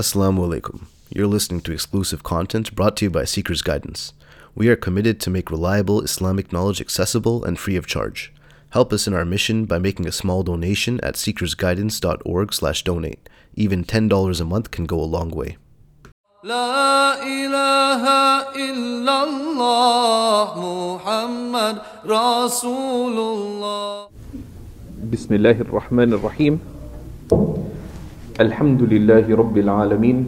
Assalamu 0.00 0.40
alaikum. 0.48 0.78
You're 1.14 1.26
listening 1.26 1.60
to 1.60 1.72
exclusive 1.72 2.22
content 2.22 2.74
brought 2.74 2.96
to 2.96 3.04
you 3.04 3.10
by 3.10 3.24
SeekersGuidance. 3.24 4.14
We 4.54 4.70
are 4.70 4.76
committed 4.84 5.20
to 5.20 5.28
make 5.28 5.50
reliable 5.50 6.00
Islamic 6.00 6.54
knowledge 6.54 6.80
accessible 6.80 7.44
and 7.44 7.58
free 7.58 7.76
of 7.76 7.86
charge. 7.86 8.32
Help 8.70 8.94
us 8.94 9.06
in 9.06 9.12
our 9.12 9.26
mission 9.26 9.66
by 9.66 9.78
making 9.78 10.08
a 10.08 10.18
small 10.20 10.42
donation 10.42 11.00
at 11.02 11.16
seekersguidance.org/donate. 11.16 13.28
Even 13.56 13.84
$10 13.84 14.40
a 14.40 14.46
month 14.46 14.70
can 14.70 14.86
go 14.86 14.98
a 14.98 15.12
long 15.16 15.28
way. 15.28 15.58
لا 16.44 17.00
الحمد 28.40 28.82
لله 28.82 29.36
رب 29.36 29.56
العالمين 29.58 30.18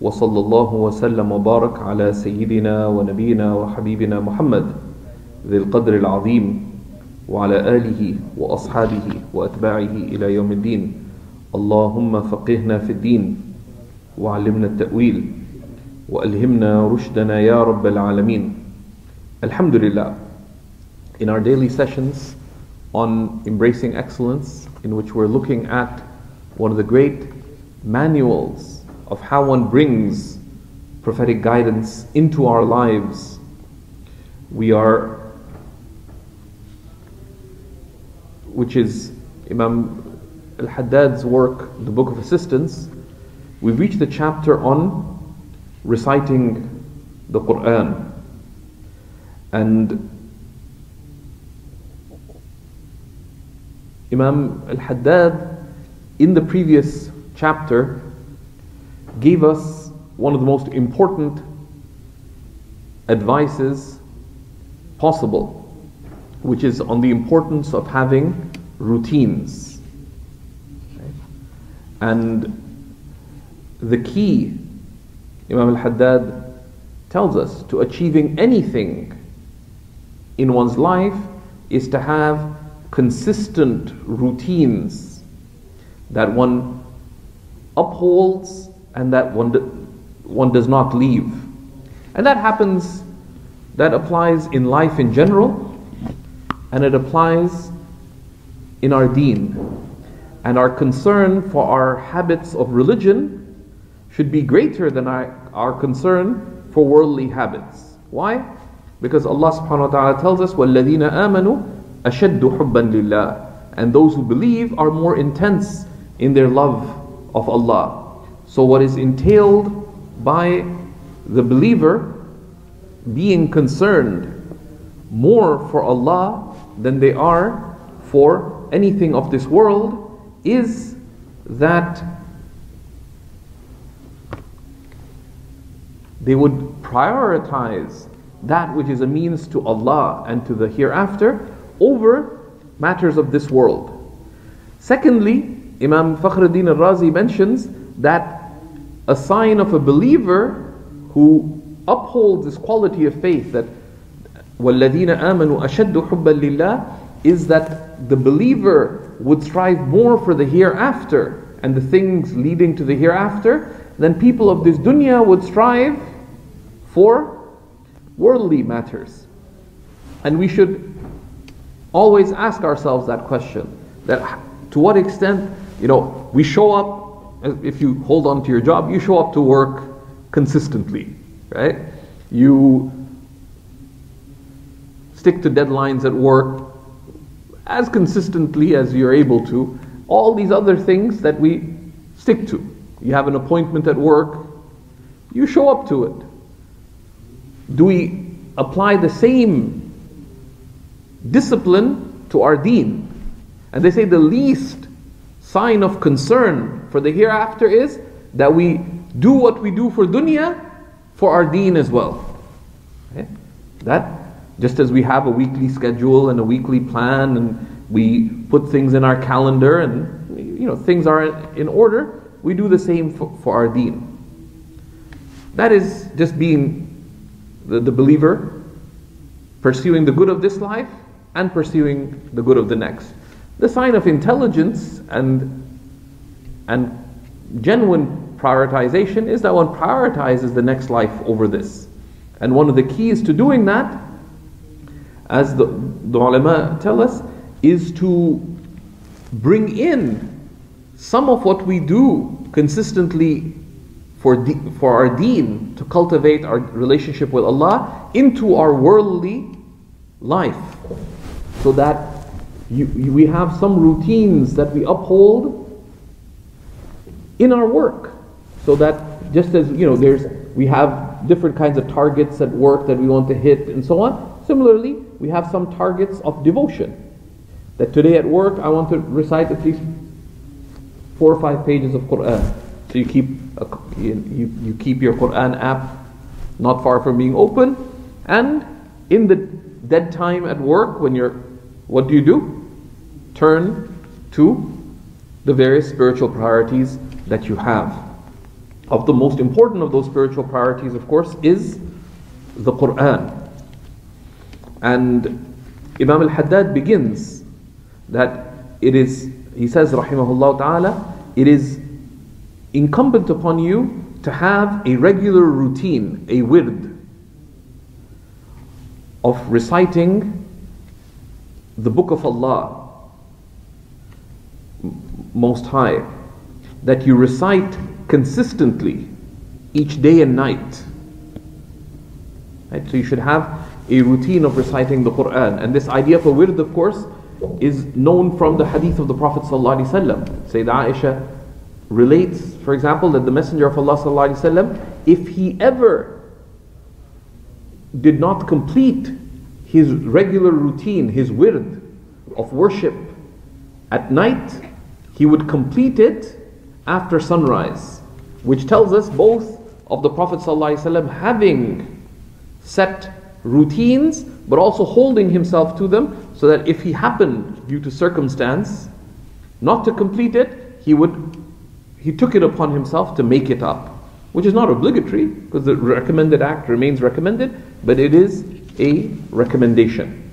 وصلى 0.00 0.38
الله 0.40 0.74
وسلم 0.74 1.32
وبارك 1.32 1.78
على 1.78 2.12
سيدنا 2.12 2.86
ونبينا 2.86 3.54
وحبيبنا 3.54 4.20
محمد 4.20 4.66
ذي 5.46 5.56
القدر 5.56 5.94
العظيم 5.96 6.44
وعلى 7.28 7.76
آله 7.76 8.14
وأصحابه 8.36 9.06
وأتباعه 9.34 9.94
إلى 10.10 10.34
يوم 10.34 10.52
الدين. 10.52 10.92
اللهم 11.54 12.22
فقهنا 12.22 12.78
في 12.78 12.92
الدين 12.92 13.22
وعلمنا 14.18 14.66
التأويل 14.66 15.24
وألهمنا 16.08 16.88
رشدنا 16.88 17.40
يا 17.40 17.62
رب 17.62 17.86
العالمين. 17.86 18.42
الحمد 19.44 19.76
لله 19.76 20.14
In 21.22 21.28
our 21.30 21.38
daily 21.38 21.68
sessions 21.68 22.34
on 22.90 23.38
embracing 23.46 23.94
excellence 23.94 24.66
in 24.82 24.96
which 24.98 25.14
we're 25.14 25.30
looking 25.30 25.66
at 25.66 26.07
one 26.58 26.72
of 26.72 26.76
the 26.76 26.82
great 26.82 27.28
manuals 27.84 28.84
of 29.06 29.20
how 29.20 29.44
one 29.44 29.68
brings 29.68 30.38
prophetic 31.02 31.40
guidance 31.40 32.06
into 32.14 32.46
our 32.46 32.64
lives. 32.64 33.38
We 34.50 34.72
are, 34.72 35.20
which 38.46 38.74
is 38.76 39.12
Imam 39.50 40.20
Al 40.58 40.66
Haddad's 40.66 41.24
work, 41.24 41.70
the 41.84 41.92
Book 41.92 42.10
of 42.10 42.18
Assistance. 42.18 42.88
We've 43.60 43.78
reached 43.78 44.00
the 44.00 44.06
chapter 44.06 44.60
on 44.60 45.36
reciting 45.84 46.84
the 47.28 47.40
Quran. 47.40 48.10
And 49.52 50.10
Imam 54.12 54.64
Al 54.68 54.76
Haddad, 54.76 55.47
in 56.18 56.34
the 56.34 56.40
previous 56.40 57.10
chapter, 57.36 58.00
gave 59.20 59.44
us 59.44 59.88
one 60.16 60.34
of 60.34 60.40
the 60.40 60.46
most 60.46 60.68
important 60.68 61.42
advices 63.08 64.00
possible, 64.98 65.72
which 66.42 66.64
is 66.64 66.80
on 66.80 67.00
the 67.00 67.10
importance 67.10 67.72
of 67.72 67.86
having 67.86 68.50
routines. 68.78 69.80
And 72.00 72.52
the 73.80 73.98
key, 73.98 74.58
Imam 75.50 75.70
al 75.70 75.76
Haddad 75.76 76.44
tells 77.10 77.36
us, 77.36 77.62
to 77.64 77.80
achieving 77.80 78.38
anything 78.38 79.14
in 80.36 80.52
one's 80.52 80.76
life 80.76 81.14
is 81.70 81.88
to 81.88 82.00
have 82.00 82.56
consistent 82.90 83.92
routines 84.04 85.07
that 86.11 86.31
one 86.31 86.83
upholds 87.75 88.69
and 88.95 89.11
that 89.13 89.31
one, 89.31 89.51
do, 89.51 89.59
one 90.23 90.51
does 90.51 90.67
not 90.67 90.95
leave. 90.95 91.31
And 92.15 92.25
that 92.25 92.37
happens, 92.37 93.03
that 93.75 93.93
applies 93.93 94.45
in 94.47 94.65
life 94.65 94.99
in 94.99 95.13
general, 95.13 95.77
and 96.71 96.83
it 96.83 96.93
applies 96.93 97.71
in 98.81 98.93
our 98.93 99.07
deen. 99.07 99.57
And 100.43 100.57
our 100.57 100.69
concern 100.69 101.49
for 101.49 101.65
our 101.65 101.95
habits 101.95 102.53
of 102.53 102.69
religion 102.69 103.39
should 104.11 104.31
be 104.31 104.41
greater 104.41 104.91
than 104.91 105.07
our, 105.07 105.33
our 105.53 105.73
concern 105.79 106.67
for 106.71 106.85
worldly 106.85 107.29
habits. 107.29 107.95
Why? 108.11 108.45
Because 109.01 109.25
Allah 109.25 109.51
subhanahu 109.51 109.91
wa 109.91 109.99
ta'ala 109.99 110.21
tells 110.21 110.41
us, 110.41 110.53
وَالَّذِينَ 110.53 111.09
آمَنُوا 111.09 112.03
أَشَدُّ 112.03 112.39
حُبًّا 112.39 112.91
لِلَّهِ 112.91 113.51
And 113.77 113.91
those 113.91 114.13
who 114.13 114.21
believe 114.21 114.77
are 114.77 114.91
more 114.91 115.17
intense 115.17 115.85
in 116.18 116.34
their 116.34 116.48
love 116.48 116.82
of 117.34 117.48
Allah. 117.48 118.24
So, 118.46 118.64
what 118.64 118.82
is 118.82 118.96
entailed 118.96 120.24
by 120.24 120.64
the 121.26 121.42
believer 121.42 122.14
being 123.14 123.50
concerned 123.50 124.34
more 125.10 125.68
for 125.70 125.82
Allah 125.82 126.56
than 126.78 126.98
they 127.00 127.12
are 127.12 127.76
for 128.10 128.68
anything 128.72 129.14
of 129.14 129.30
this 129.30 129.46
world 129.46 130.04
is 130.44 130.96
that 131.46 132.02
they 136.20 136.34
would 136.34 136.52
prioritize 136.82 138.08
that 138.42 138.74
which 138.74 138.88
is 138.88 139.00
a 139.00 139.06
means 139.06 139.48
to 139.48 139.66
Allah 139.66 140.24
and 140.26 140.44
to 140.46 140.54
the 140.54 140.68
hereafter 140.68 141.54
over 141.80 142.40
matters 142.78 143.16
of 143.16 143.30
this 143.32 143.50
world. 143.50 143.94
Secondly, 144.78 145.57
Imam 145.81 146.17
Fakhruddin 146.17 146.67
al-Razi 146.69 147.11
mentions 147.11 147.67
that 147.97 148.51
a 149.07 149.15
sign 149.15 149.59
of 149.59 149.73
a 149.73 149.79
believer 149.79 150.73
who 151.11 151.61
upholds 151.87 152.45
this 152.45 152.57
quality 152.57 153.05
of 153.05 153.19
faith 153.21 153.51
that 153.51 153.65
وَالَّذِينَ 154.59 155.19
آمَنُوا 155.19 155.61
أَشَدُّ 155.63 156.09
حُبًّا 156.09 156.39
لِلَّهِ 156.39 156.99
is 157.23 157.47
that 157.47 158.09
the 158.09 158.15
believer 158.15 159.11
would 159.19 159.43
strive 159.43 159.79
more 159.87 160.17
for 160.23 160.33
the 160.33 160.45
hereafter 160.45 161.43
and 161.63 161.75
the 161.75 161.81
things 161.81 162.35
leading 162.35 162.75
to 162.75 162.83
the 162.83 162.95
hereafter 162.95 163.79
than 163.99 164.19
people 164.19 164.49
of 164.49 164.63
this 164.63 164.77
dunya 164.77 165.25
would 165.25 165.43
strive 165.43 165.99
for 166.87 167.47
worldly 168.17 168.63
matters. 168.63 169.25
And 170.23 170.37
we 170.37 170.47
should 170.47 170.93
always 171.93 172.31
ask 172.31 172.63
ourselves 172.63 173.07
that 173.07 173.25
question 173.25 173.67
that 174.05 174.39
to 174.71 174.79
what 174.79 174.97
extent, 174.97 175.49
you 175.80 175.88
know, 175.88 176.28
we 176.32 176.42
show 176.42 176.72
up, 176.72 177.64
if 177.64 177.80
you 177.80 178.02
hold 178.04 178.26
on 178.26 178.42
to 178.44 178.50
your 178.50 178.60
job, 178.60 178.90
you 178.90 179.00
show 179.00 179.18
up 179.18 179.32
to 179.34 179.40
work 179.40 179.84
consistently, 180.32 181.14
right? 181.50 181.76
You 182.30 182.92
stick 185.14 185.42
to 185.42 185.50
deadlines 185.50 186.04
at 186.04 186.12
work 186.12 186.74
as 187.66 187.88
consistently 187.88 188.74
as 188.74 188.94
you're 188.94 189.14
able 189.14 189.46
to. 189.46 189.78
All 190.08 190.34
these 190.34 190.50
other 190.50 190.76
things 190.76 191.20
that 191.20 191.38
we 191.38 191.74
stick 192.16 192.48
to. 192.48 192.76
You 193.00 193.14
have 193.14 193.28
an 193.28 193.36
appointment 193.36 193.86
at 193.86 193.96
work, 193.96 194.46
you 195.32 195.46
show 195.46 195.68
up 195.68 195.88
to 195.90 196.04
it. 196.04 197.76
Do 197.76 197.84
we 197.84 198.26
apply 198.56 198.96
the 198.96 199.10
same 199.10 199.92
discipline 201.30 202.26
to 202.30 202.42
our 202.42 202.56
deen? 202.56 203.06
And 203.72 203.84
they 203.84 203.90
say 203.90 204.04
the 204.04 204.18
least 204.18 204.87
sign 205.48 205.82
of 205.82 205.98
concern 205.98 206.86
for 206.90 207.00
the 207.00 207.10
hereafter 207.10 207.66
is 207.66 207.98
that 208.34 208.52
we 208.52 208.76
do 209.18 209.32
what 209.32 209.62
we 209.62 209.70
do 209.70 209.88
for 209.90 210.04
dunya 210.04 210.52
for 211.14 211.32
our 211.32 211.46
deen 211.46 211.74
as 211.74 211.90
well. 211.90 212.38
Okay? 213.12 213.26
That, 213.78 214.20
just 214.60 214.78
as 214.78 214.92
we 214.92 215.02
have 215.02 215.26
a 215.26 215.30
weekly 215.30 215.70
schedule 215.70 216.28
and 216.28 216.38
a 216.38 216.44
weekly 216.44 216.80
plan 216.80 217.38
and 217.38 217.86
we 217.88 218.28
put 218.50 218.70
things 218.70 218.92
in 218.92 219.04
our 219.04 219.20
calendar 219.22 219.80
and 219.80 219.96
you 220.60 220.66
know 220.66 220.76
things 220.76 221.06
are 221.06 221.24
in 221.54 221.66
order, 221.66 222.22
we 222.42 222.52
do 222.52 222.68
the 222.68 222.78
same 222.78 223.10
for, 223.14 223.34
for 223.42 223.56
our 223.56 223.68
deen. 223.68 224.04
That 225.54 225.72
is 225.72 226.10
just 226.14 226.38
being 226.38 226.84
the, 227.66 227.80
the 227.80 227.90
believer, 227.90 228.62
pursuing 229.62 230.04
the 230.04 230.12
good 230.12 230.28
of 230.28 230.42
this 230.42 230.58
life 230.58 230.90
and 231.34 231.50
pursuing 231.50 232.28
the 232.34 232.42
good 232.42 232.58
of 232.58 232.68
the 232.68 232.76
next. 232.76 233.14
The 233.58 233.68
sign 233.68 233.94
of 233.94 234.06
intelligence 234.06 235.00
and, 235.08 235.80
and 236.68 237.04
genuine 237.60 238.36
prioritization 238.38 239.28
is 239.28 239.42
that 239.42 239.54
one 239.54 239.68
prioritizes 239.68 240.54
the 240.54 240.62
next 240.62 240.90
life 240.90 241.10
over 241.24 241.48
this. 241.48 241.88
And 242.40 242.54
one 242.54 242.68
of 242.68 242.76
the 242.76 242.84
keys 242.84 243.22
to 243.24 243.32
doing 243.32 243.64
that, 243.64 244.00
as 245.28 245.56
the, 245.56 245.66
the 245.66 246.18
ulama 246.18 246.78
tell 246.80 247.02
us, 247.02 247.20
is 247.62 247.92
to 247.92 248.36
bring 249.32 249.76
in 249.76 250.38
some 250.96 251.28
of 251.28 251.44
what 251.44 251.66
we 251.66 251.80
do 251.80 252.48
consistently 252.52 253.54
for, 254.20 254.36
de- 254.36 254.70
for 254.78 254.94
our 254.94 255.16
deen, 255.16 255.74
to 255.76 255.84
cultivate 255.84 256.44
our 256.44 256.58
relationship 256.58 257.30
with 257.30 257.44
Allah, 257.44 258.10
into 258.14 258.56
our 258.56 258.74
worldly 258.74 259.46
life. 260.20 260.56
So 261.62 261.72
that 261.72 262.07
you, 262.70 262.86
you, 262.96 263.12
we 263.12 263.26
have 263.26 263.56
some 263.56 263.78
routines 263.78 264.54
that 264.54 264.74
we 264.74 264.84
uphold 264.84 265.64
in 267.38 267.52
our 267.52 267.66
work. 267.66 268.12
So 268.64 268.76
that 268.76 269.32
just 269.32 269.54
as 269.54 269.70
you 269.70 269.86
know, 269.86 269.96
there's 269.96 270.26
we 270.54 270.66
have 270.66 271.26
different 271.26 271.56
kinds 271.56 271.78
of 271.78 271.88
targets 271.88 272.40
at 272.40 272.50
work 272.50 272.86
that 272.86 272.98
we 272.98 273.06
want 273.06 273.28
to 273.28 273.34
hit 273.34 273.68
and 273.68 273.84
so 273.84 274.02
on. 274.02 274.44
Similarly, 274.46 274.94
we 275.18 275.28
have 275.28 275.50
some 275.50 275.74
targets 275.76 276.20
of 276.20 276.44
devotion. 276.44 277.04
That 277.78 277.92
today 277.92 278.16
at 278.16 278.24
work 278.24 278.58
I 278.58 278.68
want 278.68 278.90
to 278.90 278.98
recite 278.98 279.50
at 279.50 279.64
least 279.64 279.80
four 281.18 281.32
or 281.32 281.40
five 281.40 281.64
pages 281.64 281.94
of 281.94 282.02
Quran. 282.02 282.54
So 282.90 282.98
you 282.98 283.04
keep 283.04 283.26
a, 283.56 283.78
you, 283.98 284.14
you 284.62 284.76
keep 284.78 285.00
your 285.00 285.14
Quran 285.14 285.58
app 285.60 285.96
not 286.58 286.82
far 286.82 287.00
from 287.02 287.16
being 287.18 287.36
open, 287.36 287.76
and 288.26 288.64
in 289.10 289.26
the 289.26 289.36
dead 289.36 290.10
time 290.12 290.44
at 290.44 290.60
work 290.60 291.00
when 291.00 291.14
you're 291.14 291.42
what 291.86 292.06
do 292.06 292.14
you 292.14 292.20
do? 292.20 292.57
Turn 293.38 293.94
to 294.32 294.74
the 295.44 295.54
various 295.54 295.88
spiritual 295.88 296.28
priorities 296.28 296.98
that 297.28 297.44
you 297.44 297.54
have. 297.54 297.96
Of 298.88 299.06
the 299.06 299.12
most 299.12 299.38
important 299.38 299.80
of 299.80 299.92
those 299.92 300.06
spiritual 300.06 300.42
priorities, 300.42 300.92
of 300.94 301.06
course, 301.06 301.36
is 301.44 301.78
the 302.56 302.72
Quran. 302.72 303.48
And 304.82 305.26
Imam 306.00 306.22
al 306.22 306.28
Haddad 306.28 306.74
begins 306.74 307.44
that 308.08 308.54
it 308.80 308.96
is, 308.96 309.30
he 309.54 309.68
says, 309.68 309.92
Rahimahullah 309.92 310.58
Ta'ala, 310.58 311.16
it 311.36 311.46
is 311.46 311.78
incumbent 312.72 313.30
upon 313.30 313.60
you 313.60 314.04
to 314.24 314.32
have 314.32 314.84
a 314.84 314.96
regular 314.96 315.44
routine, 315.44 316.26
a 316.28 316.42
wird, 316.42 316.98
of 319.22 319.48
reciting 319.48 320.44
the 321.76 321.90
Book 321.90 322.10
of 322.10 322.26
Allah, 322.26 322.87
Most 325.34 325.66
High, 325.66 326.04
that 326.82 327.06
you 327.06 327.14
recite 327.16 327.76
consistently 328.08 329.08
each 329.74 330.00
day 330.00 330.22
and 330.22 330.34
night. 330.34 330.82
Right? 332.70 332.88
So 332.90 332.96
you 332.96 333.04
should 333.04 333.18
have 333.18 333.68
a 333.90 334.02
routine 334.02 334.44
of 334.44 334.56
reciting 334.56 335.04
the 335.04 335.10
Quran. 335.10 335.62
And 335.62 335.74
this 335.74 335.88
idea 335.88 336.18
a 336.26 336.30
wird, 336.30 336.58
of 336.58 336.72
course, 336.74 337.04
is 337.60 337.84
known 337.96 338.36
from 338.36 338.56
the 338.58 338.66
hadith 338.66 338.98
of 338.98 339.08
the 339.08 339.14
Prophet 339.14 339.42
ﷺ. 339.44 340.26
Sayyidah 340.50 340.92
Aisha 340.92 341.28
relates, 341.88 342.54
for 342.64 342.74
example, 342.74 343.10
that 343.10 343.24
the 343.24 343.30
Messenger 343.30 343.66
of 343.66 343.78
Allah 343.78 344.86
if 345.06 345.28
he 345.28 345.56
ever 345.60 346.20
did 348.00 348.20
not 348.20 348.46
complete 348.46 349.10
his 349.66 349.92
regular 349.92 350.50
routine, 350.50 351.08
his 351.08 351.30
wird 351.32 351.80
of 352.36 352.52
worship 352.52 352.94
at 353.90 354.12
night, 354.12 354.67
he 355.18 355.26
would 355.26 355.48
complete 355.48 355.98
it 355.98 356.38
after 356.86 357.18
sunrise, 357.18 357.98
which 358.44 358.68
tells 358.68 358.92
us 358.92 359.10
both 359.10 359.60
of 359.88 360.00
the 360.04 360.08
Prophet 360.08 360.38
ﷺ 360.38 361.12
having 361.12 362.06
set 362.62 363.10
routines, 363.42 364.22
but 364.22 364.60
also 364.60 364.84
holding 364.84 365.28
himself 365.28 365.76
to 365.76 365.88
them, 365.88 366.32
so 366.36 366.46
that 366.46 366.68
if 366.68 366.82
he 366.82 366.92
happened, 366.92 367.66
due 367.66 367.80
to 367.80 367.90
circumstance, 367.90 368.88
not 369.60 369.84
to 369.86 369.92
complete 369.92 370.36
it, 370.36 370.80
he 370.84 370.94
would 370.94 371.36
he 371.98 372.12
took 372.12 372.36
it 372.36 372.44
upon 372.44 372.70
himself 372.70 373.16
to 373.16 373.24
make 373.24 373.50
it 373.50 373.60
up, 373.60 373.88
which 374.34 374.46
is 374.46 374.54
not 374.54 374.70
obligatory 374.70 375.26
because 375.26 375.64
the 375.64 375.74
recommended 375.74 376.42
act 376.42 376.68
remains 376.68 377.02
recommended, 377.02 377.60
but 377.84 377.98
it 377.98 378.14
is 378.14 378.44
a 378.78 379.08
recommendation. 379.30 380.27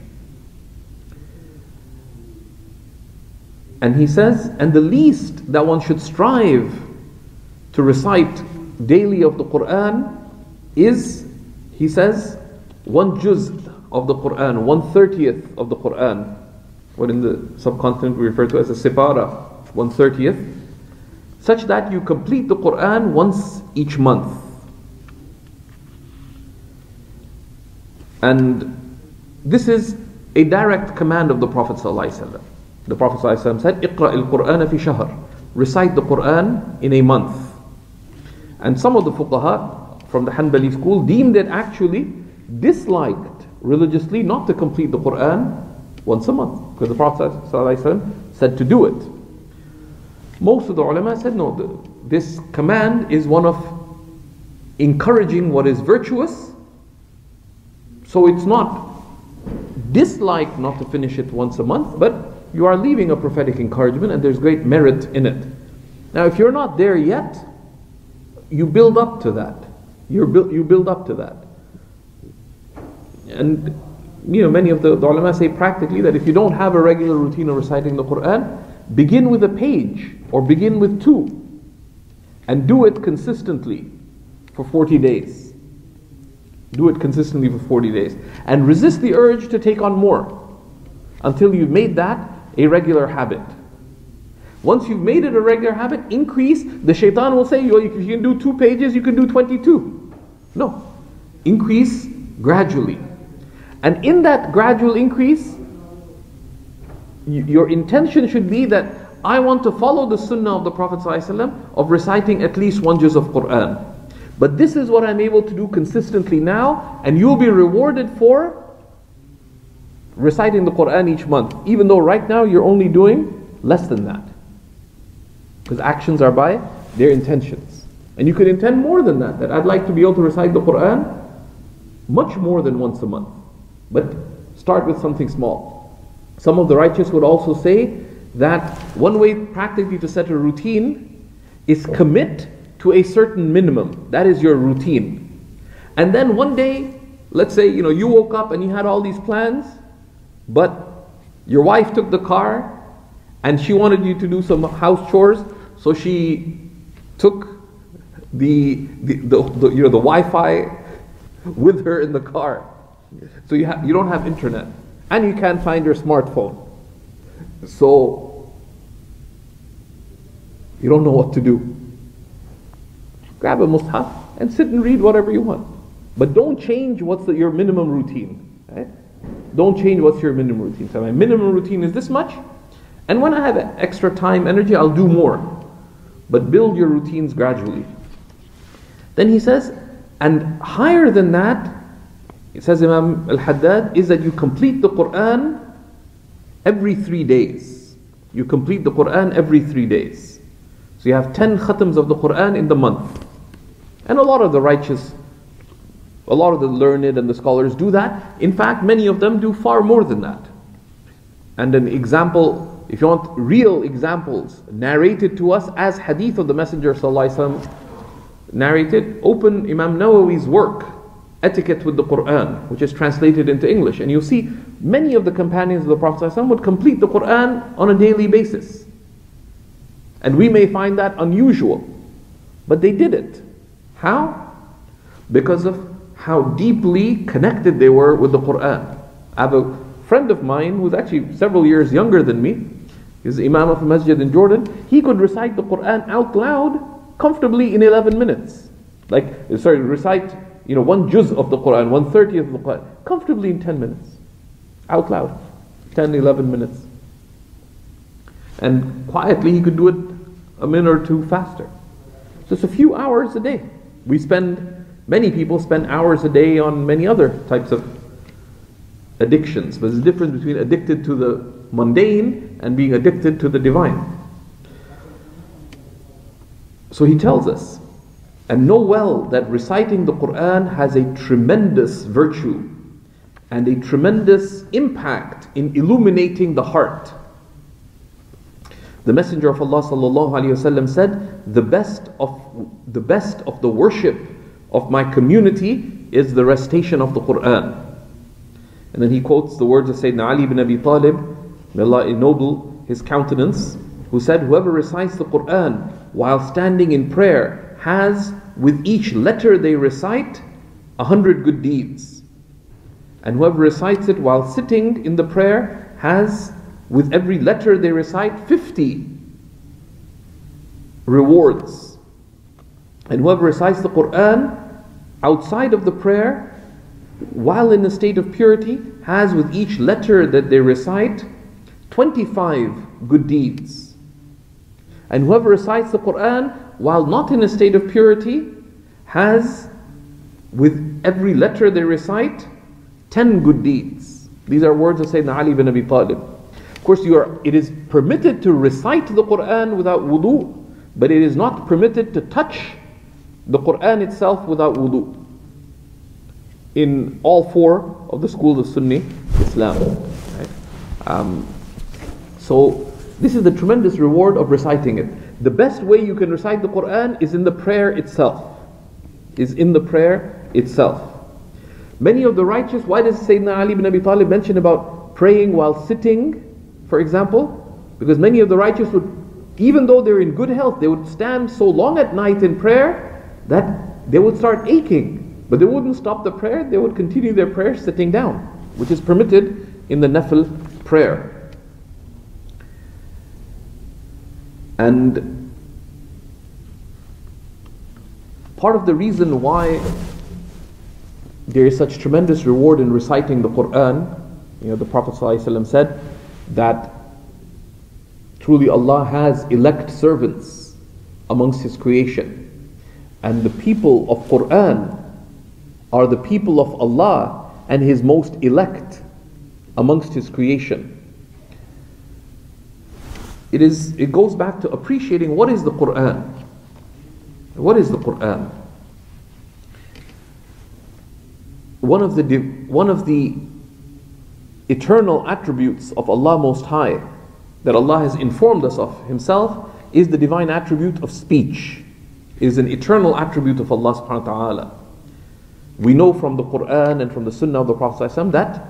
And 3.81 3.95
he 3.95 4.07
says, 4.07 4.47
and 4.59 4.73
the 4.73 4.81
least 4.81 5.51
that 5.51 5.65
one 5.65 5.81
should 5.81 6.01
strive 6.01 6.73
to 7.73 7.83
recite 7.83 8.41
daily 8.87 9.23
of 9.23 9.37
the 9.37 9.43
Quran 9.43 10.17
is, 10.75 11.27
he 11.73 11.87
says, 11.87 12.37
one 12.85 13.19
juz 13.19 13.49
of 13.91 14.07
the 14.07 14.15
Quran, 14.15 14.63
one 14.63 14.91
thirtieth 14.91 15.57
of 15.57 15.69
the 15.69 15.75
Quran, 15.75 16.35
what 16.95 17.09
in 17.09 17.21
the 17.21 17.59
subcontinent 17.59 18.17
we 18.17 18.25
refer 18.25 18.47
to 18.47 18.57
as 18.59 18.69
a 18.69 18.89
sipara, 18.89 19.29
one 19.73 19.89
thirtieth, 19.89 20.37
such 21.41 21.63
that 21.63 21.91
you 21.91 22.01
complete 22.01 22.47
the 22.47 22.55
Quran 22.55 23.11
once 23.11 23.61
each 23.75 23.97
month. 23.97 24.41
And 28.21 28.75
this 29.43 29.67
is 29.67 29.95
a 30.35 30.43
direct 30.45 30.95
command 30.95 31.29
of 31.29 31.39
the 31.39 31.47
Prophet 31.47 31.77
ﷺ. 31.77 32.41
The 32.87 32.95
Prophet 32.95 33.19
ﷺ 33.19 33.61
said, 33.61 33.81
"Iqra 33.81 34.13
al-Quran 34.13 34.69
fi 34.69 34.77
shahr." 34.77 35.09
Recite 35.55 35.95
the 35.95 36.01
Quran 36.01 36.81
in 36.83 36.93
a 36.93 37.01
month. 37.01 37.53
And 38.59 38.79
some 38.79 38.95
of 38.95 39.05
the 39.05 39.11
fuqaha 39.11 40.07
from 40.09 40.25
the 40.25 40.31
Hanbali 40.31 40.71
school 40.71 41.01
deemed 41.01 41.35
it 41.35 41.47
actually 41.47 42.11
disliked 42.59 43.45
religiously 43.61 44.21
not 44.21 44.47
to 44.47 44.53
complete 44.53 44.91
the 44.91 44.99
Quran 44.99 45.63
once 46.05 46.27
a 46.27 46.31
month. 46.31 46.61
Because 46.73 46.89
the 46.89 46.95
Prophet 46.95 47.31
ﷺ 47.51 48.11
said 48.33 48.57
to 48.57 48.63
do 48.63 48.85
it. 48.85 49.09
Most 50.39 50.69
of 50.69 50.75
the 50.75 50.83
ulama 50.83 51.15
said 51.19 51.35
no, 51.35 51.81
this 52.03 52.39
command 52.51 53.11
is 53.11 53.25
one 53.25 53.45
of 53.45 53.57
encouraging 54.79 55.51
what 55.51 55.65
is 55.65 55.79
virtuous. 55.79 56.51
So 58.05 58.27
it's 58.27 58.45
not 58.45 58.91
dislike 59.91 60.59
not 60.59 60.77
to 60.79 60.85
finish 60.85 61.17
it 61.17 61.31
once 61.31 61.59
a 61.59 61.63
month, 61.63 61.97
but 61.97 62.34
you 62.55 62.65
are 62.65 62.77
leaving 62.77 63.11
a 63.11 63.15
prophetic 63.17 63.57
encouragement 63.57 64.13
and 64.13 64.23
there's 64.23 64.39
great 64.39 64.65
merit 64.65 65.05
in 65.13 65.25
it. 65.25 65.45
Now, 66.13 66.25
if 66.25 66.39
you're 66.39 66.53
not 66.53 66.77
there 66.77 66.95
yet, 66.95 67.37
you 68.49 68.65
build 68.65 68.97
up 68.97 69.21
to 69.23 69.31
that. 69.33 69.57
you 70.09 70.25
build, 70.25 70.51
you 70.53 70.63
build 70.63 70.87
up 70.87 71.05
to 71.07 71.13
that. 71.15 71.35
And 73.29 73.81
you 74.27 74.41
know, 74.41 74.49
many 74.49 74.69
of 74.69 74.81
the, 74.81 74.95
the 74.95 75.07
ulama 75.07 75.33
say 75.33 75.49
practically 75.49 75.99
that 76.01 76.15
if 76.15 76.25
you 76.25 76.31
don't 76.31 76.53
have 76.53 76.75
a 76.75 76.81
regular 76.81 77.17
routine 77.17 77.49
of 77.49 77.57
reciting 77.57 77.97
the 77.97 78.03
Quran, 78.03 78.63
begin 78.95 79.29
with 79.29 79.43
a 79.43 79.49
page 79.49 80.15
or 80.31 80.41
begin 80.41 80.79
with 80.79 81.03
two 81.03 81.41
and 82.47 82.67
do 82.67 82.85
it 82.85 83.03
consistently 83.03 83.91
for 84.53 84.63
40 84.63 84.97
days. 84.97 85.53
Do 86.71 86.87
it 86.87 87.01
consistently 87.01 87.49
for 87.49 87.59
40 87.59 87.91
days. 87.91 88.15
And 88.45 88.65
resist 88.65 89.01
the 89.01 89.13
urge 89.13 89.49
to 89.49 89.59
take 89.59 89.81
on 89.81 89.93
more 89.93 90.41
until 91.21 91.53
you've 91.53 91.69
made 91.69 91.95
that 91.97 92.34
a 92.57 92.67
regular 92.67 93.07
habit. 93.07 93.41
Once 94.63 94.87
you've 94.87 95.01
made 95.01 95.23
it 95.23 95.35
a 95.35 95.39
regular 95.39 95.73
habit, 95.73 95.99
increase. 96.09 96.63
The 96.83 96.93
shaitan 96.93 97.35
will 97.35 97.45
say, 97.45 97.63
if 97.63 97.93
you 97.93 98.07
can 98.07 98.23
do 98.23 98.39
two 98.39 98.57
pages, 98.57 98.95
you 98.95 99.01
can 99.01 99.15
do 99.15 99.27
22. 99.27 100.13
No. 100.55 100.91
Increase 101.45 102.07
gradually. 102.41 102.97
And 103.83 104.03
in 104.03 104.23
that 104.23 104.51
gradual 104.51 104.95
increase, 104.95 105.55
your 107.27 107.69
intention 107.69 108.27
should 108.27 108.49
be 108.49 108.65
that 108.65 108.91
I 109.23 109.39
want 109.39 109.61
to 109.63 109.71
follow 109.71 110.07
the 110.07 110.17
sunnah 110.17 110.55
of 110.55 110.63
the 110.63 110.71
Prophet 110.71 110.99
ﷺ 110.99 111.53
of 111.75 111.91
reciting 111.91 112.41
at 112.43 112.57
least 112.57 112.81
one 112.81 112.99
juz 112.99 113.15
of 113.15 113.25
Quran. 113.25 113.83
But 114.39 114.57
this 114.57 114.75
is 114.75 114.89
what 114.89 115.03
I'm 115.03 115.19
able 115.21 115.43
to 115.43 115.53
do 115.53 115.67
consistently 115.67 116.39
now, 116.39 117.01
and 117.03 117.17
you'll 117.17 117.35
be 117.35 117.49
rewarded 117.49 118.09
for 118.17 118.64
reciting 120.15 120.65
the 120.65 120.71
Quran 120.71 121.09
each 121.09 121.25
month, 121.27 121.55
even 121.67 121.87
though 121.87 121.99
right 121.99 122.27
now 122.27 122.43
you're 122.43 122.63
only 122.63 122.87
doing 122.87 123.57
less 123.63 123.87
than 123.87 124.05
that. 124.05 124.21
Because 125.63 125.79
actions 125.79 126.21
are 126.21 126.31
by 126.31 126.61
their 126.95 127.09
intentions. 127.09 127.85
And 128.17 128.27
you 128.27 128.33
could 128.33 128.47
intend 128.47 128.77
more 128.77 129.01
than 129.01 129.19
that, 129.19 129.39
that 129.39 129.51
I'd 129.51 129.65
like 129.65 129.85
to 129.87 129.93
be 129.93 130.01
able 130.01 130.15
to 130.15 130.21
recite 130.21 130.53
the 130.53 130.61
Quran 130.61 131.21
much 132.07 132.37
more 132.37 132.61
than 132.61 132.79
once 132.79 133.01
a 133.01 133.05
month. 133.05 133.27
But 133.91 134.13
start 134.55 134.85
with 134.85 135.01
something 135.01 135.27
small. 135.27 135.99
Some 136.37 136.59
of 136.59 136.67
the 136.67 136.75
righteous 136.75 137.09
would 137.09 137.23
also 137.23 137.53
say 137.53 138.05
that 138.35 138.77
one 138.95 139.19
way 139.19 139.35
practically 139.35 139.97
to 139.99 140.07
set 140.07 140.29
a 140.29 140.37
routine 140.37 141.29
is 141.67 141.85
commit 141.87 142.47
to 142.79 142.93
a 142.93 143.03
certain 143.03 143.51
minimum. 143.51 144.07
That 144.11 144.27
is 144.27 144.41
your 144.41 144.55
routine. 144.55 145.21
And 145.97 146.13
then 146.13 146.35
one 146.35 146.55
day, 146.55 146.99
let's 147.31 147.55
say, 147.55 147.67
you 147.67 147.81
know, 147.81 147.89
you 147.89 148.07
woke 148.07 148.33
up 148.33 148.51
and 148.51 148.63
you 148.63 148.69
had 148.69 148.85
all 148.85 149.01
these 149.01 149.19
plans, 149.19 149.65
but 150.47 151.07
your 151.47 151.63
wife 151.63 151.93
took 151.93 152.11
the 152.11 152.19
car 152.19 152.71
and 153.43 153.59
she 153.59 153.73
wanted 153.73 154.03
you 154.05 154.17
to 154.19 154.27
do 154.27 154.41
some 154.41 154.63
house 154.63 155.11
chores, 155.11 155.39
so 155.77 155.93
she 155.93 156.59
took 157.17 157.47
the, 158.33 158.87
the, 159.03 159.17
the, 159.17 159.41
the 159.43 159.69
you 159.69 159.83
know, 159.83 159.89
the 159.89 159.99
Wi-Fi 159.99 160.69
with 161.45 161.85
her 161.85 162.01
in 162.01 162.11
the 162.11 162.19
car. 162.19 162.67
So 163.47 163.55
you, 163.55 163.65
have, 163.65 163.85
you 163.85 163.93
don't 163.93 164.07
have 164.07 164.25
internet 164.25 164.65
and 165.11 165.25
you 165.27 165.33
can't 165.33 165.63
find 165.63 165.85
your 165.85 165.95
smartphone. 165.95 166.67
So 167.65 168.53
you 170.81 170.89
don't 170.89 171.03
know 171.03 171.11
what 171.11 171.33
to 171.33 171.41
do. 171.41 171.75
Grab 173.39 173.61
a 173.61 173.67
mushaf 173.67 174.11
and 174.39 174.51
sit 174.51 174.67
and 174.67 174.83
read 174.83 175.01
whatever 175.01 175.31
you 175.31 175.41
want. 175.41 175.67
But 176.17 176.33
don't 176.33 176.59
change 176.59 177.01
what's 177.01 177.25
the, 177.25 177.33
your 177.33 177.51
minimum 177.51 177.89
routine. 177.89 178.63
Right? 178.67 178.87
Don't 179.55 179.77
change 179.77 180.01
what's 180.01 180.21
your 180.21 180.33
minimum 180.33 180.71
routine. 180.71 180.89
So 180.89 181.01
my 181.01 181.11
minimum 181.11 181.51
routine 181.51 181.83
is 181.83 181.93
this 181.93 182.09
much, 182.09 182.33
and 183.07 183.21
when 183.21 183.33
I 183.33 183.45
have 183.45 183.57
extra 183.77 184.13
time, 184.13 184.47
energy, 184.47 184.75
I'll 184.75 184.89
do 184.89 185.07
more. 185.07 185.37
But 186.29 186.51
build 186.51 186.75
your 186.75 186.87
routines 186.87 187.33
gradually. 187.33 187.85
Then 189.15 189.29
he 189.29 189.39
says, 189.39 189.77
and 190.19 190.59
higher 190.61 191.11
than 191.11 191.31
that, 191.33 191.73
it 192.53 192.63
says 192.63 192.81
Imam 192.81 193.29
al-Haddad, 193.29 193.97
is 193.97 194.07
that 194.07 194.21
you 194.21 194.31
complete 194.31 194.81
the 194.81 194.89
Quran 194.89 195.59
every 196.65 196.95
three 196.95 197.23
days. 197.23 197.95
You 198.33 198.43
complete 198.43 198.83
the 198.83 198.91
Quran 198.91 199.33
every 199.33 199.59
three 199.59 199.85
days. 199.85 200.39
So 200.99 201.09
you 201.09 201.15
have 201.15 201.33
10 201.33 201.57
khatams 201.59 201.97
of 201.97 202.07
the 202.07 202.15
Quran 202.15 202.57
in 202.57 202.67
the 202.67 202.75
month. 202.75 203.25
And 204.07 204.17
a 204.17 204.23
lot 204.23 204.41
of 204.41 204.51
the 204.51 204.61
righteous, 204.61 205.13
a 206.27 206.35
lot 206.35 206.53
of 206.53 206.59
the 206.59 206.67
learned 206.67 207.17
and 207.17 207.29
the 207.29 207.33
scholars 207.33 207.75
do 207.75 207.91
that. 207.91 208.41
In 208.41 208.51
fact, 208.51 208.83
many 208.83 209.07
of 209.07 209.19
them 209.19 209.39
do 209.39 209.53
far 209.53 209.81
more 209.81 210.03
than 210.03 210.21
that. 210.21 210.39
And 211.57 211.73
an 211.75 211.87
example, 211.87 212.85
if 212.89 213.01
you 213.01 213.07
want 213.07 213.37
real 213.37 213.83
examples 213.83 214.61
narrated 214.71 215.37
to 215.37 215.51
us 215.51 215.69
as 215.77 215.97
hadith 215.97 216.37
of 216.37 216.47
the 216.47 216.53
Messenger 216.53 216.93
ﷺ 216.95 217.71
narrated, 218.53 219.19
open 219.23 219.69
Imam 219.69 219.97
Nawawi's 219.97 220.47
work, 220.47 220.85
Etiquette 221.43 221.85
with 221.85 221.95
the 221.95 222.03
Quran, 222.03 222.67
which 222.69 222.81
is 222.81 222.91
translated 222.91 223.49
into 223.49 223.69
English. 223.69 223.99
And 223.99 224.09
you'll 224.09 224.21
see 224.21 224.49
many 224.79 225.13
of 225.13 225.25
the 225.25 225.31
companions 225.31 225.83
of 225.83 225.89
the 225.89 225.97
Prophet 225.97 226.31
ﷺ 226.31 226.47
would 226.47 226.63
complete 226.63 226.99
the 226.99 227.07
Quran 227.07 227.77
on 227.77 227.91
a 227.91 227.93
daily 227.93 228.25
basis. 228.25 228.85
And 230.21 230.35
we 230.35 230.49
may 230.49 230.65
find 230.65 230.97
that 230.97 231.13
unusual, 231.19 231.87
but 232.67 232.81
they 232.81 232.91
did 232.91 233.13
it. 233.13 233.43
How? 233.97 234.51
Because 235.31 235.65
of 235.65 235.94
how 236.25 236.41
deeply 236.41 237.23
connected 237.25 237.77
they 237.77 237.87
were 237.87 238.15
with 238.15 238.31
the 238.31 238.39
Quran. 238.39 238.97
I 239.37 239.41
have 239.41 239.53
a 239.53 239.77
friend 240.07 240.31
of 240.31 240.41
mine 240.41 240.79
who's 240.79 240.95
actually 240.95 241.37
several 241.37 241.67
years 241.67 241.93
younger 241.93 242.23
than 242.23 242.41
me. 242.41 242.65
He's 243.21 243.39
Imam 243.39 243.69
of 243.69 243.83
a 243.83 243.85
masjid 243.85 244.19
in 244.19 244.33
Jordan. 244.33 244.65
He 244.89 245.03
could 245.03 245.19
recite 245.19 245.55
the 245.55 245.61
Quran 245.61 246.09
out 246.09 246.35
loud 246.35 246.81
comfortably 247.19 247.75
in 247.75 247.83
11 247.83 248.17
minutes. 248.17 248.69
Like, 249.09 249.25
sorry, 249.59 249.77
recite, 249.77 250.35
you 250.65 250.73
know, 250.73 250.81
one 250.81 251.11
juz 251.11 251.31
of 251.31 251.51
the 251.51 251.59
Quran, 251.59 251.91
one 251.91 252.11
thirtieth 252.11 252.47
of 252.47 252.53
the 252.53 252.57
Quran, 252.57 252.83
comfortably 253.05 253.51
in 253.51 253.59
10 253.59 253.79
minutes. 253.79 254.09
Out 254.89 255.11
loud. 255.11 255.39
10, 255.93 256.15
11 256.15 256.49
minutes. 256.49 256.87
And 258.61 259.07
quietly 259.07 259.51
he 259.51 259.61
could 259.61 259.77
do 259.77 259.89
it 259.89 259.95
a 260.59 260.65
minute 260.65 260.89
or 260.89 261.05
two 261.05 261.23
faster. 261.27 261.69
So 262.49 262.55
it's 262.55 262.63
a 262.63 262.67
few 262.67 262.95
hours 262.95 263.35
a 263.35 263.39
day. 263.39 263.61
We 264.07 264.17
spend, 264.17 264.84
many 265.07 265.31
people 265.31 265.59
spend 265.59 265.87
hours 265.87 266.23
a 266.23 266.29
day 266.29 266.59
on 266.59 266.85
many 266.85 267.07
other 267.07 267.39
types 267.47 267.71
of 267.71 267.83
addictions. 269.19 269.77
But 269.77 269.87
there's 269.87 269.99
a 269.99 270.03
difference 270.03 270.33
between 270.33 270.57
addicted 270.57 271.03
to 271.05 271.15
the 271.15 271.53
mundane 271.71 272.59
and 272.61 272.75
being 272.75 272.93
addicted 272.93 273.39
to 273.41 273.49
the 273.49 273.59
divine. 273.59 274.17
So 276.91 277.05
he 277.05 277.17
tells 277.17 277.47
us, 277.47 277.79
and 278.47 278.67
know 278.67 278.79
well 278.79 279.23
that 279.25 279.49
reciting 279.49 280.05
the 280.05 280.13
Quran 280.13 280.73
has 280.75 280.95
a 280.95 281.03
tremendous 281.15 282.03
virtue 282.03 282.69
and 283.51 283.67
a 283.67 283.75
tremendous 283.75 284.63
impact 284.71 285.47
in 285.55 285.75
illuminating 285.75 286.53
the 286.53 286.63
heart. 286.63 287.13
The 289.05 289.13
Messenger 289.13 289.49
of 289.49 289.61
Allah 289.61 289.83
sallallahu 289.83 290.87
said, 290.87 291.53
"The 291.53 291.61
best 291.61 292.09
of 292.19 292.41
the 292.91 293.01
best 293.01 293.41
of 293.45 293.61
the 293.61 293.69
worship 293.69 294.17
of 294.71 294.91
my 294.91 295.03
community 295.03 296.07
is 296.11 296.33
the 296.33 296.45
recitation 296.45 297.01
of 297.01 297.13
the 297.13 297.21
Quran." 297.21 297.73
And 298.93 299.01
then 299.01 299.11
he 299.11 299.19
quotes 299.19 299.57
the 299.57 299.65
words 299.65 299.89
of 299.89 299.97
Sayyidina 299.97 300.23
Ali 300.23 300.43
ibn 300.43 300.59
Abi 300.59 300.77
Talib, 300.77 301.19
may 301.73 301.83
Allah 301.83 302.07
ennoble 302.07 302.83
his 302.87 303.01
countenance, 303.01 303.77
who 304.11 304.19
said, 304.19 304.41
"Whoever 304.41 304.71
recites 304.71 305.17
the 305.17 305.25
Quran 305.25 305.89
while 306.13 306.39
standing 306.39 306.91
in 306.93 307.09
prayer 307.09 307.75
has, 307.79 308.31
with 308.55 308.81
each 308.85 309.13
letter 309.13 309.57
they 309.57 309.75
recite, 309.75 310.41
a 310.97 311.03
hundred 311.03 311.43
good 311.43 311.61
deeds." 311.61 312.21
And 313.23 313.35
whoever 313.35 313.59
recites 313.59 314.07
it 314.07 314.19
while 314.19 314.47
sitting 314.47 315.03
in 315.03 315.15
the 315.15 315.23
prayer 315.23 315.89
has 315.97 316.53
with 316.89 317.11
every 317.11 317.39
letter 317.39 317.77
they 317.77 317.91
recite 317.91 318.39
50 318.47 319.09
rewards. 321.05 321.94
And 323.09 323.21
whoever 323.21 323.45
recites 323.45 323.81
the 323.81 323.89
Quran 323.89 324.83
outside 325.23 325.73
of 325.73 325.85
the 325.85 325.91
prayer, 325.91 326.55
while 327.31 327.71
in 327.71 327.85
a 327.85 327.89
state 327.89 328.17
of 328.17 328.31
purity, 328.31 328.79
has 329.03 329.33
with 329.33 329.55
each 329.55 329.79
letter 329.79 330.25
that 330.27 330.49
they 330.49 330.59
recite 330.59 331.23
25 331.91 333.07
good 333.07 333.27
deeds. 333.27 333.93
And 335.09 335.23
whoever 335.23 335.49
recites 335.49 335.91
the 335.91 335.99
Quran 335.99 336.55
while 336.77 337.05
not 337.05 337.31
in 337.31 337.43
a 337.43 337.47
state 337.47 337.75
of 337.75 337.89
purity, 337.89 338.51
has 339.05 339.69
with 340.51 341.01
every 341.05 341.33
letter 341.33 341.69
they 341.69 341.83
recite 341.83 342.47
10 343.11 343.43
good 343.43 343.63
deeds. 343.63 344.29
These 344.47 344.63
are 344.63 344.73
words 344.73 344.99
of 344.99 345.07
Sayyidina 345.07 345.35
Ali 345.35 345.53
bin 345.53 345.67
Abi 345.67 345.83
Talib 345.83 346.19
Of 346.19 346.83
course, 346.83 347.03
you 347.03 347.15
are, 347.15 347.39
it 347.43 347.55
is 347.55 347.71
permitted 347.89 348.41
to 348.43 348.53
recite 348.53 349.07
the 349.07 349.23
Quran 349.23 349.75
without 349.75 350.01
wudu, 350.01 350.65
but 350.95 351.11
it 351.11 351.21
is 351.21 351.35
not 351.35 351.67
permitted 351.67 352.13
to 352.13 352.21
touch 352.21 352.73
the 353.47 353.59
Quran 353.59 354.01
itself 354.01 354.45
without 354.47 354.75
wudu. 354.75 355.15
In 356.75 357.19
all 357.23 357.49
four 357.51 358.05
of 358.09 358.21
the 358.21 358.27
schools 358.27 358.59
of 358.59 358.67
Sunni 358.67 359.03
Islam. 359.39 359.77
Right? 360.37 360.49
Um, 361.07 361.47
so, 362.37 362.91
this 363.19 363.35
is 363.35 363.43
the 363.43 363.51
tremendous 363.51 363.97
reward 363.97 364.37
of 364.37 364.51
reciting 364.51 364.97
it. 364.97 365.43
The 365.43 365.51
best 365.51 365.81
way 365.81 366.03
you 366.03 366.15
can 366.15 366.29
recite 366.29 366.61
the 366.61 366.67
Quran 366.67 367.21
is 367.21 367.33
in 367.33 367.43
the 367.43 367.51
prayer 367.51 367.91
itself. 367.91 368.57
Is 369.37 369.53
in 369.53 369.73
the 369.73 369.79
prayer 369.79 370.47
itself. 370.53 371.11
Many 371.99 372.23
of 372.23 372.35
the 372.35 372.43
righteous, 372.43 372.83
why 372.83 373.01
does 373.01 373.19
Sayyidina 373.21 373.57
Ali 373.57 373.73
ibn 373.73 373.85
Abi 373.85 374.01
Talib 374.01 374.27
mention 374.27 374.57
about 374.57 375.15
praying 375.15 375.53
while 375.53 375.85
sitting 375.87 376.45
for 376.87 376.99
example, 376.99 377.79
because 377.99 378.19
many 378.19 378.39
of 378.39 378.49
the 378.49 378.57
righteous 378.57 378.89
would, 378.89 379.11
even 379.57 379.85
though 379.85 380.01
they're 380.01 380.21
in 380.21 380.31
good 380.31 380.49
health, 380.49 380.79
they 380.79 380.87
would 380.87 381.07
stand 381.07 381.49
so 381.49 381.65
long 381.65 381.97
at 381.97 382.13
night 382.13 382.43
in 382.43 382.59
prayer 382.59 383.14
that 383.47 384.09
they 384.11 384.19
would 384.19 384.37
start 384.37 384.67
aching. 384.67 385.45
But 385.49 385.59
they 385.59 385.65
wouldn't 385.65 385.95
stop 385.95 386.23
the 386.23 386.31
prayer, 386.31 386.63
they 386.63 386.77
would 386.77 386.95
continue 386.95 387.33
their 387.33 387.47
prayer 387.47 387.77
sitting 387.77 388.11
down, 388.11 388.39
which 388.77 388.89
is 388.89 388.99
permitted 388.99 389.71
in 389.89 390.01
the 390.01 390.07
Nafil 390.07 390.83
prayer. 390.83 391.51
And 394.77 395.51
part 398.57 398.75
of 398.75 398.85
the 398.85 398.95
reason 398.95 399.41
why 399.41 399.79
there 401.47 401.65
is 401.65 401.77
such 401.77 401.99
tremendous 401.99 402.45
reward 402.45 402.79
in 402.79 402.91
reciting 402.91 403.41
the 403.41 403.49
Quran, 403.49 404.19
you 404.61 404.69
know, 404.69 404.75
the 404.75 404.85
Prophet 404.85 405.13
ﷺ 405.13 405.67
said, 405.67 405.99
that 406.51 406.91
truly 408.39 408.67
Allah 408.67 409.05
has 409.05 409.43
elect 409.45 409.91
servants 409.91 410.75
amongst 411.29 411.61
His 411.61 411.77
creation. 411.77 412.44
And 413.25 413.41
the 413.41 413.49
people 413.49 414.05
of 414.11 414.19
Quran 414.27 415.01
are 415.91 416.05
the 416.05 416.15
people 416.15 416.59
of 416.59 416.79
Allah 416.79 417.51
and 417.69 417.81
His 417.81 418.03
most 418.03 418.35
elect 418.43 419.01
amongst 419.79 420.13
His 420.13 420.29
creation. 420.29 420.91
It, 423.51 423.63
is, 423.63 423.95
it 423.97 424.11
goes 424.11 424.35
back 424.35 424.61
to 424.61 424.69
appreciating 424.69 425.35
what 425.35 425.49
is 425.49 425.63
the 425.63 425.71
Quran. 425.71 426.21
What 427.55 427.77
is 427.77 427.89
the 427.89 427.97
Quran? 427.97 428.51
One 431.81 432.03
of 432.03 432.15
the, 432.15 432.37
one 432.67 432.91
of 432.91 433.07
the 433.07 433.33
eternal 434.69 435.27
attributes 435.27 435.91
of 435.93 436.11
Allah 436.11 436.37
Most 436.37 436.63
High 436.65 437.01
that 437.63 437.73
Allah 437.73 437.97
has 438.01 438.13
informed 438.13 438.63
us 438.65 438.77
of 438.77 439.07
Himself 439.07 439.71
is 439.93 440.09
the 440.09 440.17
divine 440.17 440.51
attribute 440.51 441.01
of 441.01 441.11
speech. 441.11 441.84
Is 442.39 442.57
an 442.57 442.67
eternal 442.67 443.17
attribute 443.17 443.59
of 443.59 443.71
Allah 443.71 443.93
subhanahu 443.93 444.25
wa 444.25 444.33
ta'ala. 444.33 444.71
We 445.79 445.93
know 445.93 446.13
from 446.13 446.35
the 446.35 446.43
Quran 446.43 447.01
and 447.01 447.11
from 447.11 447.25
the 447.25 447.31
Sunnah 447.31 447.61
of 447.61 447.67
the 447.67 447.73
Prophet 447.73 448.13
that 448.31 448.65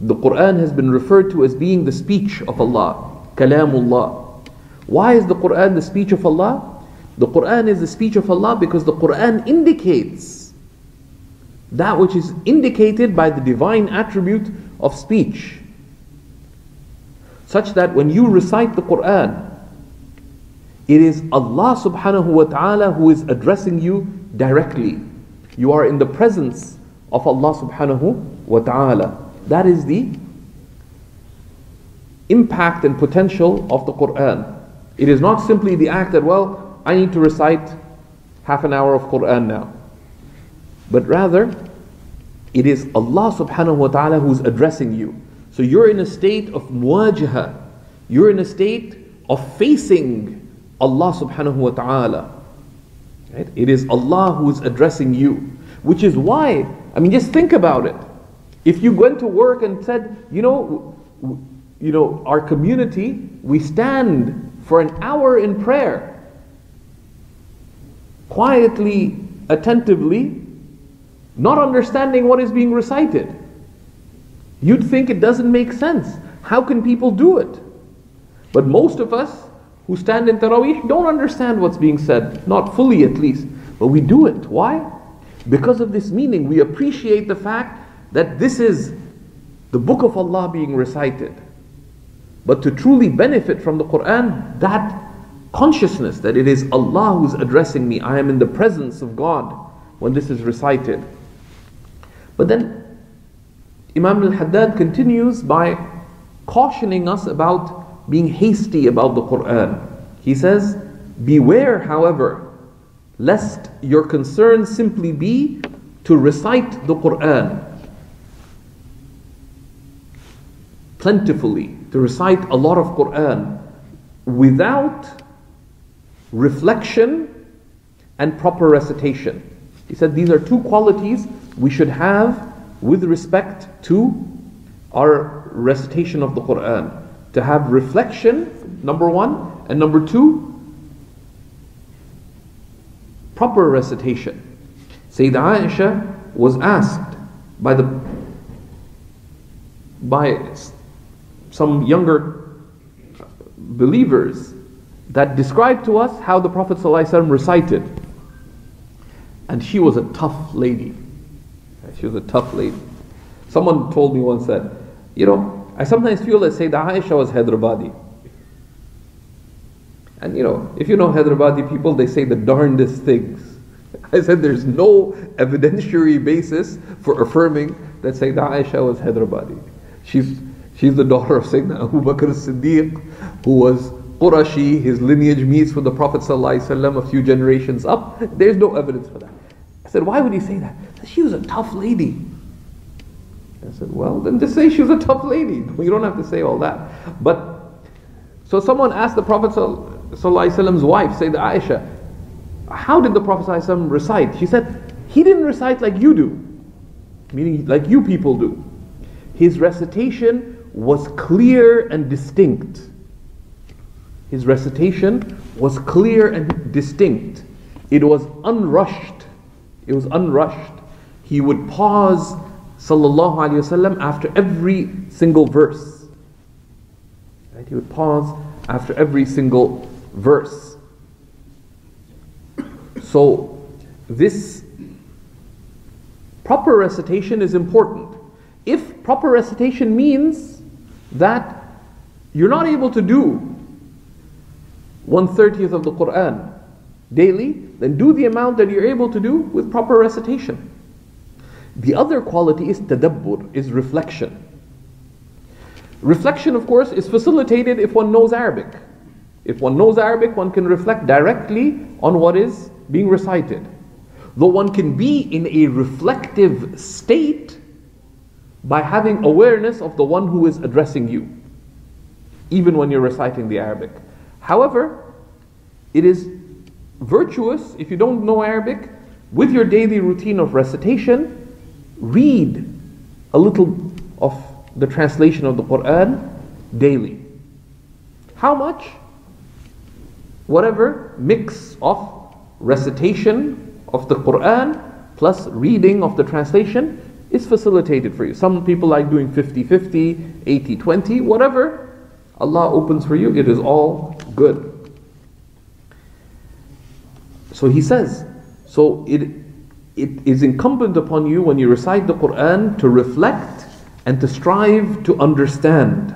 the 0.00 0.14
Quran 0.14 0.58
has 0.58 0.72
been 0.72 0.90
referred 0.90 1.30
to 1.30 1.44
as 1.44 1.54
being 1.54 1.84
the 1.84 1.92
speech 1.92 2.42
of 2.42 2.60
Allah, 2.60 3.22
Kalamullah. 3.36 4.48
Why 4.86 5.14
is 5.14 5.26
the 5.26 5.34
Quran 5.34 5.74
the 5.74 5.82
speech 5.82 6.12
of 6.12 6.24
Allah? 6.24 6.84
The 7.18 7.26
Quran 7.26 7.68
is 7.68 7.80
the 7.80 7.86
speech 7.86 8.16
of 8.16 8.30
Allah 8.30 8.56
because 8.56 8.84
the 8.84 8.92
Quran 8.92 9.46
indicates 9.46 10.52
that 11.72 11.98
which 11.98 12.14
is 12.14 12.32
indicated 12.44 13.16
by 13.16 13.30
the 13.30 13.40
divine 13.40 13.88
attribute 13.88 14.50
of 14.80 14.94
speech. 14.94 15.58
Such 17.46 17.74
that 17.74 17.94
when 17.94 18.10
you 18.10 18.26
recite 18.26 18.76
the 18.76 18.82
Quran, 18.82 19.55
it 20.88 21.00
is 21.00 21.22
Allah 21.32 21.76
subhanahu 21.76 22.26
wa 22.26 22.44
ta'ala 22.44 22.92
who 22.92 23.10
is 23.10 23.22
addressing 23.22 23.80
you 23.80 24.06
directly. 24.36 25.00
You 25.56 25.72
are 25.72 25.86
in 25.86 25.98
the 25.98 26.06
presence 26.06 26.78
of 27.10 27.26
Allah 27.26 27.54
subhanahu 27.54 28.46
wa 28.46 28.60
ta'ala. 28.60 29.32
That 29.46 29.66
is 29.66 29.84
the 29.84 30.08
impact 32.28 32.84
and 32.84 32.98
potential 32.98 33.66
of 33.72 33.86
the 33.86 33.92
Quran. 33.92 34.52
It 34.96 35.08
is 35.08 35.20
not 35.20 35.38
simply 35.38 35.76
the 35.76 35.88
act 35.88 36.12
that, 36.12 36.22
well, 36.22 36.80
I 36.84 36.94
need 36.94 37.12
to 37.12 37.20
recite 37.20 37.68
half 38.44 38.64
an 38.64 38.72
hour 38.72 38.94
of 38.94 39.02
Quran 39.02 39.46
now. 39.46 39.72
But 40.90 41.06
rather, 41.06 41.54
it 42.54 42.64
is 42.64 42.88
Allah 42.94 43.34
subhanahu 43.34 43.76
wa 43.76 43.88
ta'ala 43.88 44.20
who's 44.20 44.40
addressing 44.40 44.94
you. 44.94 45.20
So 45.50 45.62
you're 45.62 45.90
in 45.90 45.98
a 45.98 46.06
state 46.06 46.54
of 46.54 46.62
muwajaha. 46.68 47.60
You're 48.08 48.30
in 48.30 48.38
a 48.38 48.44
state 48.44 48.96
of 49.28 49.56
facing 49.56 50.45
Allah 50.80 51.12
subhanahu 51.12 51.54
wa 51.54 51.70
ta'ala. 51.70 52.42
Right? 53.32 53.48
It 53.56 53.68
is 53.68 53.88
Allah 53.88 54.32
who's 54.32 54.60
addressing 54.60 55.14
you. 55.14 55.52
Which 55.82 56.02
is 56.02 56.16
why, 56.16 56.66
I 56.94 57.00
mean, 57.00 57.12
just 57.12 57.32
think 57.32 57.52
about 57.52 57.86
it. 57.86 57.96
If 58.64 58.82
you 58.82 58.92
went 58.92 59.20
to 59.20 59.26
work 59.26 59.62
and 59.62 59.84
said, 59.84 60.16
you 60.32 60.42
know, 60.42 60.94
you 61.80 61.92
know, 61.92 62.22
our 62.26 62.40
community, 62.40 63.28
we 63.42 63.60
stand 63.60 64.52
for 64.64 64.80
an 64.80 64.90
hour 65.02 65.38
in 65.38 65.62
prayer, 65.62 66.20
quietly, 68.28 69.16
attentively, 69.48 70.42
not 71.36 71.58
understanding 71.58 72.26
what 72.26 72.40
is 72.40 72.50
being 72.50 72.72
recited. 72.72 73.32
You'd 74.60 74.84
think 74.84 75.10
it 75.10 75.20
doesn't 75.20 75.50
make 75.50 75.72
sense. 75.72 76.16
How 76.42 76.62
can 76.62 76.82
people 76.82 77.10
do 77.10 77.38
it? 77.38 77.60
But 78.52 78.66
most 78.66 78.98
of 78.98 79.12
us 79.12 79.45
who 79.86 79.96
stand 79.96 80.28
in 80.28 80.38
Taraweeh 80.38 80.88
don't 80.88 81.06
understand 81.06 81.60
what's 81.60 81.76
being 81.76 81.98
said, 81.98 82.46
not 82.48 82.74
fully 82.74 83.04
at 83.04 83.14
least, 83.14 83.46
but 83.78 83.88
we 83.88 84.00
do 84.00 84.26
it. 84.26 84.46
Why? 84.46 84.90
Because 85.48 85.80
of 85.80 85.92
this 85.92 86.10
meaning, 86.10 86.48
we 86.48 86.60
appreciate 86.60 87.28
the 87.28 87.36
fact 87.36 87.86
that 88.12 88.38
this 88.38 88.58
is 88.58 88.94
the 89.70 89.78
book 89.78 90.02
of 90.02 90.16
Allah 90.16 90.48
being 90.48 90.74
recited. 90.74 91.34
But 92.44 92.62
to 92.62 92.70
truly 92.70 93.08
benefit 93.08 93.62
from 93.62 93.78
the 93.78 93.84
Quran, 93.84 94.58
that 94.60 95.02
consciousness 95.52 96.20
that 96.20 96.36
it 96.36 96.48
is 96.48 96.68
Allah 96.72 97.18
who's 97.18 97.34
addressing 97.34 97.88
me, 97.88 98.00
I 98.00 98.18
am 98.18 98.28
in 98.28 98.38
the 98.38 98.46
presence 98.46 99.02
of 99.02 99.16
God 99.16 99.52
when 99.98 100.12
this 100.12 100.30
is 100.30 100.42
recited. 100.42 101.02
But 102.36 102.48
then 102.48 102.98
Imam 103.96 104.22
al 104.22 104.30
Haddad 104.30 104.76
continues 104.76 105.42
by 105.42 105.78
cautioning 106.46 107.08
us 107.08 107.26
about 107.26 107.85
being 108.08 108.28
hasty 108.28 108.86
about 108.86 109.14
the 109.14 109.22
Quran. 109.22 109.80
He 110.22 110.34
says, 110.34 110.76
Beware, 111.24 111.78
however, 111.78 112.52
lest 113.18 113.70
your 113.82 114.06
concern 114.06 114.66
simply 114.66 115.12
be 115.12 115.62
to 116.04 116.16
recite 116.16 116.86
the 116.86 116.94
Quran 116.94 117.62
plentifully, 120.98 121.76
to 121.92 122.00
recite 122.00 122.42
a 122.50 122.56
lot 122.56 122.76
of 122.78 122.86
Quran 122.96 123.62
without 124.24 125.22
reflection 126.32 127.46
and 128.18 128.36
proper 128.38 128.68
recitation. 128.68 129.40
He 129.86 129.94
said 129.94 130.16
these 130.16 130.30
are 130.30 130.40
two 130.40 130.58
qualities 130.62 131.28
we 131.56 131.70
should 131.70 131.88
have 131.88 132.52
with 132.80 133.04
respect 133.04 133.68
to 133.84 134.12
our 134.92 135.48
recitation 135.52 136.24
of 136.24 136.34
the 136.34 136.40
Quran. 136.40 137.05
To 137.36 137.44
have 137.44 137.70
reflection, 137.70 138.80
number 138.82 139.10
one, 139.10 139.66
and 139.68 139.78
number 139.78 140.06
two, 140.06 140.58
proper 143.34 143.68
recitation. 143.68 144.56
Sayyidah 145.10 145.68
Aisha 145.68 146.34
was 146.34 146.58
asked 146.60 147.18
by 147.60 147.74
the 147.74 147.82
by 150.00 150.54
some 151.50 151.82
younger 151.82 152.52
believers 153.58 154.54
that 155.10 155.36
described 155.36 155.84
to 155.84 155.98
us 155.98 156.18
how 156.22 156.40
the 156.40 156.48
Prophet 156.48 156.78
ﷺ 156.78 157.28
recited. 157.30 157.82
And 159.50 159.62
she 159.62 159.78
was 159.78 159.98
a 159.98 160.04
tough 160.14 160.54
lady. 160.54 160.94
She 162.00 162.06
was 162.06 162.14
a 162.14 162.22
tough 162.22 162.54
lady. 162.54 162.78
Someone 163.50 163.92
told 163.92 164.14
me 164.14 164.22
once 164.22 164.46
that, 164.46 164.72
you 165.14 165.26
know, 165.26 165.55
I 165.76 165.84
sometimes 165.84 166.24
feel 166.24 166.40
that 166.40 166.52
Sayyidah 166.54 166.92
Aisha 166.92 167.16
was 167.16 167.30
Hyderabadi. 167.30 167.94
And 170.20 170.36
you 170.36 170.42
know, 170.42 170.74
if 170.78 170.88
you 170.88 170.96
know 170.96 171.08
Hyderabadi 171.08 171.68
people, 171.68 171.94
they 171.94 172.06
say 172.06 172.24
the 172.24 172.36
darndest 172.36 173.02
things. 173.02 173.58
I 174.12 174.20
said 174.20 174.40
there's 174.40 174.64
no 174.64 175.12
evidentiary 175.36 176.22
basis 176.22 176.78
for 177.02 177.20
affirming 177.22 177.68
that 178.02 178.14
Sayyidah 178.14 178.64
Aisha 178.64 178.86
was 178.86 178.98
Hyderabadi. 178.98 179.60
She's, 180.04 180.38
she's 180.76 180.94
the 180.94 181.04
daughter 181.04 181.36
of 181.36 181.44
Sayyidina 181.44 181.84
Abu 181.84 182.00
Bakr 182.00 182.30
as-Siddiq, 182.30 183.44
who 183.44 183.56
was 183.58 183.90
Qurashi, 184.18 184.80
his 184.80 185.02
lineage 185.02 185.40
meets 185.40 185.74
with 185.74 185.84
the 185.84 185.90
Prophet 185.90 186.22
ﷺ 186.22 186.96
a 186.96 187.06
few 187.10 187.22
generations 187.22 187.84
up. 187.84 188.16
There's 188.38 188.56
no 188.56 188.76
evidence 188.76 189.08
for 189.08 189.18
that. 189.18 189.30
I 189.84 189.88
said, 189.90 190.04
why 190.04 190.20
would 190.22 190.32
he 190.32 190.40
say 190.40 190.58
that? 190.58 190.74
She 191.04 191.22
was 191.22 191.34
a 191.34 191.42
tough 191.42 191.74
lady. 191.74 192.16
I 193.66 193.72
said, 193.72 193.92
well, 193.92 194.20
then 194.20 194.38
just 194.38 194.54
say 194.54 194.70
she 194.70 194.82
was 194.82 194.90
a 194.90 194.98
tough 194.98 195.24
lady. 195.24 195.64
You 195.78 195.90
don't 195.90 196.04
have 196.04 196.16
to 196.16 196.24
say 196.24 196.42
all 196.42 196.58
that. 196.60 197.22
But, 197.22 197.60
so 198.44 198.60
someone 198.60 198.92
asked 198.92 199.16
the 199.16 199.22
Prophet 199.22 199.50
ﷺ's 199.50 200.84
wife, 200.84 201.16
say 201.18 201.28
Aisha, 201.30 201.86
how 202.70 203.00
did 203.00 203.14
the 203.14 203.20
Prophet 203.20 203.46
ﷺ 203.46 203.90
recite? 203.90 204.36
She 204.38 204.46
said, 204.46 204.94
he 205.08 205.22
didn't 205.22 205.44
recite 205.44 205.80
like 205.80 205.96
you 205.96 206.14
do, 206.14 206.28
meaning 207.32 207.66
like 207.66 207.88
you 207.88 208.02
people 208.02 208.36
do. 208.36 208.62
His 209.34 209.58
recitation 209.58 210.56
was 210.72 211.08
clear 211.08 211.88
and 211.88 212.08
distinct. 212.08 212.82
His 214.30 214.46
recitation 214.46 215.40
was 215.56 215.78
clear 215.80 216.32
and 216.32 216.72
distinct. 216.72 217.44
It 217.90 218.02
was 218.02 218.26
unrushed. 218.44 219.26
It 219.86 219.94
was 219.94 220.06
unrushed. 220.06 220.72
He 221.22 221.40
would 221.40 221.68
pause, 221.68 222.34
sallallahu 222.78 223.36
alaihi 223.36 223.60
wasallam, 223.62 224.00
after 224.00 224.32
every 224.36 224.90
single 225.08 225.46
verse. 225.46 226.04
Right? 227.54 227.66
He 227.68 227.74
would 227.74 227.90
pause 227.90 228.36
after 228.68 228.92
every 228.94 229.24
single 229.24 229.88
verse. 230.12 230.76
So, 233.02 233.64
this 234.08 234.64
proper 236.44 236.76
recitation 236.76 237.42
is 237.42 237.54
important. 237.54 238.16
If 238.66 239.02
proper 239.02 239.30
recitation 239.30 239.96
means 239.96 240.62
that 241.12 241.64
you're 242.34 242.48
not 242.48 242.66
able 242.66 242.90
to 242.90 243.00
do 243.00 243.54
one 245.06 245.28
thirtieth 245.34 245.72
of 245.72 245.84
the 245.84 245.92
Quran 245.92 246.52
daily, 247.14 247.52
then 247.78 247.96
do 247.96 248.12
the 248.12 248.26
amount 248.26 248.56
that 248.56 248.70
you're 248.70 248.84
able 248.86 249.10
to 249.12 249.20
do 249.20 249.36
with 249.36 249.70
proper 249.70 249.98
recitation. 249.98 250.70
The 251.76 251.94
other 251.94 252.20
quality 252.20 252.70
is 252.70 252.80
tadabbur, 252.80 253.54
is 253.54 253.70
reflection. 253.70 254.42
Reflection, 256.02 256.56
of 256.56 256.66
course, 256.66 256.92
is 256.92 257.08
facilitated 257.08 257.78
if 257.78 257.92
one 257.92 258.10
knows 258.10 258.32
Arabic. 258.32 258.66
If 259.44 259.60
one 259.60 259.76
knows 259.76 259.98
Arabic, 259.98 260.36
one 260.36 260.50
can 260.50 260.66
reflect 260.66 261.06
directly 261.06 261.86
on 262.02 262.18
what 262.18 262.36
is 262.36 262.70
being 262.90 263.08
recited. 263.08 263.66
Though 264.36 264.46
one 264.46 264.72
can 264.72 264.96
be 264.96 265.20
in 265.34 265.46
a 265.46 265.66
reflective 265.68 266.78
state 266.78 267.58
by 268.64 268.82
having 268.82 269.24
awareness 269.24 269.80
of 269.80 269.96
the 269.96 270.04
one 270.04 270.26
who 270.26 270.46
is 270.46 270.58
addressing 270.58 271.08
you, 271.08 271.28
even 272.50 272.76
when 272.76 272.90
you're 272.90 273.00
reciting 273.00 273.48
the 273.48 273.58
Arabic. 273.58 273.90
However, 274.40 275.14
it 275.94 276.04
is 276.04 276.28
virtuous 277.00 277.74
if 277.78 277.90
you 277.90 277.96
don't 277.96 278.24
know 278.24 278.42
Arabic, 278.42 278.90
with 279.32 279.50
your 279.50 279.64
daily 279.64 280.00
routine 280.00 280.40
of 280.40 280.54
recitation, 280.54 281.45
read 281.98 282.64
a 283.32 283.38
little 283.38 283.92
of 284.18 284.34
the 284.76 284.86
translation 284.86 285.46
of 285.46 285.56
the 285.56 285.62
Quran 285.62 286.32
daily. 286.78 287.20
How 288.36 288.54
much? 288.54 288.88
Whatever 290.46 291.14
mix 291.18 291.76
of 291.82 292.34
recitation 292.60 293.82
of 293.88 294.08
the 294.08 294.16
Quran 294.16 294.82
plus 295.16 295.46
reading 295.48 296.02
of 296.02 296.16
the 296.16 296.24
translation 296.24 297.00
is 297.30 297.46
facilitated 297.46 298.14
for 298.14 298.24
you. 298.24 298.34
Some 298.34 298.64
people 298.64 298.88
like 298.88 299.10
doing 299.10 299.32
50 299.32 299.64
50, 299.64 300.32
80 300.46 300.76
20, 300.76 301.20
whatever 301.22 301.86
Allah 302.38 302.70
opens 302.70 303.04
for 303.04 303.16
you, 303.16 303.34
it 303.34 303.48
is 303.48 303.58
all 303.58 304.20
good. 304.34 304.72
So 307.52 307.70
he 307.70 307.80
says, 307.80 308.26
so 308.66 309.04
it, 309.08 309.30
it 309.96 310.26
is 310.26 310.42
incumbent 310.42 310.96
upon 310.96 311.26
you 311.26 311.42
when 311.42 311.58
you 311.58 311.68
recite 311.68 312.06
the 312.06 312.14
Quran 312.14 312.78
to 312.78 312.88
reflect 312.88 313.66
and 314.04 314.20
to 314.20 314.28
strive 314.28 315.02
to 315.04 315.18
understand 315.18 316.14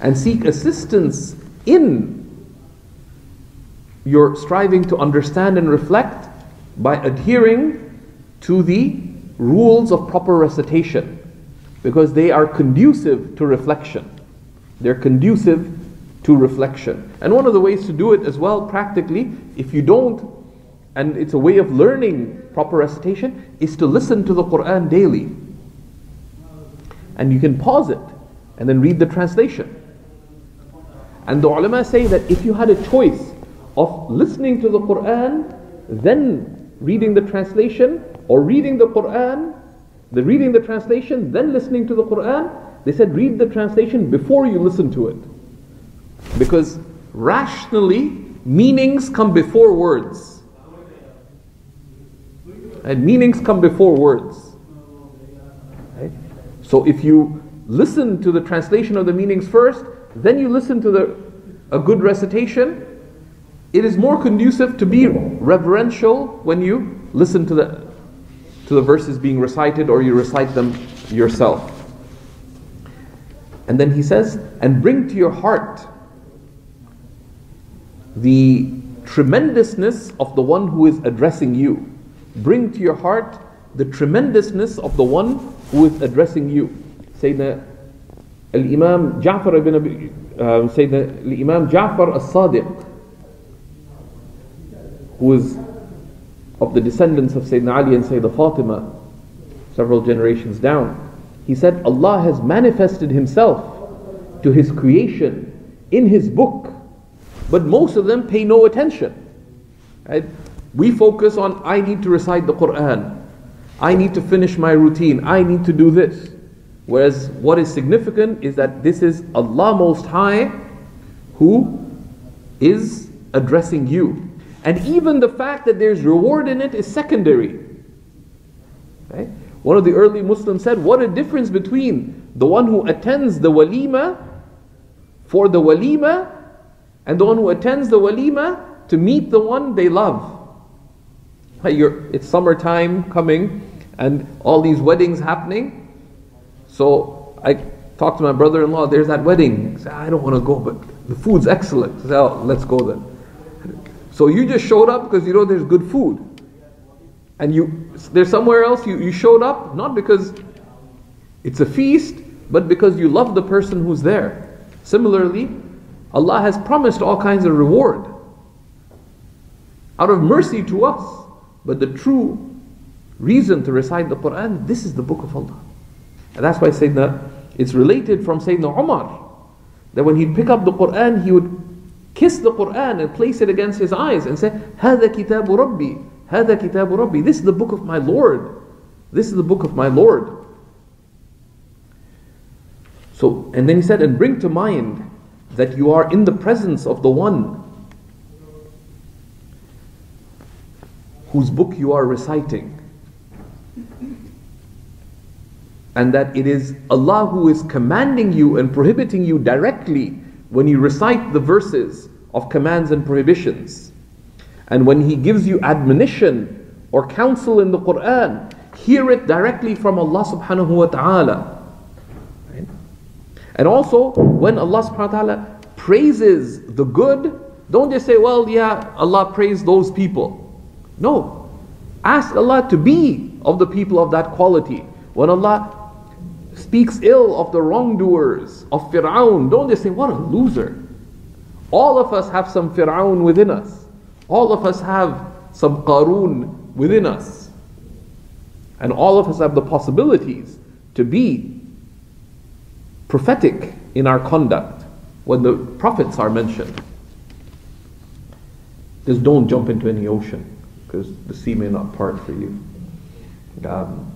and 0.00 0.18
seek 0.18 0.44
assistance 0.44 1.36
in 1.64 2.26
your 4.04 4.36
striving 4.36 4.84
to 4.84 4.96
understand 4.98 5.58
and 5.58 5.70
reflect 5.70 6.28
by 6.78 6.96
adhering 6.96 7.82
to 8.40 8.62
the 8.62 9.00
rules 9.38 9.92
of 9.92 10.08
proper 10.08 10.36
recitation 10.36 11.18
because 11.82 12.12
they 12.12 12.30
are 12.30 12.46
conducive 12.46 13.36
to 13.36 13.46
reflection. 13.46 14.10
They're 14.80 14.94
conducive 14.94 15.78
to 16.24 16.36
reflection. 16.36 17.12
And 17.20 17.32
one 17.32 17.46
of 17.46 17.52
the 17.52 17.60
ways 17.60 17.86
to 17.86 17.92
do 17.92 18.12
it 18.12 18.26
as 18.26 18.38
well, 18.38 18.66
practically, 18.66 19.32
if 19.56 19.72
you 19.72 19.82
don't 19.82 20.35
and 20.96 21.16
it's 21.18 21.34
a 21.34 21.38
way 21.38 21.58
of 21.58 21.70
learning 21.70 22.42
proper 22.54 22.78
recitation, 22.78 23.54
is 23.60 23.76
to 23.76 23.86
listen 23.86 24.24
to 24.24 24.32
the 24.32 24.42
Quran 24.42 24.88
daily. 24.88 25.28
And 27.16 27.32
you 27.32 27.38
can 27.38 27.58
pause 27.58 27.90
it 27.90 27.98
and 28.56 28.66
then 28.68 28.80
read 28.80 28.98
the 28.98 29.06
translation. 29.06 29.82
And 31.26 31.42
the 31.42 31.48
ulama 31.48 31.84
say 31.84 32.06
that 32.06 32.28
if 32.30 32.44
you 32.44 32.54
had 32.54 32.70
a 32.70 32.88
choice 32.88 33.32
of 33.76 34.10
listening 34.10 34.60
to 34.62 34.70
the 34.70 34.80
Quran, 34.80 35.54
then 35.88 36.72
reading 36.80 37.12
the 37.12 37.20
translation, 37.20 38.02
or 38.28 38.40
reading 38.40 38.78
the 38.78 38.88
Quran, 38.88 39.54
the 40.12 40.22
reading 40.22 40.50
the 40.50 40.60
translation, 40.60 41.30
then 41.30 41.52
listening 41.52 41.86
to 41.88 41.94
the 41.94 42.04
Quran, 42.04 42.50
they 42.86 42.92
said 42.92 43.14
read 43.14 43.38
the 43.38 43.46
translation 43.46 44.10
before 44.10 44.46
you 44.46 44.58
listen 44.58 44.90
to 44.92 45.08
it. 45.08 46.38
Because 46.38 46.78
rationally, 47.12 48.24
meanings 48.46 49.10
come 49.10 49.34
before 49.34 49.74
words. 49.74 50.35
And 52.86 53.04
meanings 53.04 53.40
come 53.40 53.60
before 53.60 53.94
words. 53.94 54.54
Right? 55.96 56.12
So 56.62 56.86
if 56.86 57.02
you 57.02 57.42
listen 57.66 58.22
to 58.22 58.30
the 58.30 58.40
translation 58.40 58.96
of 58.96 59.06
the 59.06 59.12
meanings 59.12 59.48
first, 59.48 59.84
then 60.14 60.38
you 60.38 60.48
listen 60.48 60.80
to 60.82 60.90
the, 60.90 61.16
a 61.72 61.80
good 61.80 62.00
recitation, 62.00 62.86
it 63.72 63.84
is 63.84 63.96
more 63.98 64.22
conducive 64.22 64.78
to 64.78 64.86
be 64.86 65.08
reverential 65.08 66.28
when 66.44 66.62
you 66.62 67.08
listen 67.12 67.44
to 67.46 67.54
the, 67.54 67.86
to 68.68 68.74
the 68.74 68.82
verses 68.82 69.18
being 69.18 69.40
recited 69.40 69.90
or 69.90 70.00
you 70.00 70.14
recite 70.14 70.54
them 70.54 70.72
yourself. 71.08 71.72
And 73.68 73.80
then 73.80 73.92
he 73.92 74.02
says, 74.02 74.36
and 74.60 74.80
bring 74.80 75.08
to 75.08 75.14
your 75.14 75.32
heart 75.32 75.84
the 78.14 78.70
tremendousness 79.04 80.12
of 80.20 80.36
the 80.36 80.42
one 80.42 80.68
who 80.68 80.86
is 80.86 80.98
addressing 81.00 81.54
you. 81.54 81.95
Bring 82.36 82.72
to 82.72 82.78
your 82.78 82.94
heart 82.94 83.38
the 83.74 83.84
tremendousness 83.84 84.78
of 84.78 84.96
the 84.96 85.04
one 85.04 85.38
who 85.70 85.86
is 85.86 86.02
addressing 86.02 86.48
you. 86.48 86.68
Sayyidina 87.20 87.64
Al-Imam 88.54 89.22
Ja'far 89.22 89.58
ibn 89.58 89.74
Abi, 89.74 90.10
uh, 90.38 90.68
Sayyidina 90.68 91.24
Al-Imam 91.26 91.68
Ja'far 91.68 92.16
as-Sadiq, 92.16 92.84
who 95.18 95.32
is 95.32 95.56
of 96.60 96.72
the 96.74 96.80
descendants 96.80 97.34
of 97.34 97.44
Sayyidina 97.44 97.74
Ali 97.74 97.94
and 97.96 98.04
Sayyidina 98.04 98.34
Fatima, 98.36 98.92
several 99.74 100.00
generations 100.00 100.58
down. 100.58 101.02
He 101.46 101.54
said, 101.54 101.82
Allah 101.84 102.22
has 102.22 102.40
manifested 102.40 103.10
Himself 103.10 104.42
to 104.42 104.52
His 104.52 104.70
creation 104.72 105.52
in 105.90 106.06
His 106.06 106.28
book, 106.28 106.72
but 107.50 107.64
most 107.64 107.96
of 107.96 108.06
them 108.06 108.26
pay 108.26 108.44
no 108.44 108.64
attention. 108.64 109.14
Right? 110.06 110.24
We 110.74 110.90
focus 110.90 111.36
on, 111.36 111.60
I 111.64 111.80
need 111.80 112.02
to 112.02 112.10
recite 112.10 112.46
the 112.46 112.54
Quran, 112.54 113.22
I 113.80 113.94
need 113.94 114.14
to 114.14 114.22
finish 114.22 114.56
my 114.58 114.72
routine, 114.72 115.24
I 115.24 115.42
need 115.42 115.64
to 115.64 115.72
do 115.72 115.90
this. 115.90 116.30
Whereas 116.86 117.28
what 117.30 117.58
is 117.58 117.72
significant 117.72 118.44
is 118.44 118.54
that 118.56 118.82
this 118.82 119.02
is 119.02 119.24
Allah 119.34 119.74
Most 119.74 120.06
High 120.06 120.52
who 121.34 121.84
is 122.60 123.10
addressing 123.34 123.86
you. 123.86 124.30
And 124.64 124.78
even 124.86 125.20
the 125.20 125.28
fact 125.28 125.66
that 125.66 125.78
there's 125.78 126.02
reward 126.02 126.48
in 126.48 126.60
it 126.60 126.74
is 126.74 126.86
secondary. 126.86 127.58
Right? 129.10 129.28
One 129.62 129.76
of 129.76 129.84
the 129.84 129.92
early 129.92 130.22
Muslims 130.22 130.62
said, 130.62 130.78
What 130.78 131.02
a 131.02 131.08
difference 131.08 131.50
between 131.50 132.30
the 132.36 132.46
one 132.46 132.66
who 132.66 132.86
attends 132.86 133.40
the 133.40 133.50
walima 133.50 134.16
for 135.26 135.48
the 135.48 135.60
walima 135.60 136.32
and 137.06 137.18
the 137.18 137.24
one 137.24 137.36
who 137.36 137.50
attends 137.50 137.88
the 137.88 137.98
walima 137.98 138.88
to 138.88 138.96
meet 138.96 139.30
the 139.30 139.40
one 139.40 139.74
they 139.74 139.88
love. 139.88 140.35
It's 141.68 142.28
summertime 142.28 143.10
coming 143.10 143.62
and 143.98 144.26
all 144.40 144.60
these 144.60 144.78
weddings 144.78 145.18
happening. 145.18 145.82
So 146.68 147.38
I 147.42 147.54
talked 147.98 148.18
to 148.18 148.24
my 148.24 148.32
brother 148.32 148.64
in 148.64 148.70
law, 148.70 148.86
there's 148.86 149.08
that 149.08 149.22
wedding. 149.24 149.72
He 149.72 149.82
said, 149.82 149.92
I 149.92 150.10
don't 150.10 150.22
want 150.22 150.36
to 150.36 150.40
go, 150.40 150.58
but 150.58 150.76
the 151.08 151.14
food's 151.14 151.46
excellent. 151.46 151.98
I 152.00 152.02
said, 152.02 152.12
oh, 152.12 152.42
let's 152.44 152.64
go 152.64 152.78
then. 152.78 153.04
So 154.12 154.28
you 154.28 154.46
just 154.46 154.66
showed 154.66 154.88
up 154.88 155.10
because 155.10 155.26
you 155.26 155.34
know 155.34 155.44
there's 155.44 155.64
good 155.64 155.90
food. 155.90 156.22
And 157.38 157.54
you 157.54 157.90
there's 158.12 158.30
somewhere 158.30 158.64
else 158.64 158.86
you, 158.86 158.98
you 158.98 159.12
showed 159.12 159.42
up, 159.42 159.74
not 159.74 159.94
because 159.94 160.32
it's 161.44 161.60
a 161.60 161.66
feast, 161.66 162.16
but 162.50 162.66
because 162.68 162.98
you 162.98 163.08
love 163.08 163.34
the 163.34 163.42
person 163.42 163.84
who's 163.84 164.00
there. 164.00 164.58
Similarly, 164.84 165.50
Allah 166.14 166.40
has 166.40 166.56
promised 166.58 167.02
all 167.02 167.20
kinds 167.20 167.44
of 167.44 167.52
reward 167.52 168.06
out 169.98 170.10
of 170.10 170.20
mercy 170.20 170.62
to 170.62 170.84
us. 170.84 171.25
But 171.65 171.79
the 171.79 171.87
true 171.87 172.49
reason 173.19 173.63
to 173.63 173.71
recite 173.71 174.09
the 174.09 174.15
Quran, 174.15 174.65
this 174.65 174.83
is 174.85 174.95
the 174.95 175.03
book 175.03 175.23
of 175.23 175.35
Allah. 175.35 175.59
And 176.35 176.43
that's 176.43 176.59
why 176.59 176.69
Sayyidina, 176.69 177.29
it's 177.57 177.73
related 177.73 178.25
from 178.25 178.39
Sayyidina 178.39 178.79
Umar, 178.79 179.29
that 179.93 180.03
when 180.03 180.15
he'd 180.15 180.35
pick 180.35 180.49
up 180.49 180.65
the 180.65 180.71
Quran, 180.71 181.23
he 181.23 181.31
would 181.31 181.57
kiss 182.13 182.39
the 182.39 182.51
Quran 182.51 183.01
and 183.01 183.13
place 183.13 183.41
it 183.41 183.49
against 183.49 183.79
his 183.79 183.93
eyes 183.93 184.25
and 184.25 184.37
say, 184.37 184.49
هذا 184.79 185.13
كتاب 185.13 185.47
ربي, 185.47 186.03
هذا 186.29 186.55
كتاب 186.55 186.89
ربي. 186.89 187.23
This 187.23 187.37
is 187.37 187.43
the 187.43 187.53
book 187.53 187.71
of 187.71 187.85
my 187.85 187.97
Lord. 187.97 188.61
This 189.11 189.27
is 189.27 189.35
the 189.35 189.43
book 189.43 189.63
of 189.63 189.75
my 189.75 189.87
Lord. 189.87 190.37
So, 193.13 193.51
and 193.53 193.69
then 193.69 193.75
he 193.75 193.81
said, 193.81 194.01
and 194.01 194.17
bring 194.17 194.39
to 194.39 194.49
mind 194.49 195.07
that 195.55 195.77
you 195.77 195.91
are 195.91 196.11
in 196.11 196.25
the 196.25 196.31
presence 196.31 196.87
of 196.87 197.03
the 197.03 197.09
one 197.09 197.61
whose 201.32 201.50
book 201.50 201.74
you 201.76 201.92
are 201.92 202.06
reciting. 202.06 202.72
And 205.94 206.12
that 206.12 206.36
it 206.36 206.46
is 206.46 206.76
Allah 206.90 207.26
who 207.26 207.48
is 207.48 207.62
commanding 207.64 208.32
you 208.32 208.58
and 208.58 208.72
prohibiting 208.72 209.24
you 209.24 209.38
directly 209.38 210.10
when 210.50 210.68
you 210.68 210.78
recite 210.78 211.32
the 211.32 211.40
verses 211.40 212.08
of 212.34 212.48
commands 212.48 212.90
and 212.90 213.04
prohibitions. 213.04 213.92
And 214.68 214.86
when 214.86 215.00
He 215.00 215.16
gives 215.16 215.46
you 215.46 215.60
admonition 215.60 216.74
or 216.92 217.06
counsel 217.06 217.60
in 217.60 217.70
the 217.70 217.78
Quran, 217.78 218.52
hear 218.76 219.10
it 219.10 219.26
directly 219.26 219.74
from 219.74 219.98
Allah 219.98 220.24
subhanahu 220.24 220.68
wa 220.68 220.86
ta'ala. 220.86 221.62
And 223.56 223.66
also, 223.66 224.12
when 224.12 224.58
Allah 224.58 224.82
subhanahu 224.82 224.98
wa 224.98 225.06
ta'ala 225.06 225.60
praises 225.76 226.60
the 226.74 226.84
good, 226.84 227.40
don't 227.70 227.90
just 227.90 228.04
say, 228.04 228.18
well, 228.18 228.48
yeah, 228.48 228.92
Allah 228.96 229.32
praised 229.32 229.64
those 229.64 229.90
people. 229.90 230.45
No. 230.98 231.50
Ask 232.04 232.36
Allah 232.36 232.66
to 232.70 232.76
be 232.76 233.32
of 233.44 233.58
the 233.58 233.66
people 233.66 233.98
of 233.98 234.10
that 234.12 234.32
quality. 234.32 234.78
When 235.14 235.30
Allah 235.30 235.92
speaks 236.54 237.00
ill 237.02 237.38
of 237.38 237.52
the 237.52 237.60
wrongdoers, 237.60 238.64
of 238.72 238.90
Fir'aun, 238.90 239.50
don't 239.50 239.68
just 239.68 239.82
say, 239.82 239.90
what 239.90 240.10
a 240.10 240.14
loser. 240.14 240.82
All 241.70 241.98
of 241.98 242.12
us 242.12 242.30
have 242.30 242.50
some 242.50 242.74
Fir'aun 242.74 243.22
within 243.22 243.50
us. 243.50 243.84
All 244.28 244.52
of 244.52 244.64
us 244.64 244.80
have 244.80 245.32
some 245.52 245.82
Qarun 245.82 246.74
within 246.74 247.06
us. 247.06 247.50
And 248.80 248.92
all 248.92 249.18
of 249.18 249.28
us 249.28 249.38
have 249.38 249.54
the 249.54 249.62
possibilities 249.62 250.58
to 250.94 251.04
be 251.04 251.60
prophetic 253.08 253.72
in 253.94 254.06
our 254.06 254.18
conduct 254.18 254.84
when 255.24 255.42
the 255.42 255.56
prophets 255.78 256.18
are 256.18 256.30
mentioned. 256.30 256.80
Just 259.06 259.22
don't 259.22 259.48
jump 259.48 259.68
into 259.68 259.88
any 259.88 260.06
ocean 260.06 260.55
because 260.96 261.16
the 261.26 261.34
sea 261.34 261.54
may 261.54 261.68
not 261.68 261.94
part 261.94 262.18
for 262.24 262.32
you. 262.32 262.58
Um, 263.64 264.12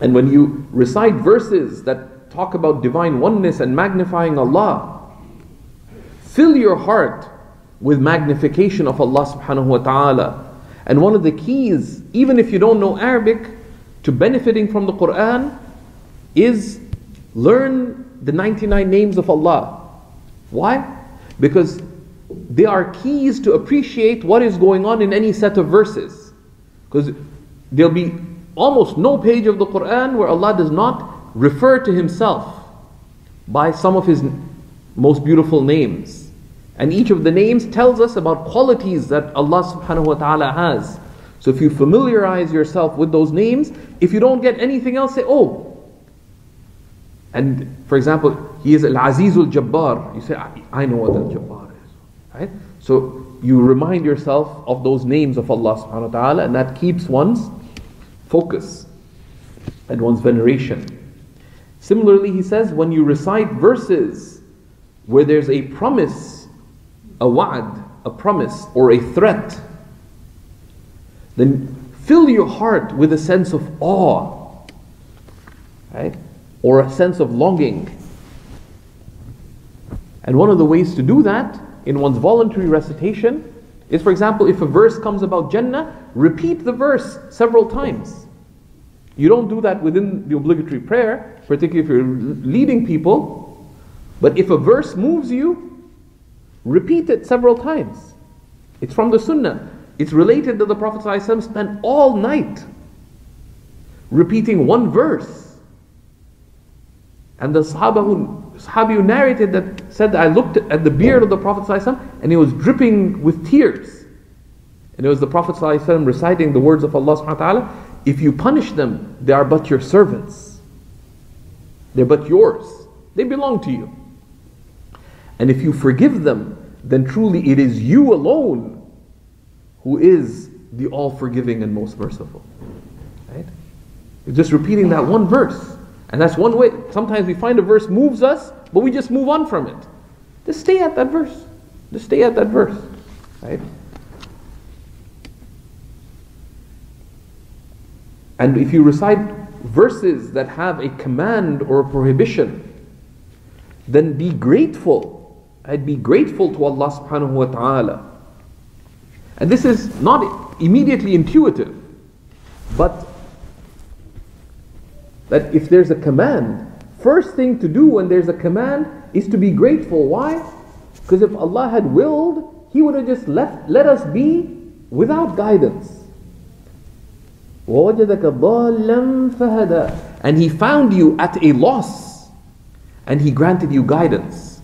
and 0.00 0.14
when 0.14 0.32
you 0.32 0.66
recite 0.70 1.14
verses 1.14 1.84
that 1.84 2.30
talk 2.30 2.54
about 2.54 2.82
divine 2.82 3.20
oneness 3.20 3.60
and 3.60 3.74
magnifying 3.74 4.38
Allah, 4.38 5.12
fill 6.22 6.56
your 6.56 6.76
heart 6.76 7.28
with 7.80 8.00
magnification 8.00 8.88
of 8.88 9.00
Allah 9.00 9.26
subhanahu 9.26 9.66
wa 9.66 9.78
ta'ala. 9.78 10.52
And 10.86 11.00
one 11.00 11.14
of 11.14 11.22
the 11.22 11.32
keys, 11.32 12.02
even 12.12 12.38
if 12.38 12.50
you 12.50 12.58
don't 12.58 12.80
know 12.80 12.98
Arabic, 12.98 13.48
to 14.02 14.12
benefiting 14.12 14.70
from 14.70 14.86
the 14.86 14.92
Quran 14.92 15.56
is 16.34 16.80
learn 17.34 18.18
the 18.22 18.32
99 18.32 18.90
names 18.90 19.16
of 19.18 19.30
Allah. 19.30 19.88
Why? 20.50 20.98
Because 21.38 21.80
they 22.50 22.64
are 22.64 22.90
keys 23.02 23.40
to 23.40 23.52
appreciate 23.52 24.24
what 24.24 24.42
is 24.42 24.56
going 24.56 24.84
on 24.86 25.02
in 25.02 25.12
any 25.12 25.32
set 25.32 25.58
of 25.58 25.68
verses. 25.68 26.32
Because 26.86 27.10
there'll 27.72 27.92
be 27.92 28.14
almost 28.54 28.96
no 28.96 29.18
page 29.18 29.46
of 29.46 29.58
the 29.58 29.66
Quran 29.66 30.16
where 30.16 30.28
Allah 30.28 30.56
does 30.56 30.70
not 30.70 31.10
refer 31.34 31.78
to 31.80 31.92
Himself 31.92 32.62
by 33.48 33.70
some 33.70 33.96
of 33.96 34.06
His 34.06 34.22
most 34.96 35.24
beautiful 35.24 35.62
names. 35.62 36.30
And 36.76 36.92
each 36.92 37.10
of 37.10 37.24
the 37.24 37.30
names 37.30 37.66
tells 37.66 38.00
us 38.00 38.16
about 38.16 38.46
qualities 38.46 39.08
that 39.08 39.34
Allah 39.34 39.62
subhanahu 39.62 40.06
wa 40.06 40.14
ta'ala 40.14 40.52
has. 40.52 40.98
So 41.40 41.50
if 41.50 41.60
you 41.60 41.70
familiarize 41.70 42.52
yourself 42.52 42.96
with 42.96 43.12
those 43.12 43.30
names, 43.30 43.72
if 44.00 44.12
you 44.12 44.20
don't 44.20 44.40
get 44.40 44.58
anything 44.60 44.96
else, 44.96 45.14
say, 45.14 45.22
oh. 45.24 45.70
And 47.32 47.76
for 47.86 47.96
example, 47.96 48.58
He 48.62 48.74
is 48.74 48.84
Al 48.84 48.94
Azizul 48.94 49.50
Jabbar. 49.52 50.14
You 50.14 50.20
say, 50.20 50.36
I 50.72 50.86
know 50.86 50.96
what 50.96 51.10
Al 51.16 51.28
Jabbar. 51.30 51.63
Right? 52.34 52.50
So 52.80 53.24
you 53.42 53.62
remind 53.62 54.04
yourself 54.04 54.64
of 54.66 54.82
those 54.82 55.04
names 55.04 55.36
of 55.36 55.50
Allah 55.50 55.76
subhanahu 55.76 56.12
wa 56.12 56.20
ta'ala, 56.20 56.44
and 56.44 56.54
that 56.54 56.78
keeps 56.78 57.08
one's 57.08 57.48
focus 58.28 58.86
and 59.88 60.00
one's 60.00 60.20
veneration. 60.20 60.84
Similarly, 61.78 62.32
he 62.32 62.42
says, 62.42 62.72
when 62.72 62.90
you 62.90 63.04
recite 63.04 63.52
verses 63.52 64.40
where 65.06 65.24
there's 65.24 65.48
a 65.48 65.62
promise, 65.62 66.48
a 67.20 67.28
wa'd, 67.28 67.84
a 68.04 68.10
promise, 68.10 68.66
or 68.74 68.90
a 68.92 68.98
threat, 68.98 69.60
then 71.36 71.74
fill 72.02 72.28
your 72.28 72.46
heart 72.46 72.94
with 72.94 73.12
a 73.12 73.18
sense 73.18 73.52
of 73.52 73.82
awe, 73.82 74.66
right? 75.92 76.14
Or 76.62 76.80
a 76.80 76.90
sense 76.90 77.20
of 77.20 77.32
longing. 77.32 77.96
And 80.24 80.36
one 80.38 80.50
of 80.50 80.58
the 80.58 80.64
ways 80.64 80.94
to 80.96 81.02
do 81.02 81.22
that 81.22 81.60
in 81.86 82.00
one's 82.00 82.18
voluntary 82.18 82.66
recitation 82.66 83.52
is, 83.90 84.02
for 84.02 84.10
example, 84.10 84.46
if 84.46 84.60
a 84.60 84.66
verse 84.66 84.98
comes 84.98 85.22
about 85.22 85.52
Jannah, 85.52 85.94
repeat 86.14 86.64
the 86.64 86.72
verse 86.72 87.18
several 87.30 87.68
times. 87.68 88.26
You 89.16 89.28
don't 89.28 89.48
do 89.48 89.60
that 89.60 89.82
within 89.82 90.28
the 90.28 90.36
obligatory 90.36 90.80
prayer, 90.80 91.40
particularly 91.46 91.80
if 91.80 91.88
you're 91.88 92.02
leading 92.02 92.86
people. 92.86 93.64
But 94.20 94.36
if 94.38 94.50
a 94.50 94.56
verse 94.56 94.96
moves 94.96 95.30
you, 95.30 95.90
repeat 96.64 97.10
it 97.10 97.26
several 97.26 97.56
times. 97.56 98.14
It's 98.80 98.94
from 98.94 99.10
the 99.10 99.18
Sunnah. 99.18 99.70
It's 99.98 100.12
related 100.12 100.58
that 100.58 100.66
the 100.66 100.74
Prophet 100.74 101.02
ﷺ 101.02 101.42
spent 101.42 101.80
all 101.82 102.16
night 102.16 102.64
repeating 104.10 104.66
one 104.66 104.90
verse. 104.90 105.56
And 107.38 107.54
the 107.54 107.60
Sahaba 107.60 108.04
who, 108.04 108.43
Sahabi 108.56 109.04
narrated 109.04 109.52
that 109.52 109.92
said, 109.92 110.14
I 110.14 110.28
looked 110.28 110.56
at 110.56 110.84
the 110.84 110.90
beard 110.90 111.22
of 111.22 111.30
the 111.30 111.36
Prophet 111.36 111.64
ﷺ 111.64 112.22
and 112.22 112.30
he 112.30 112.36
was 112.36 112.52
dripping 112.52 113.22
with 113.22 113.48
tears. 113.48 114.04
And 114.96 115.04
it 115.04 115.08
was 115.08 115.20
the 115.20 115.26
Prophet 115.26 115.56
ﷺ 115.56 116.06
reciting 116.06 116.52
the 116.52 116.60
words 116.60 116.84
of 116.84 116.94
Allah 116.94 117.16
subhanahu 117.16 117.26
wa 117.26 117.52
ta'ala, 117.52 117.86
if 118.06 118.20
you 118.20 118.32
punish 118.32 118.72
them, 118.72 119.16
they 119.20 119.32
are 119.32 119.44
but 119.44 119.68
your 119.70 119.80
servants. 119.80 120.60
They're 121.94 122.04
but 122.04 122.28
yours. 122.28 122.86
They 123.14 123.24
belong 123.24 123.62
to 123.64 123.70
you. 123.70 123.94
And 125.38 125.50
if 125.50 125.62
you 125.62 125.72
forgive 125.72 126.22
them, 126.22 126.76
then 126.84 127.04
truly 127.04 127.50
it 127.50 127.58
is 127.58 127.80
you 127.82 128.12
alone 128.12 128.90
who 129.82 129.98
is 129.98 130.50
the 130.72 130.86
all 130.86 131.10
forgiving 131.10 131.62
and 131.62 131.74
most 131.74 131.98
merciful. 131.98 132.44
Right? 133.32 133.46
Just 134.32 134.52
repeating 134.52 134.88
that 134.90 135.04
one 135.04 135.26
verse. 135.26 135.76
And 136.14 136.22
that's 136.22 136.36
one 136.36 136.56
way. 136.56 136.70
Sometimes 136.92 137.26
we 137.26 137.34
find 137.34 137.58
a 137.58 137.62
verse 137.62 137.88
moves 137.88 138.22
us, 138.22 138.52
but 138.72 138.84
we 138.84 138.92
just 138.92 139.10
move 139.10 139.28
on 139.28 139.48
from 139.48 139.66
it. 139.66 139.88
Just 140.46 140.60
stay 140.60 140.78
at 140.78 140.94
that 140.94 141.08
verse. 141.08 141.44
Just 141.92 142.04
stay 142.04 142.22
at 142.22 142.36
that 142.36 142.46
verse. 142.46 142.80
Right? 143.42 143.58
And 148.38 148.56
if 148.56 148.72
you 148.72 148.84
recite 148.84 149.18
verses 149.64 150.30
that 150.30 150.48
have 150.50 150.78
a 150.78 150.88
command 150.90 151.62
or 151.62 151.80
a 151.80 151.88
prohibition, 151.88 152.62
then 153.88 154.12
be 154.16 154.30
grateful. 154.30 155.44
I'd 155.64 155.84
be 155.84 155.96
grateful 155.96 156.54
to 156.54 156.64
Allah 156.64 156.92
subhanahu 156.92 157.30
wa 157.30 157.46
ta'ala. 157.46 158.20
And 159.38 159.50
this 159.50 159.64
is 159.64 159.92
not 160.00 160.62
immediately 160.62 161.16
intuitive, 161.16 161.74
but 162.76 163.04
that 165.28 165.54
if 165.54 165.68
there's 165.68 165.90
a 165.90 165.94
command, 165.94 166.70
first 167.00 167.34
thing 167.34 167.58
to 167.60 167.68
do 167.68 167.86
when 167.86 168.08
there's 168.08 168.28
a 168.28 168.34
command 168.34 168.86
is 169.12 169.28
to 169.28 169.38
be 169.38 169.50
grateful. 169.50 170.06
Why? 170.08 170.44
Because 171.02 171.22
if 171.22 171.34
Allah 171.36 171.68
had 171.68 171.86
willed, 171.86 172.68
He 172.72 172.82
would 172.82 172.94
have 172.94 173.06
just 173.06 173.28
left, 173.28 173.68
let 173.68 173.86
us 173.86 174.04
be 174.12 174.50
without 174.90 175.36
guidance. 175.36 176.04
And 180.22 180.38
He 180.38 180.48
found 180.48 180.92
you 180.92 181.16
at 181.18 181.42
a 181.42 181.52
loss 181.52 182.28
and 183.06 183.20
He 183.20 183.30
granted 183.30 183.72
you 183.72 183.82
guidance. 183.82 184.60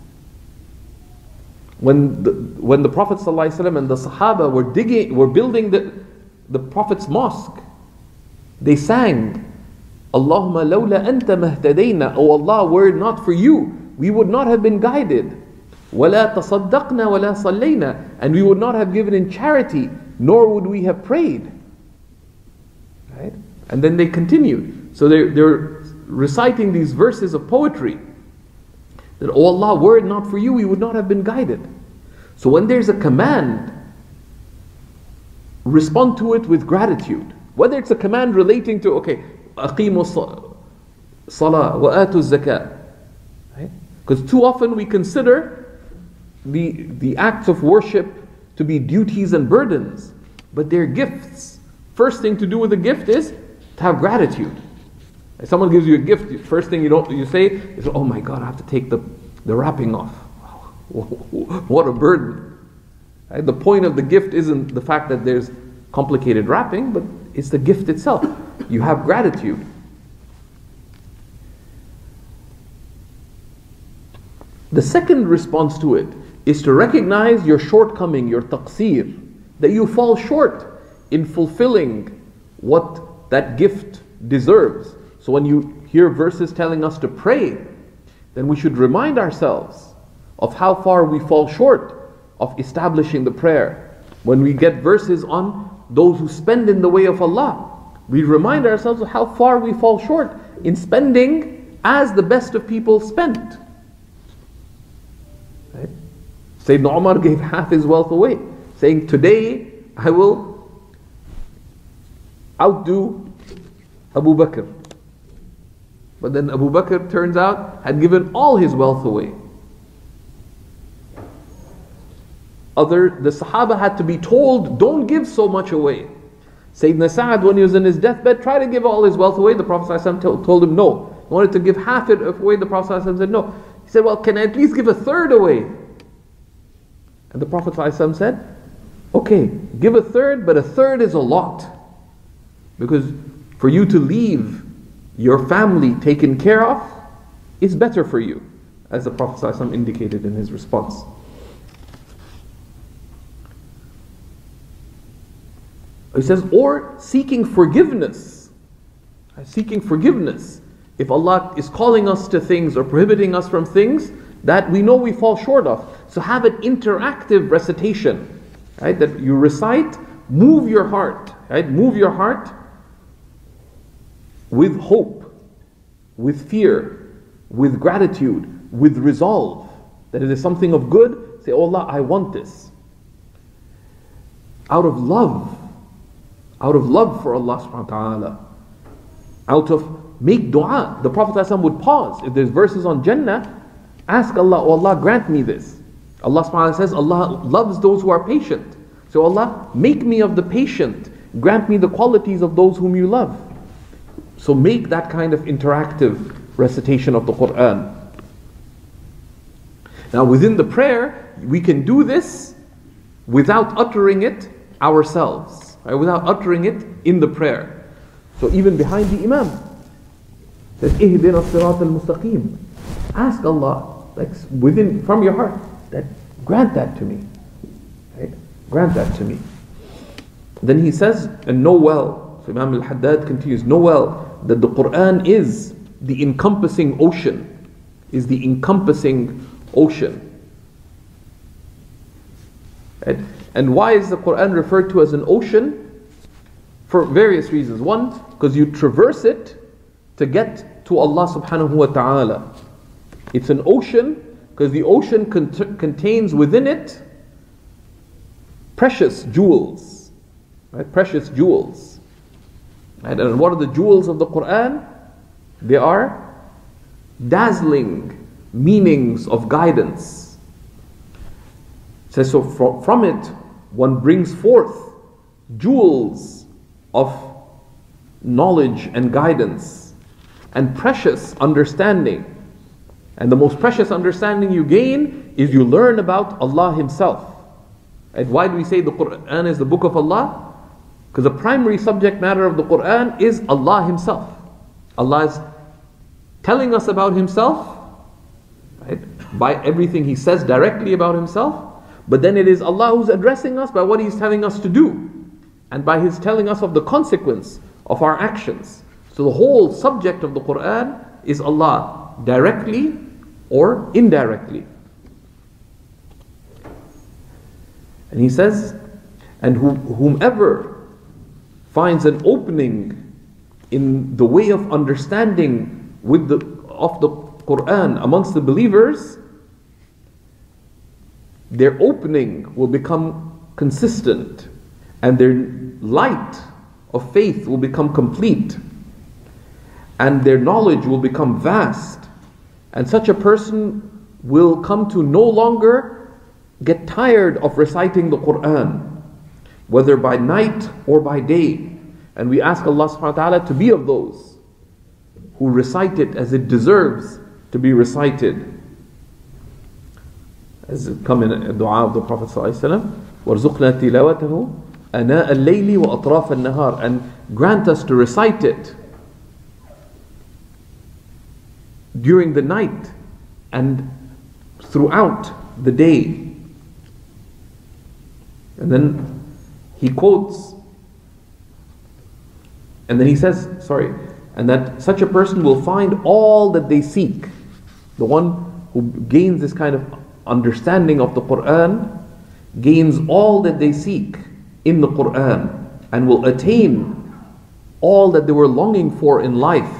When 1.79 2.23
the, 2.23 2.31
when 2.61 2.83
the 2.83 2.89
Prophet 2.89 3.17
ﷺ 3.17 3.75
and 3.77 3.89
the 3.89 3.95
Sahaba 3.95 4.51
were 4.51 4.63
digging, 4.63 5.15
were 5.15 5.27
building 5.27 5.71
the, 5.71 5.91
the 6.49 6.59
Prophet's 6.59 7.07
mosque, 7.07 7.59
they 8.61 8.75
sang 8.75 9.50
Allahumma 10.14 10.64
lawla 10.64 11.04
anta 11.04 11.36
mahtadayna, 11.36 12.16
O 12.16 12.30
Allah, 12.30 12.66
were 12.66 12.88
it 12.88 12.96
not 12.96 13.24
for 13.24 13.32
you, 13.32 13.92
we 13.98 14.10
would 14.10 14.28
not 14.28 14.46
have 14.46 14.62
been 14.62 14.80
guided. 14.80 15.42
وَلَا 15.92 16.34
تَصَدَّقْنَا 16.34 17.06
وَلَا 17.06 17.36
صَلَّيْنَا 17.42 18.18
And 18.20 18.34
we 18.34 18.42
would 18.42 18.58
not 18.58 18.74
have 18.74 18.92
given 18.92 19.14
in 19.14 19.30
charity, 19.30 19.88
nor 20.18 20.48
would 20.54 20.66
we 20.66 20.82
have 20.82 21.04
prayed. 21.04 21.50
Right? 23.16 23.32
And 23.68 23.82
then 23.82 23.96
they 23.96 24.06
continued. 24.06 24.96
So 24.96 25.08
they're, 25.08 25.30
they're 25.30 25.82
reciting 26.06 26.72
these 26.72 26.92
verses 26.92 27.34
of 27.34 27.48
poetry. 27.48 27.98
That, 29.18 29.30
oh 29.30 29.46
Allah, 29.46 29.74
were 29.74 29.98
it 29.98 30.04
not 30.04 30.28
for 30.30 30.38
you, 30.38 30.52
we 30.52 30.64
would 30.64 30.80
not 30.80 30.94
have 30.94 31.08
been 31.08 31.22
guided. 31.22 31.66
So 32.36 32.50
when 32.50 32.66
there's 32.66 32.88
a 32.88 32.94
command, 32.94 33.72
respond 35.64 36.18
to 36.18 36.34
it 36.34 36.46
with 36.46 36.66
gratitude. 36.66 37.32
Whether 37.54 37.78
it's 37.78 37.90
a 37.90 37.96
command 37.96 38.34
relating 38.34 38.80
to, 38.82 38.94
okay, 38.96 39.24
salah 41.27 41.77
wa 41.77 41.91
atu 41.91 42.21
zakat. 42.21 42.77
Because 44.01 44.29
too 44.29 44.43
often 44.43 44.75
we 44.75 44.85
consider 44.85 45.79
the, 46.45 46.83
the 46.99 47.15
acts 47.17 47.47
of 47.47 47.63
worship 47.63 48.07
to 48.57 48.63
be 48.63 48.79
duties 48.79 49.33
and 49.33 49.47
burdens, 49.47 50.13
but 50.53 50.69
they're 50.69 50.85
gifts. 50.85 51.59
First 51.95 52.21
thing 52.21 52.35
to 52.37 52.47
do 52.47 52.57
with 52.57 52.73
a 52.73 52.77
gift 52.77 53.09
is 53.09 53.33
to 53.77 53.83
have 53.83 53.99
gratitude. 53.99 54.55
If 55.39 55.49
someone 55.49 55.69
gives 55.69 55.87
you 55.87 55.95
a 55.95 55.99
gift, 55.99 56.45
first 56.45 56.69
thing 56.69 56.83
you 56.83 56.89
don't 56.89 57.09
you 57.09 57.25
say 57.25 57.45
is, 57.45 57.87
"Oh 57.87 58.03
my 58.03 58.19
God, 58.19 58.41
I 58.41 58.45
have 58.45 58.57
to 58.57 58.63
take 58.63 58.89
the, 58.89 58.99
the 59.45 59.55
wrapping 59.55 59.95
off." 59.95 60.11
what 60.91 61.87
a 61.87 61.91
burden! 61.91 62.57
Right? 63.29 63.45
The 63.45 63.53
point 63.53 63.85
of 63.85 63.95
the 63.95 64.01
gift 64.01 64.33
isn't 64.33 64.73
the 64.75 64.81
fact 64.81 65.09
that 65.09 65.25
there's 65.25 65.49
complicated 65.91 66.47
wrapping, 66.47 66.91
but 66.91 67.03
it's 67.33 67.49
the 67.49 67.57
gift 67.57 67.89
itself. 67.89 68.25
You 68.69 68.81
have 68.81 69.03
gratitude. 69.03 69.65
The 74.71 74.81
second 74.81 75.27
response 75.27 75.77
to 75.79 75.95
it 75.95 76.07
is 76.45 76.61
to 76.63 76.73
recognize 76.73 77.45
your 77.45 77.59
shortcoming, 77.59 78.27
your 78.27 78.41
taqseer, 78.41 79.17
that 79.59 79.71
you 79.71 79.85
fall 79.85 80.15
short 80.15 80.81
in 81.11 81.25
fulfilling 81.25 82.21
what 82.57 83.29
that 83.29 83.57
gift 83.57 84.01
deserves. 84.27 84.95
So 85.19 85.31
when 85.31 85.45
you 85.45 85.83
hear 85.87 86.09
verses 86.09 86.53
telling 86.53 86.83
us 86.83 86.97
to 86.99 87.07
pray, 87.07 87.57
then 88.33 88.47
we 88.47 88.55
should 88.55 88.77
remind 88.77 89.19
ourselves 89.19 89.93
of 90.39 90.55
how 90.55 90.73
far 90.73 91.03
we 91.03 91.19
fall 91.19 91.47
short 91.47 92.13
of 92.39 92.57
establishing 92.59 93.23
the 93.23 93.31
prayer. 93.31 94.01
When 94.23 94.41
we 94.41 94.53
get 94.53 94.75
verses 94.75 95.23
on 95.23 95.80
those 95.91 96.19
who 96.19 96.27
spend 96.27 96.69
in 96.69 96.81
the 96.81 96.89
way 96.89 97.05
of 97.05 97.21
Allah, 97.21 97.69
we 98.07 98.23
remind 98.23 98.65
ourselves 98.65 99.01
of 99.01 99.09
how 99.09 99.25
far 99.25 99.59
we 99.59 99.73
fall 99.73 99.99
short 99.99 100.35
in 100.63 100.75
spending 100.75 101.79
as 101.83 102.13
the 102.13 102.23
best 102.23 102.55
of 102.55 102.67
people 102.67 102.99
spent. 102.99 103.57
Right? 105.73 105.89
Sayyidina 106.63 106.97
Umar 106.97 107.19
gave 107.27 107.39
half 107.39 107.69
his 107.69 107.85
wealth 107.85 108.11
away, 108.11 108.39
saying, 108.77 109.07
Today 109.07 109.71
I 109.97 110.09
will 110.09 110.69
outdo 112.59 113.31
Abu 114.15 114.35
Bakr. 114.35 114.71
But 116.21 116.33
then 116.33 116.49
Abu 116.49 116.69
Bakr 116.69 117.09
turns 117.09 117.35
out 117.35 117.81
had 117.83 117.99
given 117.99 118.31
all 118.33 118.57
his 118.57 118.75
wealth 118.75 119.05
away. 119.05 119.33
Other 122.76 123.10
the 123.10 123.30
Sahaba 123.30 123.78
had 123.78 123.96
to 123.98 124.04
be 124.04 124.18
told, 124.18 124.78
don't 124.78 125.06
give 125.06 125.26
so 125.26 125.48
much 125.48 125.72
away. 125.72 126.06
Sayyidina 126.74 127.10
Sa'ad, 127.10 127.42
when 127.42 127.56
he 127.56 127.62
was 127.62 127.74
in 127.74 127.84
his 127.84 127.96
deathbed, 127.96 128.42
tried 128.42 128.58
to 128.58 128.66
give 128.66 128.84
all 128.84 129.02
his 129.02 129.16
wealth 129.16 129.38
away. 129.38 129.54
The 129.54 129.64
Prophet 129.64 129.98
ﷺ 129.98 130.44
told 130.44 130.62
him 130.62 130.76
no. 130.76 131.06
He 131.26 131.34
wanted 131.34 131.52
to 131.52 131.58
give 131.58 131.76
half 131.76 132.10
it 132.10 132.20
away. 132.20 132.56
The 132.56 132.66
Prophet 132.66 133.02
ﷺ 133.02 133.18
said 133.18 133.30
no. 133.30 133.54
He 133.84 133.90
said, 133.90 134.04
Well, 134.04 134.18
can 134.18 134.36
I 134.36 134.42
at 134.42 134.56
least 134.56 134.76
give 134.76 134.86
a 134.86 134.94
third 134.94 135.32
away? 135.32 135.58
And 137.30 137.40
the 137.40 137.46
Prophet 137.46 137.72
ﷺ 137.72 138.14
said, 138.14 138.46
Okay, 139.14 139.46
give 139.80 139.94
a 139.94 140.02
third, 140.02 140.44
but 140.44 140.58
a 140.58 140.62
third 140.62 141.00
is 141.00 141.14
a 141.14 141.18
lot. 141.18 141.64
Because 142.78 143.10
for 143.56 143.70
you 143.70 143.86
to 143.86 143.98
leave 143.98 144.62
your 145.16 145.48
family 145.48 145.94
taken 146.02 146.38
care 146.38 146.62
of 146.62 146.82
is 147.62 147.74
better 147.74 148.04
for 148.04 148.20
you, 148.20 148.42
as 148.90 149.04
the 149.04 149.10
Prophet 149.10 149.46
ﷺ 149.46 149.72
indicated 149.72 150.26
in 150.26 150.34
his 150.34 150.52
response. 150.52 151.00
He 156.15 156.21
says, 156.21 156.43
or 156.51 156.95
seeking 156.99 157.45
forgiveness. 157.45 158.49
Uh, 159.37 159.43
seeking 159.43 159.79
forgiveness. 159.79 160.61
If 160.97 161.09
Allah 161.09 161.53
is 161.57 161.69
calling 161.69 162.09
us 162.09 162.27
to 162.29 162.39
things 162.39 162.75
or 162.75 162.83
prohibiting 162.83 163.33
us 163.33 163.47
from 163.47 163.65
things 163.65 164.11
that 164.43 164.69
we 164.69 164.81
know 164.81 164.95
we 164.95 165.11
fall 165.13 165.37
short 165.37 165.67
of. 165.67 165.97
So 166.07 166.19
have 166.19 166.45
an 166.45 166.57
interactive 166.57 167.49
recitation. 167.49 168.39
Right? 168.81 168.97
That 168.97 169.19
you 169.19 169.35
recite, 169.35 169.97
move 170.29 170.69
your 170.69 170.87
heart. 170.87 171.33
Right? 171.49 171.69
Move 171.69 171.95
your 171.95 172.11
heart 172.11 172.49
with 174.49 174.77
hope, 174.79 175.33
with 176.17 176.49
fear, 176.49 177.13
with 177.49 177.79
gratitude, 177.79 178.71
with 178.73 178.97
resolve. 178.97 179.69
That 180.11 180.21
if 180.21 180.27
there's 180.27 180.41
something 180.41 180.73
of 180.73 180.89
good, 180.89 181.41
say, 181.45 181.53
Oh 181.53 181.63
Allah, 181.63 181.85
I 181.89 182.01
want 182.01 182.33
this. 182.33 182.71
Out 184.69 184.85
of 184.85 184.99
love, 184.99 185.57
out 186.61 186.75
of 186.75 186.89
love 186.89 187.21
for 187.23 187.33
Allah 187.35 187.57
subhanahu 187.57 187.89
wa 187.89 188.17
ta'ala, 188.17 188.45
out 189.47 189.71
of 189.71 190.21
make 190.21 190.51
dua. 190.51 190.99
The 191.01 191.09
Prophet 191.09 191.33
ﷺ 191.33 191.61
would 191.61 191.79
pause. 191.81 192.21
If 192.23 192.33
there's 192.33 192.49
verses 192.49 192.85
on 192.85 193.03
Jannah, 193.03 193.61
ask 194.07 194.35
Allah, 194.35 194.61
oh 194.61 194.71
Allah, 194.71 194.95
grant 194.95 195.29
me 195.29 195.41
this. 195.41 195.79
Allah 196.23 196.43
subhanahu 196.43 196.53
wa 196.53 196.61
ta'ala 196.61 196.73
says, 196.75 196.93
Allah 196.93 197.41
loves 197.43 197.79
those 197.79 198.01
who 198.01 198.11
are 198.11 198.23
patient. 198.23 198.77
So 199.09 199.23
Allah, 199.23 199.69
make 199.73 200.03
me 200.03 200.21
of 200.21 200.35
the 200.35 200.43
patient. 200.43 201.09
Grant 201.39 201.69
me 201.69 201.77
the 201.77 201.89
qualities 201.89 202.41
of 202.41 202.55
those 202.55 202.77
whom 202.77 202.95
you 202.95 203.07
love. 203.07 203.35
So 204.37 204.53
make 204.53 204.89
that 204.89 205.09
kind 205.09 205.33
of 205.33 205.41
interactive 205.41 206.35
recitation 206.57 207.15
of 207.15 207.25
the 207.25 207.33
Quran. 207.33 207.95
Now 210.13 210.23
within 210.23 210.57
the 210.57 210.63
prayer, 210.63 211.33
we 211.43 211.61
can 211.61 211.83
do 211.83 212.03
this 212.03 212.53
without 213.27 213.77
uttering 213.79 214.23
it 214.23 214.49
ourselves, 214.81 215.70
right? 215.83 215.95
without 215.95 216.27
uttering 216.27 216.65
it 216.65 216.85
in 217.05 217.19
the 217.19 217.27
prayer. 217.27 217.85
So 218.39 218.51
even 218.51 218.77
behind 218.77 219.09
the 219.09 219.23
Imam, 219.23 219.49
says, 220.79 220.91
Ihdina 220.93 221.43
sirat 221.43 221.81
al-mustaqim. 221.81 222.57
Ask 223.13 223.45
Allah, 223.45 224.03
like 224.15 224.29
within, 224.59 225.05
from 225.05 225.21
your 225.21 225.33
heart, 225.33 225.53
that 225.91 226.05
grant 226.43 226.73
that 226.73 226.97
to 226.97 227.05
me. 227.05 227.23
Right? 228.17 228.31
Grant 228.69 228.95
that 228.95 229.15
to 229.17 229.23
me. 229.23 229.37
Then 230.63 230.83
he 230.83 230.91
says, 230.91 231.25
and 231.45 231.63
know 231.63 231.73
well, 231.73 232.41
so 232.45 232.51
Imam 232.51 232.73
al-Haddad 232.73 233.27
continues, 233.27 233.63
know 233.63 233.77
well 233.77 234.39
that 234.47 234.61
the 234.61 234.69
Quran 234.69 235.27
is 235.27 235.75
the 236.01 236.21
encompassing 236.23 236.97
ocean, 236.99 237.47
is 238.11 238.25
the 238.25 238.43
encompassing 238.43 239.47
ocean. 239.75 240.27
Right? 243.05 243.19
And 243.55 243.73
why 243.73 243.93
is 243.93 244.09
the 244.09 244.17
Quran 244.17 244.53
referred 244.53 244.89
to 244.91 245.01
as 245.01 245.13
an 245.13 245.23
ocean? 245.27 245.87
For 246.87 247.05
various 247.05 247.51
reasons. 247.51 247.81
One, 247.81 248.17
because 248.31 248.55
you 248.55 248.65
traverse 248.65 249.25
it 249.25 249.57
to 250.17 250.25
get 250.25 250.85
to 250.85 250.97
Allah 250.97 251.27
subhanahu 251.27 251.69
wa 251.69 251.85
ta'ala. 251.87 252.53
It's 253.33 253.49
an 253.49 253.61
ocean 253.65 254.37
because 254.49 254.71
the 254.71 254.83
ocean 254.83 255.29
cont- 255.29 255.79
contains 255.79 256.35
within 256.35 256.67
it 256.67 257.01
precious 258.75 259.23
jewels. 259.23 260.11
Right? 260.71 260.91
Precious 260.91 261.29
jewels. 261.29 261.99
And 263.03 263.39
what 263.39 263.51
are 263.51 263.55
the 263.55 263.67
jewels 263.67 264.07
of 264.07 264.19
the 264.19 264.27
Quran? 264.27 264.85
They 265.61 265.75
are 265.75 266.35
dazzling 267.27 268.27
meanings 268.53 269.27
of 269.27 269.47
guidance. 269.47 270.37
It 272.09 272.13
says 272.13 272.31
so 272.31 272.43
from 272.43 273.03
it 273.03 273.31
one 273.71 273.99
brings 273.99 274.33
forth 274.33 274.75
jewels 275.57 276.45
of 276.93 277.13
knowledge 278.21 278.89
and 278.93 279.11
guidance 279.11 279.93
and 280.53 280.75
precious 280.75 281.35
understanding. 281.37 282.25
And 283.17 283.31
the 283.31 283.35
most 283.35 283.59
precious 283.59 283.91
understanding 283.91 284.51
you 284.51 284.63
gain 284.63 285.33
is 285.37 285.53
you 285.53 285.63
learn 285.63 285.99
about 285.99 286.39
Allah 286.39 286.73
Himself. 286.73 287.35
And 288.13 288.29
why 288.29 288.47
do 288.47 288.55
we 288.55 288.63
say 288.63 288.81
the 288.81 288.91
Quran 288.91 289.47
is 289.47 289.57
the 289.57 289.65
book 289.65 289.83
of 289.83 289.95
Allah? 289.95 290.53
Because 291.11 291.23
the 291.23 291.31
primary 291.31 291.77
subject 291.77 292.21
matter 292.21 292.45
of 292.45 292.57
the 292.57 292.63
Quran 292.63 293.19
is 293.21 293.43
Allah 293.47 293.85
Himself. 293.85 294.29
Allah 294.97 295.25
is 295.25 295.39
telling 296.43 296.73
us 296.73 296.87
about 296.87 297.13
Himself 297.13 297.77
right, 298.81 298.99
by 299.37 299.55
everything 299.63 300.03
He 300.03 300.15
says 300.15 300.43
directly 300.43 300.93
about 300.93 301.15
Himself, 301.15 301.70
but 302.11 302.21
then 302.21 302.35
it 302.35 302.45
is 302.45 302.61
Allah 302.61 302.89
who's 302.89 303.07
addressing 303.07 303.57
us 303.57 303.71
by 303.71 303.81
what 303.81 304.01
He's 304.01 304.17
telling 304.17 304.43
us 304.43 304.59
to 304.59 304.67
do 304.67 305.09
and 305.71 305.85
by 305.85 305.97
His 305.97 306.19
telling 306.19 306.49
us 306.49 306.61
of 306.61 306.73
the 306.73 306.81
consequence 306.81 307.61
of 307.85 308.01
our 308.01 308.19
actions. 308.19 308.83
So 309.13 309.23
the 309.23 309.31
whole 309.31 309.71
subject 309.71 310.21
of 310.25 310.33
the 310.33 310.41
Quran 310.41 311.05
is 311.23 311.39
Allah 311.39 312.13
directly 312.25 312.99
or 313.49 313.89
indirectly. 313.93 314.65
And 318.11 318.19
He 318.19 318.27
says, 318.27 318.75
and 319.41 319.55
whomever 319.55 320.83
finds 321.71 322.03
an 322.03 322.21
opening 322.25 322.91
in 323.71 324.17
the 324.17 324.25
way 324.25 324.49
of 324.49 324.73
understanding 324.73 325.97
with 326.03 326.27
the, 326.27 326.45
of 326.67 326.99
the 326.99 327.07
Quran 327.47 328.03
amongst 328.03 328.33
the 328.33 328.41
believers, 328.41 329.17
their 331.51 331.77
opening 331.81 332.53
will 332.55 332.67
become 332.67 333.39
consistent 333.57 334.47
and 335.01 335.17
their 335.17 335.33
light 335.81 336.35
of 336.93 337.11
faith 337.13 337.47
will 337.47 337.57
become 337.57 337.93
complete 337.93 338.57
and 339.99 340.23
their 340.23 340.39
knowledge 340.39 340.85
will 340.85 340.97
become 340.97 341.39
vast. 341.39 341.99
And 342.73 342.89
such 342.89 343.09
a 343.09 343.13
person 343.13 344.07
will 344.23 344.61
come 344.63 344.89
to 344.89 345.03
no 345.03 345.21
longer 345.21 346.17
get 346.63 346.87
tired 346.87 347.37
of 347.37 347.57
reciting 347.57 348.09
the 348.09 348.17
Quran 348.17 348.87
whether 349.71 349.95
by 349.95 350.17
night 350.17 350.69
or 350.85 350.99
by 350.99 351.19
day. 351.21 351.71
And 352.17 352.29
we 352.29 352.41
ask 352.41 352.65
Allah 352.65 352.89
subhanahu 352.89 353.01
wa 353.01 353.11
ta'ala 353.11 353.45
to 353.47 353.53
be 353.53 353.69
of 353.69 353.87
those 353.87 354.37
who 355.39 355.49
recite 355.49 355.97
it 355.97 356.15
as 356.15 356.33
it 356.33 356.49
deserves 356.49 357.19
to 357.51 357.59
be 357.59 357.71
recited 357.71 358.60
as 360.68 360.88
it 360.88 361.04
come 361.04 361.22
in 361.22 361.32
a 361.32 361.52
dua 361.52 361.84
of 361.84 361.94
the 361.94 362.00
Prophet 362.00 362.28
ﷺ, 362.28 362.90
وَارْزُقْنَا 363.24 363.80
تِلَاوَتَهُ 363.80 364.62
أَنَاءَ 364.94 365.30
اللَّيْلِ 365.30 365.76
وَأَطْرَافَ 365.76 366.28
النَّهَارِ 366.28 366.82
And 366.82 367.12
grant 367.34 367.68
us 367.68 367.84
to 367.84 367.94
recite 367.94 368.44
it 368.44 368.74
during 372.00 372.34
the 372.34 372.42
night 372.42 372.90
and 373.52 373.90
throughout 374.62 375.30
the 375.62 375.72
day. 375.72 376.06
And 378.58 378.72
then 378.72 379.22
he 379.78 379.88
quotes, 379.88 380.54
and 382.88 383.00
then 383.00 383.06
he 383.06 383.16
says, 383.16 383.48
sorry, 383.64 383.94
and 384.36 384.48
that 384.48 384.82
such 384.82 385.00
a 385.00 385.06
person 385.06 385.42
will 385.42 385.62
find 385.62 386.00
all 386.04 386.52
that 386.52 386.68
they 386.68 386.82
seek. 386.82 387.28
The 387.98 388.04
one 388.04 388.68
who 388.72 388.82
gains 388.82 389.40
this 389.40 389.52
kind 389.52 389.74
of 389.74 389.99
understanding 390.30 391.00
of 391.00 391.14
the 391.14 391.20
Quran 391.20 392.02
gains 392.60 392.98
all 393.08 393.42
that 393.42 393.58
they 393.58 393.72
seek 393.72 394.16
in 394.64 394.80
the 394.80 394.88
Quran 394.88 395.68
and 395.92 396.08
will 396.08 396.26
attain 396.26 396.92
all 397.80 398.10
that 398.10 398.26
they 398.26 398.32
were 398.32 398.48
longing 398.48 398.90
for 398.98 399.22
in 399.22 399.36
life. 399.36 399.70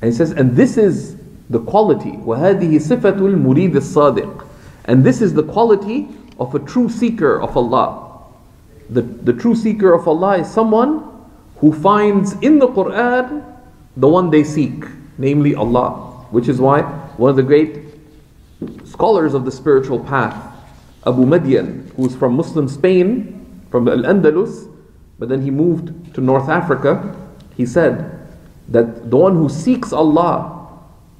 And 0.00 0.12
he 0.12 0.16
says, 0.16 0.32
and 0.32 0.56
this 0.56 0.76
is 0.76 1.16
the 1.50 1.60
quality, 1.60 2.12
وَهَذِهِ 2.12 2.74
صِفَةُ 2.76 3.18
الْمُرِيدِ 3.18 3.72
الصَّادِقِ 3.72 4.46
And 4.86 5.04
this 5.04 5.20
is 5.20 5.34
the 5.34 5.42
quality 5.42 6.08
of 6.38 6.54
a 6.54 6.58
true 6.58 6.88
seeker 6.88 7.40
of 7.40 7.56
Allah. 7.56 8.22
The, 8.90 9.02
the 9.02 9.32
true 9.32 9.54
seeker 9.54 9.92
of 9.92 10.06
Allah 10.06 10.38
is 10.38 10.50
someone 10.50 11.10
who 11.56 11.72
finds 11.72 12.32
in 12.40 12.58
the 12.58 12.68
Quran 12.68 13.44
the 13.96 14.08
one 14.08 14.30
they 14.30 14.44
seek, 14.44 14.84
namely 15.18 15.54
Allah. 15.54 16.26
Which 16.30 16.48
is 16.48 16.60
why 16.60 16.82
one 17.16 17.30
of 17.30 17.36
the 17.36 17.42
great 17.42 17.87
scholars 18.85 19.33
of 19.33 19.45
the 19.45 19.51
spiritual 19.51 19.99
path, 19.99 20.35
Abu 21.05 21.25
Madian, 21.25 21.93
who 21.95 22.03
was 22.03 22.15
from 22.15 22.33
Muslim 22.35 22.67
Spain, 22.67 23.63
from 23.69 23.87
Al 23.87 23.99
Andalus, 24.03 24.67
but 25.17 25.29
then 25.29 25.41
he 25.41 25.51
moved 25.51 26.13
to 26.15 26.21
North 26.21 26.49
Africa, 26.49 27.15
he 27.55 27.65
said 27.65 28.27
that 28.67 29.09
the 29.09 29.17
one 29.17 29.35
who 29.35 29.49
seeks 29.49 29.91
Allah 29.91 30.67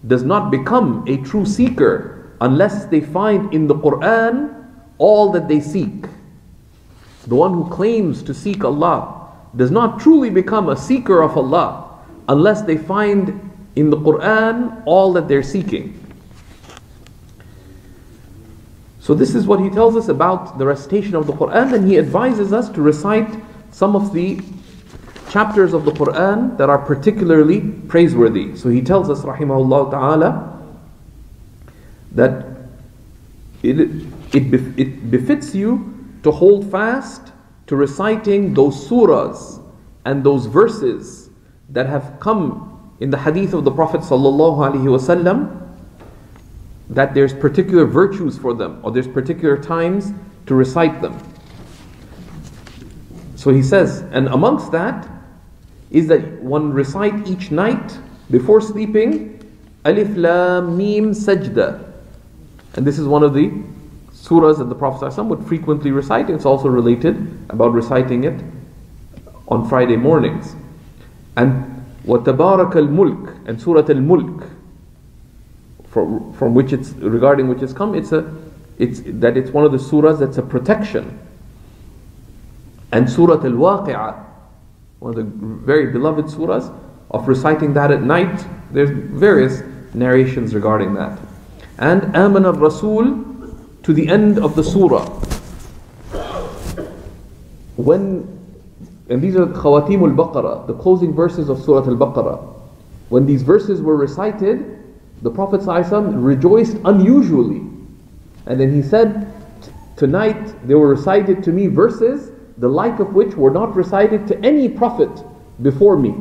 does 0.07 0.23
not 0.23 0.51
become 0.51 1.03
a 1.07 1.17
true 1.17 1.45
seeker 1.45 2.31
unless 2.41 2.85
they 2.85 3.01
find 3.01 3.53
in 3.53 3.67
the 3.67 3.75
Quran 3.75 4.55
all 4.97 5.31
that 5.31 5.47
they 5.47 5.59
seek. 5.59 6.05
The 7.27 7.35
one 7.35 7.53
who 7.53 7.69
claims 7.69 8.23
to 8.23 8.33
seek 8.33 8.63
Allah 8.63 9.27
does 9.55 9.71
not 9.71 9.99
truly 9.99 10.29
become 10.29 10.69
a 10.69 10.77
seeker 10.77 11.21
of 11.21 11.35
Allah 11.37 11.99
unless 12.29 12.61
they 12.61 12.77
find 12.77 13.51
in 13.75 13.89
the 13.89 13.97
Quran 13.97 14.81
all 14.85 15.11
that 15.13 15.27
they're 15.27 15.43
seeking. 15.43 15.98
So, 19.09 19.15
this 19.15 19.33
is 19.33 19.47
what 19.47 19.59
he 19.59 19.71
tells 19.71 19.95
us 19.95 20.07
about 20.07 20.59
the 20.59 20.67
recitation 20.67 21.15
of 21.15 21.25
the 21.25 21.33
Quran, 21.33 21.73
and 21.73 21.89
he 21.89 21.97
advises 21.97 22.53
us 22.53 22.69
to 22.69 22.79
recite 22.79 23.27
some 23.71 23.95
of 23.95 24.13
the 24.13 24.39
chapters 25.31 25.73
of 25.73 25.83
the 25.83 25.91
Quran 25.91 26.55
that 26.59 26.69
are 26.69 26.77
particularly 26.77 27.61
praiseworthy. 27.87 28.55
So, 28.55 28.69
he 28.69 28.83
tells 28.83 29.09
us, 29.09 29.21
rahimahullah 29.21 29.89
ta'ala, 29.89 30.63
that 32.11 32.45
it, 33.63 33.79
it, 33.79 34.79
it 34.79 35.09
befits 35.09 35.55
you 35.55 35.91
to 36.21 36.29
hold 36.29 36.69
fast 36.69 37.31
to 37.65 37.75
reciting 37.75 38.53
those 38.53 38.87
surahs 38.87 39.59
and 40.05 40.23
those 40.23 40.45
verses 40.45 41.31
that 41.69 41.87
have 41.87 42.19
come 42.19 42.93
in 42.99 43.09
the 43.09 43.17
hadith 43.17 43.55
of 43.55 43.63
the 43.63 43.71
Prophet 43.71 44.01
sallallahu 44.01 44.69
alaihi 44.69 44.85
wasallam 44.85 45.68
that 46.90 47.14
there's 47.14 47.32
particular 47.32 47.84
virtues 47.84 48.38
for 48.38 48.54
them 48.54 48.80
or 48.82 48.90
there's 48.90 49.08
particular 49.08 49.56
times 49.56 50.12
to 50.46 50.54
recite 50.54 51.00
them. 51.00 51.18
So 53.36 53.50
he 53.52 53.62
says, 53.62 54.02
and 54.12 54.28
amongst 54.28 54.72
that 54.72 55.08
is 55.90 56.06
that 56.08 56.42
one 56.42 56.72
recite 56.72 57.26
each 57.26 57.50
night 57.50 57.98
before 58.30 58.60
sleeping 58.60 59.40
Alif 59.84 60.16
Lam 60.16 60.76
Mim 60.76 61.12
Sajda. 61.12 61.92
And 62.74 62.86
this 62.86 62.98
is 62.98 63.06
one 63.06 63.22
of 63.22 63.34
the 63.34 63.50
surahs 64.12 64.58
that 64.58 64.68
the 64.68 64.74
Prophet 64.74 65.06
ﷺ 65.06 65.26
would 65.26 65.46
frequently 65.46 65.90
recite. 65.90 66.30
It's 66.30 66.46
also 66.46 66.68
related 66.68 67.16
about 67.50 67.72
reciting 67.72 68.24
it 68.24 68.42
on 69.48 69.68
Friday 69.68 69.96
mornings. 69.96 70.56
And 71.36 71.84
وَتَبَارَكَ 72.06 72.72
الْمُلْكِ 72.72 73.46
and 73.46 73.60
Surah 73.60 73.86
Al-Mulk 73.88 74.44
from, 75.89 76.33
from 76.33 76.53
which 76.53 76.73
it's 76.73 76.89
regarding 76.91 77.47
which 77.47 77.61
it's 77.61 77.73
come 77.73 77.95
it's 77.95 78.11
a 78.11 78.35
it's 78.77 79.01
that 79.05 79.35
it's 79.35 79.51
one 79.51 79.65
of 79.65 79.71
the 79.71 79.77
surahs 79.77 80.19
that's 80.19 80.37
a 80.37 80.41
protection. 80.41 81.19
And 82.91 83.09
Surah 83.09 83.43
Al-Waqi'ah 83.43 84.25
one 84.99 85.11
of 85.11 85.15
the 85.15 85.23
very 85.23 85.91
beloved 85.91 86.25
surahs 86.25 86.73
of 87.11 87.27
reciting 87.27 87.73
that 87.73 87.91
at 87.91 88.03
night 88.03 88.45
there's 88.71 88.89
various 88.89 89.61
narrations 89.93 90.53
regarding 90.53 90.93
that. 90.93 91.17
And 91.77 92.15
Aman 92.15 92.45
al-Rasul 92.45 93.25
to 93.83 93.93
the 93.93 94.07
end 94.07 94.39
of 94.39 94.55
the 94.55 94.63
surah. 94.63 95.05
When 97.77 98.37
and 99.09 99.21
these 99.21 99.35
are 99.35 99.47
Khawatim 99.47 100.01
al-Baqarah 100.01 100.67
the 100.67 100.73
closing 100.73 101.13
verses 101.13 101.49
of 101.49 101.61
Surah 101.63 101.87
al-Baqarah. 101.87 102.55
When 103.07 103.25
these 103.25 103.41
verses 103.41 103.81
were 103.81 103.95
recited 103.95 104.78
the 105.21 105.29
Prophet 105.29 105.61
ﷺ 105.61 106.23
rejoiced 106.23 106.77
unusually. 106.85 107.61
And 108.45 108.59
then 108.59 108.73
he 108.73 108.81
said, 108.81 109.31
Tonight 109.97 110.65
they 110.65 110.75
were 110.75 110.87
recited 110.87 111.43
to 111.43 111.51
me 111.51 111.67
verses 111.67 112.31
the 112.57 112.69
like 112.69 112.99
of 112.99 113.13
which 113.13 113.35
were 113.35 113.51
not 113.51 113.75
recited 113.75 114.27
to 114.27 114.45
any 114.45 114.69
prophet 114.69 115.09
before 115.61 115.97
me. 115.97 116.15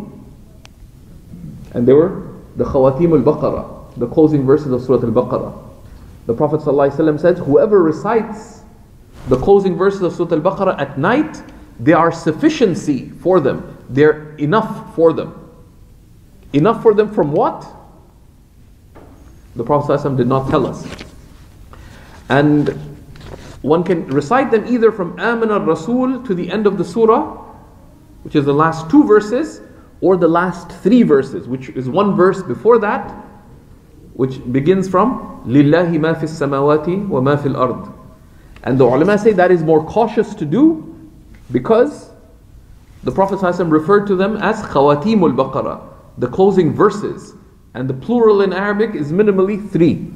And 1.73 1.87
they 1.87 1.93
were 1.93 2.35
the 2.57 2.65
Khawatim 2.65 3.13
al 3.13 3.35
Baqarah, 3.35 3.97
the 3.97 4.09
closing 4.09 4.45
verses 4.45 4.73
of 4.73 4.83
Surah 4.83 5.07
al 5.07 5.13
Baqarah. 5.13 5.65
The 6.27 6.35
Prophet 6.35 6.63
said, 7.21 7.39
Whoever 7.39 7.83
recites 7.83 8.63
the 9.29 9.39
closing 9.39 9.77
verses 9.77 10.03
of 10.03 10.13
Surah 10.13 10.35
al 10.35 10.41
Baqarah 10.41 10.81
at 10.81 10.99
night, 10.99 11.43
they 11.79 11.93
are 11.93 12.11
sufficiency 12.11 13.11
for 13.11 13.39
them. 13.39 13.79
They're 13.89 14.35
enough 14.37 14.95
for 14.97 15.13
them. 15.13 15.35
Enough 16.53 16.83
for 16.83 16.95
them 16.95 17.13
from 17.13 17.31
what? 17.31 17.65
The 19.59 19.65
Prophet 19.65 19.99
ﷺ 19.99 20.17
did 20.17 20.29
not 20.29 20.49
tell 20.49 20.69
us. 20.69 20.87
And 22.29 22.69
one 23.63 23.83
can 23.83 24.07
recite 24.07 24.53
them 24.53 24.65
either 24.69 24.93
from 24.93 25.19
Amin 25.19 25.51
al 25.51 25.63
Rasul 25.63 26.23
to 26.23 26.33
the 26.33 26.49
end 26.49 26.69
of 26.69 26.79
the 26.79 26.85
surah, 26.85 27.37
which 28.23 28.37
is 28.37 28.45
the 28.45 28.55
last 28.55 28.89
two 28.89 29.03
verses, 29.03 29.61
or 30.01 30.17
the 30.17 30.29
last 30.29 30.71
three 30.71 31.03
verses, 31.03 31.49
which 31.49 31.71
is 31.71 31.89
one 31.89 32.15
verse 32.15 32.41
before 32.41 32.79
that, 32.79 33.11
which 34.15 34.41
begins 34.53 34.89
from 34.89 35.43
Lillahi 35.45 35.99
ma 35.99 36.15
fis 36.15 36.39
samawati 36.39 37.09
wa 37.09 37.21
ma 37.21 37.37
fil 37.37 37.57
ard. 37.57 37.93
And 38.63 38.79
the 38.79 38.85
ulama 38.85 39.19
say 39.19 39.33
that 39.33 39.51
is 39.51 39.65
more 39.65 39.85
cautious 39.85 40.37
to 40.37 40.45
do 40.45 41.11
because 41.51 42.11
the 43.03 43.11
Prophet 43.11 43.41
ﷺ 43.41 43.73
referred 43.73 44.07
to 44.07 44.15
them 44.15 44.37
as 44.37 44.63
Khawatimul 44.63 45.35
Baqarah, 45.35 45.83
the 46.19 46.29
closing 46.29 46.73
verses 46.73 47.35
and 47.75 47.89
the 47.89 47.95
plural 47.95 48.43
in 48.43 48.53
Arabic 48.53 48.95
is 48.95 49.13
minimally 49.13 49.71
three. 49.71 50.11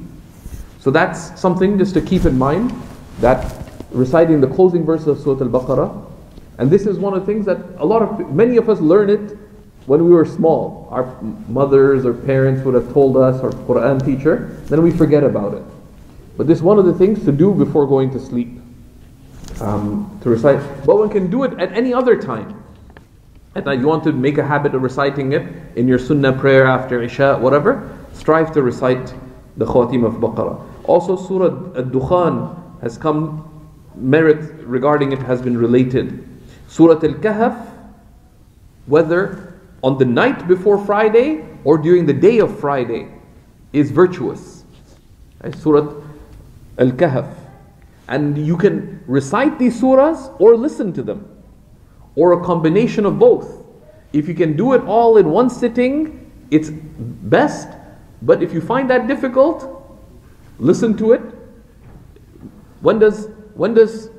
So 0.79 0.91
that's 0.91 1.39
something 1.39 1.77
just 1.77 1.93
to 1.93 2.01
keep 2.01 2.25
in 2.25 2.37
mind 2.37 2.73
that 3.19 3.55
reciting 3.91 4.41
the 4.41 4.47
closing 4.47 4.83
verse 4.83 5.07
of 5.07 5.19
Surah 5.19 5.41
Al-Baqarah, 5.41 6.11
and 6.57 6.69
this 6.69 6.85
is 6.85 6.99
one 6.99 7.13
of 7.13 7.25
the 7.25 7.31
things 7.31 7.45
that 7.45 7.57
a 7.77 7.85
lot 7.85 8.01
of 8.01 8.33
many 8.33 8.57
of 8.57 8.69
us 8.69 8.79
learn 8.79 9.09
it 9.09 9.37
when 9.85 10.05
we 10.05 10.11
were 10.11 10.25
small. 10.25 10.87
Our 10.91 11.21
mothers 11.47 12.05
or 12.05 12.13
parents 12.13 12.63
would 12.65 12.75
have 12.75 12.91
told 12.93 13.17
us, 13.17 13.41
or 13.41 13.51
Quran 13.51 14.03
teacher, 14.03 14.61
then 14.65 14.81
we 14.81 14.91
forget 14.91 15.23
about 15.23 15.53
it. 15.53 15.63
But 16.37 16.47
this 16.47 16.59
is 16.59 16.63
one 16.63 16.79
of 16.79 16.85
the 16.85 16.93
things 16.93 17.23
to 17.25 17.31
do 17.31 17.53
before 17.53 17.85
going 17.87 18.11
to 18.11 18.19
sleep. 18.19 18.59
Um, 19.61 20.19
to 20.23 20.29
recite, 20.29 20.59
but 20.85 20.97
one 20.97 21.09
can 21.09 21.29
do 21.29 21.43
it 21.43 21.59
at 21.59 21.71
any 21.73 21.93
other 21.93 22.19
time. 22.19 22.62
Night, 23.55 23.79
you 23.79 23.87
want 23.87 24.03
to 24.03 24.11
make 24.11 24.39
a 24.39 24.43
habit 24.43 24.73
of 24.73 24.81
reciting 24.81 25.33
it 25.33 25.47
in 25.75 25.87
your 25.87 25.99
sunnah 25.99 26.33
prayer 26.33 26.65
after 26.65 27.03
Isha, 27.03 27.37
whatever, 27.37 27.97
strive 28.11 28.51
to 28.53 28.63
recite 28.63 29.13
the 29.57 29.65
Khawatim 29.65 30.03
of 30.03 30.15
Baqarah. 30.15 30.59
Also, 30.85 31.15
Surah 31.15 31.77
Ad-Dukhan 31.77 32.81
has 32.81 32.97
come, 32.97 33.47
merit 33.95 34.65
regarding 34.65 35.11
it 35.11 35.19
has 35.19 35.39
been 35.39 35.55
related. 35.55 36.27
Surah 36.67 36.95
Al-Kahf, 36.95 37.71
whether 38.87 39.53
on 39.83 39.99
the 39.99 40.05
night 40.05 40.47
before 40.47 40.83
Friday 40.83 41.45
or 41.63 41.77
during 41.77 42.07
the 42.07 42.13
day 42.13 42.39
of 42.39 42.59
Friday, 42.59 43.07
is 43.71 43.91
virtuous. 43.91 44.63
Surah 45.59 45.93
Al-Kahf. 46.79 47.31
And 48.07 48.35
you 48.35 48.57
can 48.57 49.03
recite 49.05 49.59
these 49.59 49.79
surahs 49.79 50.35
or 50.41 50.57
listen 50.57 50.91
to 50.93 51.03
them 51.03 51.32
or 52.15 52.33
a 52.33 52.43
combination 52.43 53.05
of 53.05 53.19
both. 53.19 53.63
If 54.11 54.27
you 54.27 54.33
can 54.33 54.55
do 54.55 54.73
it 54.73 54.83
all 54.83 55.17
in 55.17 55.29
one 55.29 55.49
sitting, 55.49 56.31
it's 56.51 56.69
best. 56.69 57.67
But 58.21 58.43
if 58.43 58.53
you 58.53 58.61
find 58.61 58.89
that 58.89 59.07
difficult, 59.07 59.99
listen 60.59 60.95
to 60.97 61.13
it. 61.13 61.21
When 62.81 62.99
does 62.99 63.29
when 63.55 63.73
does 63.73 64.09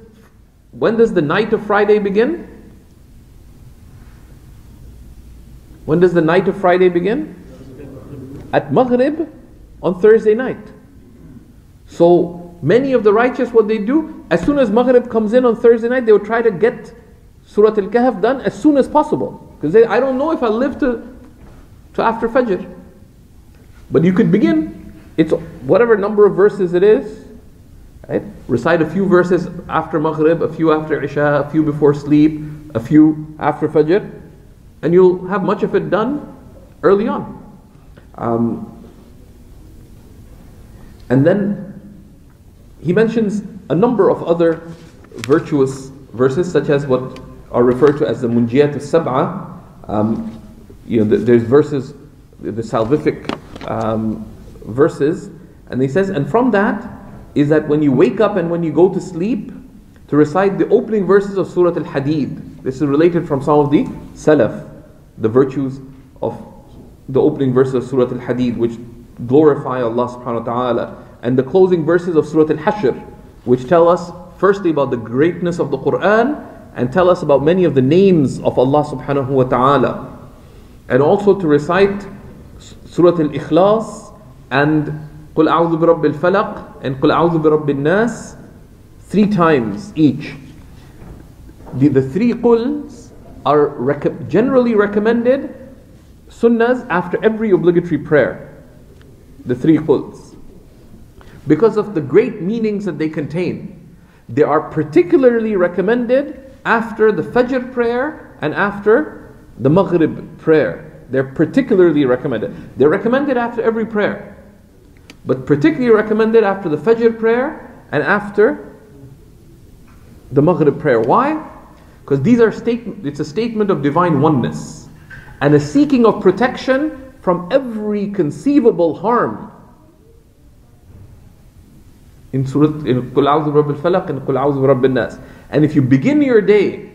when 0.72 0.96
does 0.96 1.12
the 1.12 1.22
night 1.22 1.52
of 1.52 1.64
Friday 1.66 1.98
begin? 1.98 2.50
When 5.84 6.00
does 6.00 6.14
the 6.14 6.22
night 6.22 6.48
of 6.48 6.56
Friday 6.56 6.88
begin? 6.88 7.36
At 8.52 8.72
Maghrib 8.72 9.28
on 9.82 10.00
Thursday 10.00 10.34
night. 10.34 10.72
So 11.86 12.56
many 12.62 12.94
of 12.94 13.04
the 13.04 13.12
righteous, 13.12 13.50
what 13.50 13.68
they 13.68 13.78
do, 13.78 14.24
as 14.30 14.40
soon 14.40 14.58
as 14.58 14.70
Maghrib 14.70 15.10
comes 15.10 15.34
in 15.34 15.44
on 15.44 15.56
Thursday 15.56 15.88
night, 15.88 16.06
they 16.06 16.12
will 16.12 16.24
try 16.24 16.40
to 16.40 16.50
get 16.50 16.94
Surah 17.54 17.68
Al 17.68 17.88
Kahf 17.88 18.20
done 18.20 18.40
as 18.40 18.60
soon 18.60 18.76
as 18.76 18.88
possible. 18.88 19.56
Because 19.60 19.76
I 19.76 20.00
don't 20.00 20.18
know 20.18 20.32
if 20.32 20.42
I'll 20.42 20.50
live 20.50 20.80
to, 20.80 21.16
to 21.94 22.02
after 22.02 22.28
Fajr. 22.28 22.68
But 23.92 24.02
you 24.02 24.12
could 24.12 24.32
begin. 24.32 24.92
It's 25.16 25.30
whatever 25.62 25.96
number 25.96 26.26
of 26.26 26.34
verses 26.34 26.74
it 26.74 26.82
is. 26.82 27.24
Right? 28.08 28.22
Recite 28.48 28.82
a 28.82 28.90
few 28.90 29.06
verses 29.06 29.48
after 29.68 30.00
Maghrib, 30.00 30.42
a 30.42 30.52
few 30.52 30.72
after 30.72 31.00
Isha, 31.00 31.44
a 31.46 31.50
few 31.50 31.62
before 31.62 31.94
sleep, 31.94 32.40
a 32.74 32.80
few 32.80 33.36
after 33.38 33.68
Fajr, 33.68 34.20
and 34.82 34.92
you'll 34.92 35.24
have 35.28 35.44
much 35.44 35.62
of 35.62 35.76
it 35.76 35.90
done 35.90 36.36
early 36.82 37.06
on. 37.06 37.40
Um, 38.16 38.84
and 41.08 41.24
then 41.24 41.80
he 42.82 42.92
mentions 42.92 43.44
a 43.70 43.74
number 43.76 44.10
of 44.10 44.24
other 44.24 44.60
virtuous 45.28 45.88
verses, 46.12 46.50
such 46.50 46.68
as 46.68 46.84
what 46.84 47.20
are 47.54 47.62
referred 47.62 47.96
to 47.98 48.06
as 48.06 48.20
the 48.20 48.28
Munjiyat 48.28 48.74
al-Sab'a. 48.74 49.88
Um, 49.88 50.42
you 50.86 51.02
know, 51.02 51.16
there's 51.16 51.44
verses, 51.44 51.94
the 52.40 52.62
salvific 52.62 53.38
um, 53.70 54.30
verses, 54.66 55.30
and 55.70 55.80
he 55.80 55.88
says, 55.88 56.10
and 56.10 56.28
from 56.28 56.50
that 56.50 56.90
is 57.34 57.48
that 57.48 57.66
when 57.68 57.80
you 57.80 57.92
wake 57.92 58.20
up 58.20 58.36
and 58.36 58.50
when 58.50 58.62
you 58.62 58.72
go 58.72 58.92
to 58.92 59.00
sleep, 59.00 59.52
to 60.08 60.16
recite 60.16 60.58
the 60.58 60.68
opening 60.68 61.06
verses 61.06 61.38
of 61.38 61.48
Surah 61.48 61.74
Al-Hadid. 61.74 62.62
This 62.62 62.76
is 62.76 62.82
related 62.82 63.26
from 63.26 63.42
some 63.42 63.58
of 63.58 63.70
the 63.70 63.84
Salaf, 64.14 64.68
the 65.18 65.28
virtues 65.28 65.80
of 66.20 66.40
the 67.08 67.20
opening 67.20 67.54
verses 67.54 67.74
of 67.74 67.84
Surah 67.84 68.12
Al-Hadid, 68.12 68.56
which 68.56 68.72
glorify 69.26 69.80
Allah 69.80 70.08
subhanahu 70.08 70.46
wa 70.46 70.52
ta'ala, 70.52 71.04
and 71.22 71.38
the 71.38 71.42
closing 71.42 71.84
verses 71.84 72.16
of 72.16 72.26
Surah 72.26 72.50
Al-Hashr, 72.50 72.94
which 73.44 73.66
tell 73.66 73.88
us 73.88 74.12
firstly 74.38 74.70
about 74.70 74.90
the 74.90 74.96
greatness 74.96 75.58
of 75.58 75.70
the 75.70 75.78
Quran 75.78 76.53
and 76.74 76.92
tell 76.92 77.08
us 77.08 77.22
about 77.22 77.42
many 77.42 77.64
of 77.64 77.74
the 77.74 77.82
names 77.82 78.40
of 78.40 78.58
Allah 78.58 78.84
subhanahu 78.84 79.28
wa 79.28 79.44
ta'ala. 79.44 80.18
And 80.88 81.02
also 81.02 81.38
to 81.38 81.46
recite 81.46 82.06
Surah 82.86 83.18
Al 83.20 83.28
Ikhlas 83.30 84.12
and 84.50 84.86
Qul 85.34 85.48
A'udhu 85.48 85.80
bi 85.80 85.86
Rabbil 85.86 86.14
Falaq 86.14 86.84
and 86.84 86.96
Qul 86.96 87.12
A'udhu 87.14 87.42
bi 87.42 87.48
Rabbil 87.48 87.78
Nas 87.78 88.36
three 89.00 89.26
times 89.26 89.92
each. 89.96 90.34
The, 91.74 91.88
the 91.88 92.02
three 92.02 92.32
Quls 92.32 93.10
are 93.46 93.68
rec- 93.68 94.28
generally 94.28 94.74
recommended 94.74 95.54
sunnahs 96.28 96.86
after 96.90 97.22
every 97.24 97.50
obligatory 97.50 97.98
prayer. 97.98 98.62
The 99.46 99.54
three 99.54 99.78
Quls. 99.78 100.36
Because 101.46 101.76
of 101.76 101.94
the 101.94 102.00
great 102.00 102.40
meanings 102.42 102.84
that 102.84 102.98
they 102.98 103.08
contain. 103.08 103.96
They 104.28 104.42
are 104.42 104.60
particularly 104.70 105.56
recommended 105.56 106.43
after 106.64 107.12
the 107.12 107.22
Fajr 107.22 107.72
prayer 107.72 108.36
and 108.40 108.54
after 108.54 109.34
the 109.58 109.70
Maghrib 109.70 110.38
prayer. 110.38 110.92
They're 111.10 111.24
particularly 111.24 112.04
recommended. 112.04 112.54
They're 112.78 112.88
recommended 112.88 113.36
after 113.36 113.62
every 113.62 113.86
prayer, 113.86 114.36
but 115.24 115.46
particularly 115.46 115.94
recommended 115.94 116.44
after 116.44 116.68
the 116.68 116.76
Fajr 116.76 117.18
prayer 117.18 117.70
and 117.92 118.02
after 118.02 118.76
the 120.32 120.42
Maghrib 120.42 120.80
prayer. 120.80 121.00
Why? 121.00 121.50
Because 122.00 122.22
these 122.22 122.40
are 122.40 122.50
statement, 122.50 123.06
it's 123.06 123.20
a 123.20 123.24
statement 123.24 123.70
of 123.70 123.82
divine 123.82 124.20
oneness 124.20 124.88
and 125.40 125.54
a 125.54 125.60
seeking 125.60 126.04
of 126.06 126.22
protection 126.22 127.14
from 127.20 127.48
every 127.50 128.10
conceivable 128.10 128.94
harm. 128.94 129.50
In 132.32 132.46
Surah 132.46 132.84
in 132.84 133.10
Qul 133.12 133.24
Rabbil 133.24 133.80
Falaq 133.80 134.10
and 134.10 134.20
Qul 134.22 134.36
Rabbil 134.36 134.92
Nas. 134.92 135.18
And 135.54 135.64
if 135.64 135.76
you 135.76 135.82
begin 135.82 136.20
your 136.20 136.40
day 136.40 136.90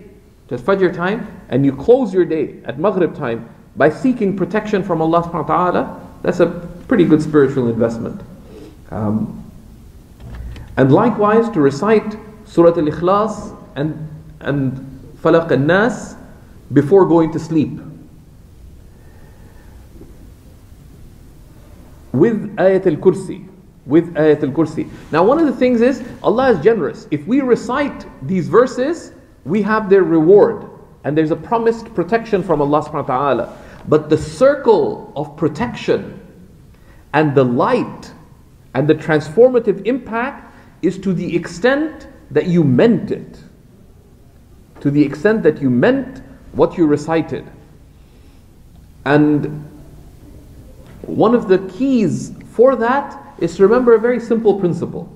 at 0.52 0.60
Fajr 0.60 0.94
time 0.94 1.26
and 1.48 1.66
you 1.66 1.74
close 1.74 2.14
your 2.14 2.26
day 2.26 2.58
at 2.66 2.78
Maghrib 2.78 3.16
time 3.16 3.48
by 3.78 3.90
seeking 3.90 4.36
protection 4.36 4.84
from 4.84 5.02
Allah 5.02 5.24
subhanahu 5.24 5.48
wa 5.48 5.72
ta'ala, 5.72 6.08
that's 6.24 6.42
a 6.42 6.48
pretty 6.90 7.06
good 7.06 7.22
spiritual 7.22 7.70
investment. 7.70 8.22
Um, 8.92 9.50
and 10.76 10.92
likewise 10.92 11.48
to 11.52 11.62
recite 11.62 12.18
Surah 12.44 12.72
Al-Ikhlas 12.72 13.58
and, 13.78 14.10
and 14.42 14.74
Falaq 15.24 15.52
al-Nas 15.52 16.18
before 16.74 17.06
going 17.06 17.32
to 17.32 17.40
sleep. 17.40 17.80
With 22.12 22.58
Ayat 22.58 22.88
al-Kursi. 22.88 23.49
With 23.90 24.14
Ayat 24.14 24.44
al-Kursi. 24.44 24.88
Now 25.12 25.24
one 25.24 25.40
of 25.40 25.48
the 25.48 25.54
things 25.54 25.82
is, 25.82 26.04
Allah 26.22 26.52
is 26.52 26.64
generous. 26.64 27.08
If 27.10 27.26
we 27.26 27.42
recite 27.42 28.06
these 28.28 28.48
verses, 28.48 29.14
we 29.46 29.64
have 29.64 29.90
their 29.90 30.04
reward. 30.04 30.70
And 31.04 31.18
there's 31.18 31.32
a 31.32 31.36
promised 31.36 31.94
protection 31.96 32.44
from 32.44 32.62
Allah 32.62 32.84
subhanahu 32.84 33.08
wa 33.08 33.18
ta'ala. 33.18 33.58
But 33.88 34.10
the 34.10 34.18
circle 34.18 35.12
of 35.16 35.36
protection 35.36 36.20
and 37.14 37.34
the 37.34 37.44
light 37.44 38.14
and 38.76 38.88
the 38.88 38.94
transformative 38.94 39.84
impact 39.88 40.54
is 40.84 41.00
to 41.00 41.12
the 41.12 41.36
extent 41.36 42.08
that 42.30 42.46
you 42.46 42.64
meant 42.64 43.10
it. 43.10 43.40
To 44.82 44.92
the 44.92 45.04
extent 45.04 45.42
that 45.42 45.62
you 45.64 45.72
meant 45.72 46.22
what 46.52 46.78
you 46.78 46.86
recited. 46.86 47.50
And 49.06 49.66
one 51.02 51.34
of 51.34 51.48
the 51.48 51.58
keys 51.70 52.34
for 52.54 52.76
that 52.76 53.26
is 53.42 53.56
to 53.58 53.64
remember 53.64 53.96
a 53.96 54.00
very 54.00 54.20
simple 54.20 54.60
principle 54.60 55.12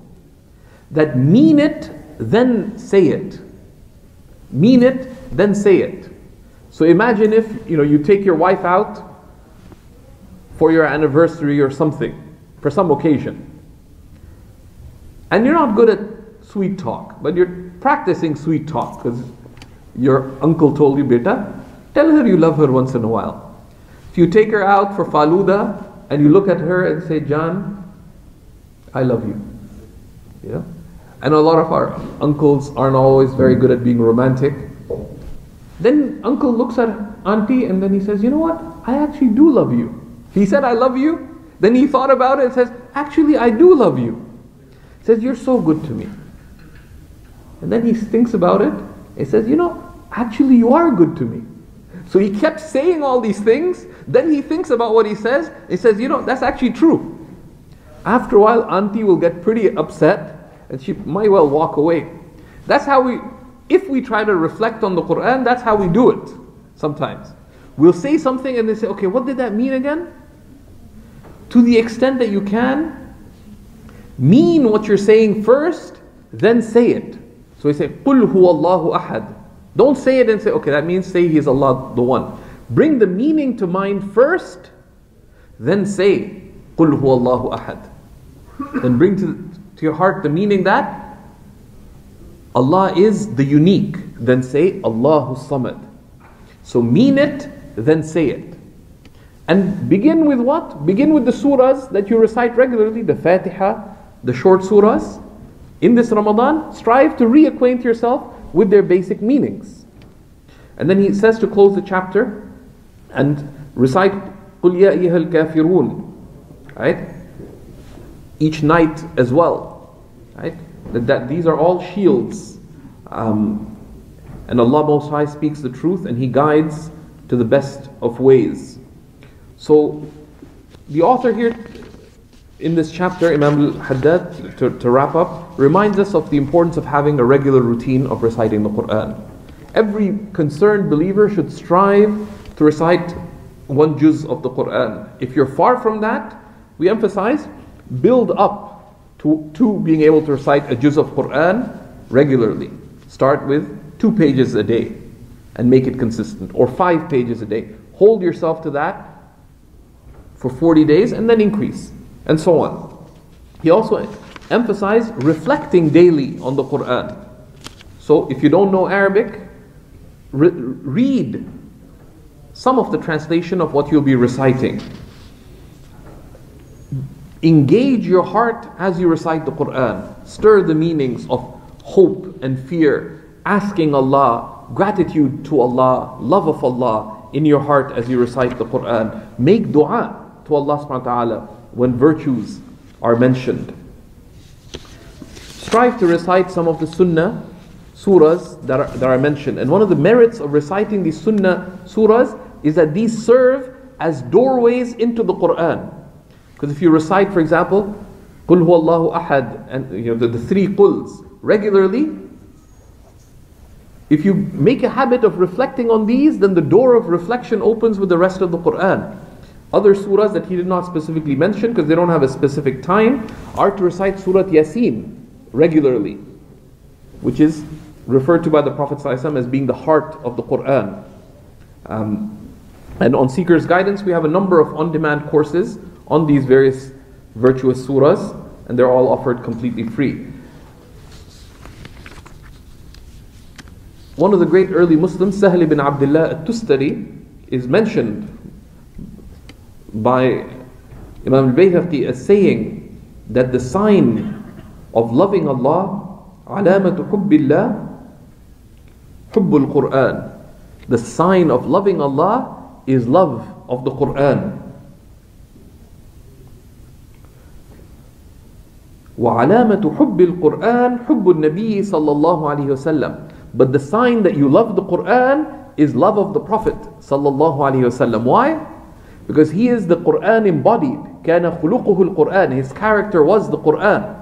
that 0.90 1.18
mean 1.18 1.58
it, 1.58 1.90
then 2.18 2.78
say 2.78 3.08
it. 3.08 3.40
Mean 4.50 4.82
it, 4.82 5.08
then 5.36 5.54
say 5.54 5.78
it. 5.78 6.10
So 6.70 6.84
imagine 6.84 7.32
if 7.32 7.68
you 7.68 7.76
know 7.76 7.82
you 7.82 7.98
take 7.98 8.24
your 8.24 8.34
wife 8.34 8.64
out 8.64 9.02
for 10.56 10.72
your 10.72 10.84
anniversary 10.84 11.60
or 11.60 11.70
something, 11.70 12.36
for 12.60 12.70
some 12.70 12.90
occasion. 12.90 13.50
And 15.30 15.44
you're 15.44 15.54
not 15.54 15.74
good 15.74 15.90
at 15.90 16.00
sweet 16.44 16.78
talk, 16.78 17.20
but 17.22 17.34
you're 17.34 17.72
practicing 17.80 18.36
sweet 18.36 18.68
talk 18.68 19.02
because 19.02 19.20
your 19.96 20.30
uncle 20.42 20.76
told 20.76 20.98
you, 20.98 21.04
beta, 21.04 21.52
tell 21.94 22.10
her 22.10 22.26
you 22.26 22.36
love 22.36 22.56
her 22.56 22.70
once 22.70 22.94
in 22.94 23.02
a 23.02 23.08
while. 23.08 23.56
If 24.10 24.18
you 24.18 24.28
take 24.28 24.50
her 24.50 24.64
out 24.64 24.94
for 24.94 25.04
faluda 25.04 25.84
and 26.10 26.22
you 26.22 26.28
look 26.28 26.48
at 26.48 26.60
her 26.60 26.86
and 26.86 27.02
say, 27.02 27.20
John, 27.20 27.83
I 28.94 29.02
love 29.02 29.26
you. 29.26 29.40
You 30.42 30.48
know? 30.50 30.64
And 31.22 31.34
a 31.34 31.40
lot 31.40 31.58
of 31.58 31.72
our 31.72 31.94
uncles 32.20 32.74
aren't 32.76 32.96
always 32.96 33.32
very 33.34 33.56
good 33.56 33.70
at 33.70 33.82
being 33.82 33.98
romantic. 33.98 34.54
Then 35.80 36.20
uncle 36.22 36.52
looks 36.52 36.78
at 36.78 36.88
auntie 37.26 37.64
and 37.64 37.82
then 37.82 37.92
he 37.92 38.00
says, 38.00 38.22
You 38.22 38.30
know 38.30 38.38
what? 38.38 38.62
I 38.86 38.98
actually 38.98 39.28
do 39.28 39.50
love 39.50 39.72
you. 39.72 40.00
He 40.32 40.46
said, 40.46 40.64
I 40.64 40.72
love 40.72 40.96
you. 40.96 41.30
Then 41.60 41.74
he 41.74 41.86
thought 41.86 42.10
about 42.10 42.38
it 42.38 42.46
and 42.46 42.54
says, 42.54 42.70
Actually, 42.94 43.36
I 43.36 43.50
do 43.50 43.74
love 43.74 43.98
you. 43.98 44.20
He 45.00 45.06
says, 45.06 45.22
You're 45.22 45.36
so 45.36 45.60
good 45.60 45.82
to 45.84 45.90
me. 45.90 46.08
And 47.62 47.72
then 47.72 47.84
he 47.86 47.94
thinks 47.94 48.34
about 48.34 48.60
it. 48.60 48.72
He 49.16 49.24
says, 49.24 49.48
You 49.48 49.56
know, 49.56 49.92
actually, 50.12 50.56
you 50.56 50.74
are 50.74 50.90
good 50.90 51.16
to 51.16 51.24
me. 51.24 51.44
So 52.10 52.18
he 52.18 52.38
kept 52.38 52.60
saying 52.60 53.02
all 53.02 53.20
these 53.20 53.40
things. 53.40 53.86
Then 54.06 54.30
he 54.30 54.42
thinks 54.42 54.70
about 54.70 54.94
what 54.94 55.06
he 55.06 55.14
says. 55.14 55.50
He 55.68 55.78
says, 55.78 55.98
You 55.98 56.08
know, 56.08 56.22
that's 56.22 56.42
actually 56.42 56.72
true. 56.72 57.13
After 58.05 58.37
a 58.37 58.39
while, 58.39 58.63
auntie 58.63 59.03
will 59.03 59.17
get 59.17 59.41
pretty 59.41 59.75
upset 59.75 60.51
and 60.69 60.81
she 60.81 60.93
might 60.93 61.29
well 61.29 61.47
walk 61.49 61.77
away. 61.77 62.09
That's 62.67 62.85
how 62.85 63.01
we, 63.01 63.19
if 63.69 63.89
we 63.89 64.01
try 64.01 64.23
to 64.23 64.35
reflect 64.35 64.83
on 64.83 64.95
the 64.95 65.01
Quran, 65.01 65.43
that's 65.43 65.61
how 65.61 65.75
we 65.75 65.87
do 65.87 66.11
it 66.11 66.29
sometimes. 66.75 67.27
We'll 67.77 67.93
say 67.93 68.17
something 68.17 68.57
and 68.57 68.67
they 68.67 68.75
say, 68.75 68.87
okay, 68.87 69.07
what 69.07 69.25
did 69.25 69.37
that 69.37 69.53
mean 69.53 69.73
again? 69.73 70.13
To 71.49 71.61
the 71.61 71.77
extent 71.77 72.19
that 72.19 72.29
you 72.29 72.41
can, 72.41 73.15
mean 74.17 74.69
what 74.69 74.85
you're 74.85 74.97
saying 74.97 75.43
first, 75.43 75.99
then 76.31 76.61
say 76.61 76.91
it. 76.91 77.15
So 77.59 77.69
we 77.69 77.73
say, 77.73 77.89
قُلْ 77.89 78.31
هُوَ 78.31 78.33
اللَّهُ 78.33 78.99
أَحَدٌ 78.99 79.33
Don't 79.75 79.97
say 79.97 80.19
it 80.19 80.29
and 80.29 80.41
say, 80.41 80.51
okay, 80.51 80.71
that 80.71 80.85
means 80.85 81.05
say 81.05 81.27
He 81.27 81.37
is 81.37 81.47
Allah, 81.47 81.93
the 81.95 82.01
One. 82.01 82.37
Bring 82.69 82.99
the 82.99 83.07
meaning 83.07 83.57
to 83.57 83.67
mind 83.67 84.13
first, 84.13 84.71
then 85.59 85.85
say, 85.85 86.43
قُلْ 86.77 86.99
هُوَ 86.99 87.19
اللَّهُ 87.19 87.57
أَحَدٌ 87.57 87.89
then 88.81 88.97
bring 88.97 89.15
to, 89.17 89.49
to 89.77 89.85
your 89.85 89.93
heart 89.93 90.23
the 90.23 90.29
meaning 90.29 90.63
that 90.63 91.17
Allah 92.55 92.93
is 92.97 93.35
the 93.35 93.43
unique. 93.43 93.95
Then 94.15 94.43
say 94.43 94.81
Allahu 94.83 95.35
Samad. 95.35 95.79
So 96.63 96.81
mean 96.81 97.17
it, 97.17 97.47
then 97.75 98.03
say 98.03 98.29
it. 98.29 98.55
And 99.47 99.89
begin 99.89 100.25
with 100.25 100.39
what? 100.39 100.85
Begin 100.85 101.13
with 101.13 101.25
the 101.25 101.31
surahs 101.31 101.89
that 101.91 102.09
you 102.09 102.17
recite 102.17 102.55
regularly, 102.55 103.01
the 103.01 103.15
Fatiha, 103.15 103.95
the 104.23 104.33
short 104.33 104.61
surahs. 104.61 105.23
In 105.81 105.95
this 105.95 106.11
Ramadan, 106.11 106.73
strive 106.73 107.17
to 107.17 107.23
reacquaint 107.23 107.83
yourself 107.83 108.33
with 108.53 108.69
their 108.69 108.83
basic 108.83 109.21
meanings. 109.21 109.85
And 110.77 110.89
then 110.89 111.01
he 111.01 111.13
says 111.13 111.39
to 111.39 111.47
close 111.47 111.75
the 111.75 111.81
chapter 111.81 112.51
and 113.11 113.51
recite 113.75 114.13
قُلْ 114.61 114.75
يَا 114.75 114.91
أَيُّهَا 114.97 115.29
الْكَافِرُونَ 115.29 116.05
Right? 116.75 117.12
Each 118.38 118.62
night 118.62 119.02
as 119.16 119.32
well. 119.32 119.96
Right? 120.34 120.54
That, 120.92 121.06
that 121.06 121.28
these 121.28 121.46
are 121.46 121.58
all 121.58 121.82
shields. 121.94 122.58
Um, 123.08 123.70
and 124.48 124.60
Allah 124.60 124.84
Most 124.84 125.10
High 125.10 125.24
speaks 125.24 125.60
the 125.60 125.70
truth 125.70 126.06
and 126.06 126.18
He 126.18 126.26
guides 126.26 126.90
to 127.28 127.36
the 127.36 127.44
best 127.44 127.88
of 128.02 128.20
ways. 128.20 128.78
So, 129.56 130.06
the 130.88 131.02
author 131.02 131.32
here 131.32 131.56
in 132.60 132.74
this 132.74 132.92
chapter, 132.92 133.32
Imam 133.32 133.60
al 133.60 133.72
Haddad, 133.72 134.58
to, 134.58 134.78
to 134.78 134.90
wrap 134.90 135.14
up, 135.14 135.58
reminds 135.58 135.98
us 135.98 136.14
of 136.14 136.30
the 136.30 136.36
importance 136.36 136.76
of 136.76 136.84
having 136.84 137.18
a 137.18 137.24
regular 137.24 137.60
routine 137.60 138.06
of 138.06 138.22
reciting 138.22 138.62
the 138.62 138.70
Quran. 138.70 139.20
Every 139.74 140.18
concerned 140.32 140.90
believer 140.90 141.28
should 141.28 141.52
strive 141.52 142.10
to 142.56 142.64
recite 142.64 143.12
one 143.66 143.98
juz 143.98 144.24
of 144.26 144.42
the 144.42 144.50
Quran. 144.50 145.08
If 145.20 145.34
you're 145.34 145.46
far 145.46 145.80
from 145.80 146.00
that, 146.02 146.36
we 146.78 146.88
emphasize 146.88 147.48
build 148.00 148.30
up 148.32 148.74
to, 149.18 149.50
to 149.54 149.80
being 149.80 150.02
able 150.02 150.24
to 150.26 150.32
recite 150.32 150.70
a 150.70 150.76
juz 150.76 150.96
of 150.96 151.08
Quran 151.10 151.78
regularly. 152.10 152.70
Start 153.08 153.46
with 153.46 153.98
two 153.98 154.12
pages 154.12 154.54
a 154.54 154.62
day 154.62 154.92
and 155.56 155.70
make 155.70 155.86
it 155.86 155.98
consistent, 155.98 156.50
or 156.54 156.66
five 156.66 157.08
pages 157.08 157.40
a 157.42 157.46
day. 157.46 157.70
Hold 157.94 158.22
yourself 158.22 158.62
to 158.62 158.70
that 158.70 159.08
for 160.34 160.50
40 160.50 160.84
days 160.84 161.12
and 161.12 161.30
then 161.30 161.40
increase, 161.40 161.92
and 162.26 162.38
so 162.38 162.60
on. 162.60 163.06
He 163.62 163.70
also 163.70 164.12
emphasized 164.50 165.14
reflecting 165.22 165.90
daily 165.90 166.38
on 166.40 166.56
the 166.56 166.64
Quran. 166.64 167.16
So 168.00 168.28
if 168.30 168.42
you 168.42 168.48
don't 168.48 168.70
know 168.72 168.88
Arabic, 168.88 169.40
re- 170.32 170.50
read 170.50 171.46
some 172.52 172.78
of 172.78 172.92
the 172.92 172.98
translation 172.98 173.60
of 173.60 173.72
what 173.72 173.90
you'll 173.90 174.02
be 174.02 174.16
reciting 174.16 174.82
Engage 177.44 178.06
your 178.06 178.22
heart 178.22 178.66
as 178.78 178.98
you 178.98 179.06
recite 179.06 179.44
the 179.44 179.52
Quran. 179.52 180.08
Stir 180.26 180.62
the 180.62 180.74
meanings 180.74 181.28
of 181.28 181.40
hope 181.84 182.42
and 182.42 182.58
fear, 182.58 183.22
asking 183.44 183.94
Allah, 183.94 184.64
gratitude 184.72 185.44
to 185.44 185.60
Allah, 185.60 186.16
love 186.20 186.48
of 186.48 186.64
Allah 186.64 187.28
in 187.34 187.44
your 187.44 187.60
heart 187.60 187.92
as 187.92 188.08
you 188.08 188.18
recite 188.18 188.56
the 188.56 188.64
Quran. 188.64 189.38
Make 189.38 189.72
dua 189.72 190.24
to 190.46 190.54
Allah 190.54 190.78
subhanahu 190.78 191.04
wa 191.04 191.12
ta'ala 191.12 191.40
when 191.72 191.92
virtues 191.98 192.60
are 193.02 193.14
mentioned. 193.14 193.76
Strive 195.34 195.98
to 195.98 196.06
recite 196.06 196.50
some 196.50 196.66
of 196.66 196.80
the 196.80 196.86
sunnah 196.86 197.44
surahs 197.94 198.56
that 198.64 198.80
are, 198.80 198.88
that 198.96 199.10
are 199.10 199.18
mentioned. 199.18 199.58
And 199.58 199.70
one 199.70 199.82
of 199.82 199.90
the 199.90 199.96
merits 199.96 200.40
of 200.40 200.54
reciting 200.54 201.02
these 201.02 201.20
sunnah 201.20 201.78
surahs 201.84 202.40
is 202.62 202.74
that 202.76 202.94
these 202.94 203.12
serve 203.12 203.76
as 204.00 204.22
doorways 204.22 204.94
into 204.94 205.22
the 205.22 205.34
Quran. 205.34 206.03
Because 206.64 206.76
if 206.78 206.80
you 206.80 206.88
recite, 206.88 207.30
for 207.30 207.40
example, 207.40 207.94
Qul 208.48 209.68
and 209.68 209.92
you 209.92 210.14
know, 210.14 210.14
the, 210.14 210.28
the 210.28 210.38
three 210.38 210.66
quls 210.66 211.28
regularly, 211.42 212.18
if 214.08 214.24
you 214.24 214.32
make 214.32 214.82
a 214.82 214.88
habit 214.88 215.24
of 215.24 215.36
reflecting 215.36 215.90
on 215.90 216.06
these, 216.06 216.38
then 216.38 216.54
the 216.54 216.62
door 216.62 216.94
of 216.94 217.08
reflection 217.08 217.60
opens 217.60 217.98
with 217.98 218.08
the 218.08 218.16
rest 218.16 218.40
of 218.40 218.50
the 218.50 218.56
Quran. 218.56 219.14
Other 219.74 219.94
surahs 219.94 220.32
that 220.32 220.46
he 220.46 220.56
did 220.56 220.66
not 220.66 220.86
specifically 220.86 221.34
mention 221.34 221.74
because 221.74 221.86
they 221.86 221.94
don't 221.94 222.08
have 222.08 222.22
a 222.22 222.28
specific 222.30 222.82
time 222.82 223.28
are 223.58 223.70
to 223.70 223.84
recite 223.84 224.18
Surah 224.18 224.44
Yasin 224.44 225.22
regularly, 225.52 226.14
which 227.20 227.40
is 227.40 227.62
referred 228.06 228.42
to 228.44 228.48
by 228.48 228.62
the 228.62 228.70
Prophet 228.70 229.00
ﷺ 229.00 229.36
as 229.36 229.46
being 229.46 229.66
the 229.66 229.74
heart 229.74 230.18
of 230.24 230.38
the 230.38 230.42
Quran. 230.42 231.04
Um, 231.84 232.54
and 233.00 233.14
on 233.14 233.28
SeekersGuidance, 233.28 234.02
we 234.02 234.12
have 234.12 234.24
a 234.24 234.28
number 234.28 234.60
of 234.60 234.74
on 234.74 234.92
demand 234.92 235.28
courses 235.28 235.78
on 236.08 236.26
these 236.26 236.44
various 236.44 236.92
virtuous 237.34 237.86
surahs, 237.86 238.34
and 238.68 238.78
they're 238.78 238.90
all 238.90 239.08
offered 239.08 239.42
completely 239.42 239.84
free. 239.84 240.26
One 244.16 244.32
of 244.32 244.38
the 244.38 244.46
great 244.46 244.70
early 244.70 244.96
Muslims, 244.96 245.40
Sahl 245.40 245.60
ibn 245.62 245.80
Abdullah 245.80 246.38
al-Tustari, 246.38 247.10
is 247.48 247.66
mentioned 247.66 248.30
by 249.92 250.46
Imam 251.26 251.50
al-Bayhaqi 251.50 252.06
as 252.06 252.24
saying 252.24 252.80
that 253.30 253.50
the 253.50 253.60
sign 253.60 254.44
of 254.94 255.12
loving 255.12 255.48
Allah, 255.48 256.22
alamatu 256.46 257.08
hubbillah, 257.10 257.84
hubbul 259.32 259.72
Qur'an. 259.72 260.30
The 260.88 260.98
sign 260.98 261.50
of 261.50 261.66
loving 261.66 262.00
Allah 262.00 262.70
is 262.86 263.08
love 263.08 263.42
of 263.68 263.84
the 263.84 263.90
Qur'an. 263.90 264.63
وعلامة 269.19 269.95
حب 269.97 270.21
القرآن 270.21 270.99
حب 271.05 271.29
النبي 271.29 271.83
صلى 271.83 272.11
الله 272.11 272.49
عليه 272.49 272.67
وسلم. 272.71 273.29
But 273.53 273.73
the 273.73 273.79
sign 273.79 274.23
that 274.23 274.35
you 274.35 274.47
love 274.47 274.75
the 274.75 274.83
Quran 274.83 275.45
is 275.77 275.95
love 275.95 276.17
of 276.17 276.33
the 276.33 276.39
Prophet 276.39 276.75
صلى 277.01 277.27
الله 277.27 277.55
عليه 277.59 277.83
وسلم. 277.91 278.23
Why? 278.23 278.59
Because 279.27 279.51
he 279.51 279.67
is 279.67 279.87
the 279.87 279.97
Quran 279.97 280.47
embodied. 280.47 280.99
كان 281.23 281.61
خلقه 281.61 282.15
القرآن. 282.15 282.53
His 282.53 282.71
character 282.73 283.23
was 283.23 283.49
the 283.49 283.57
Quran. 283.57 284.15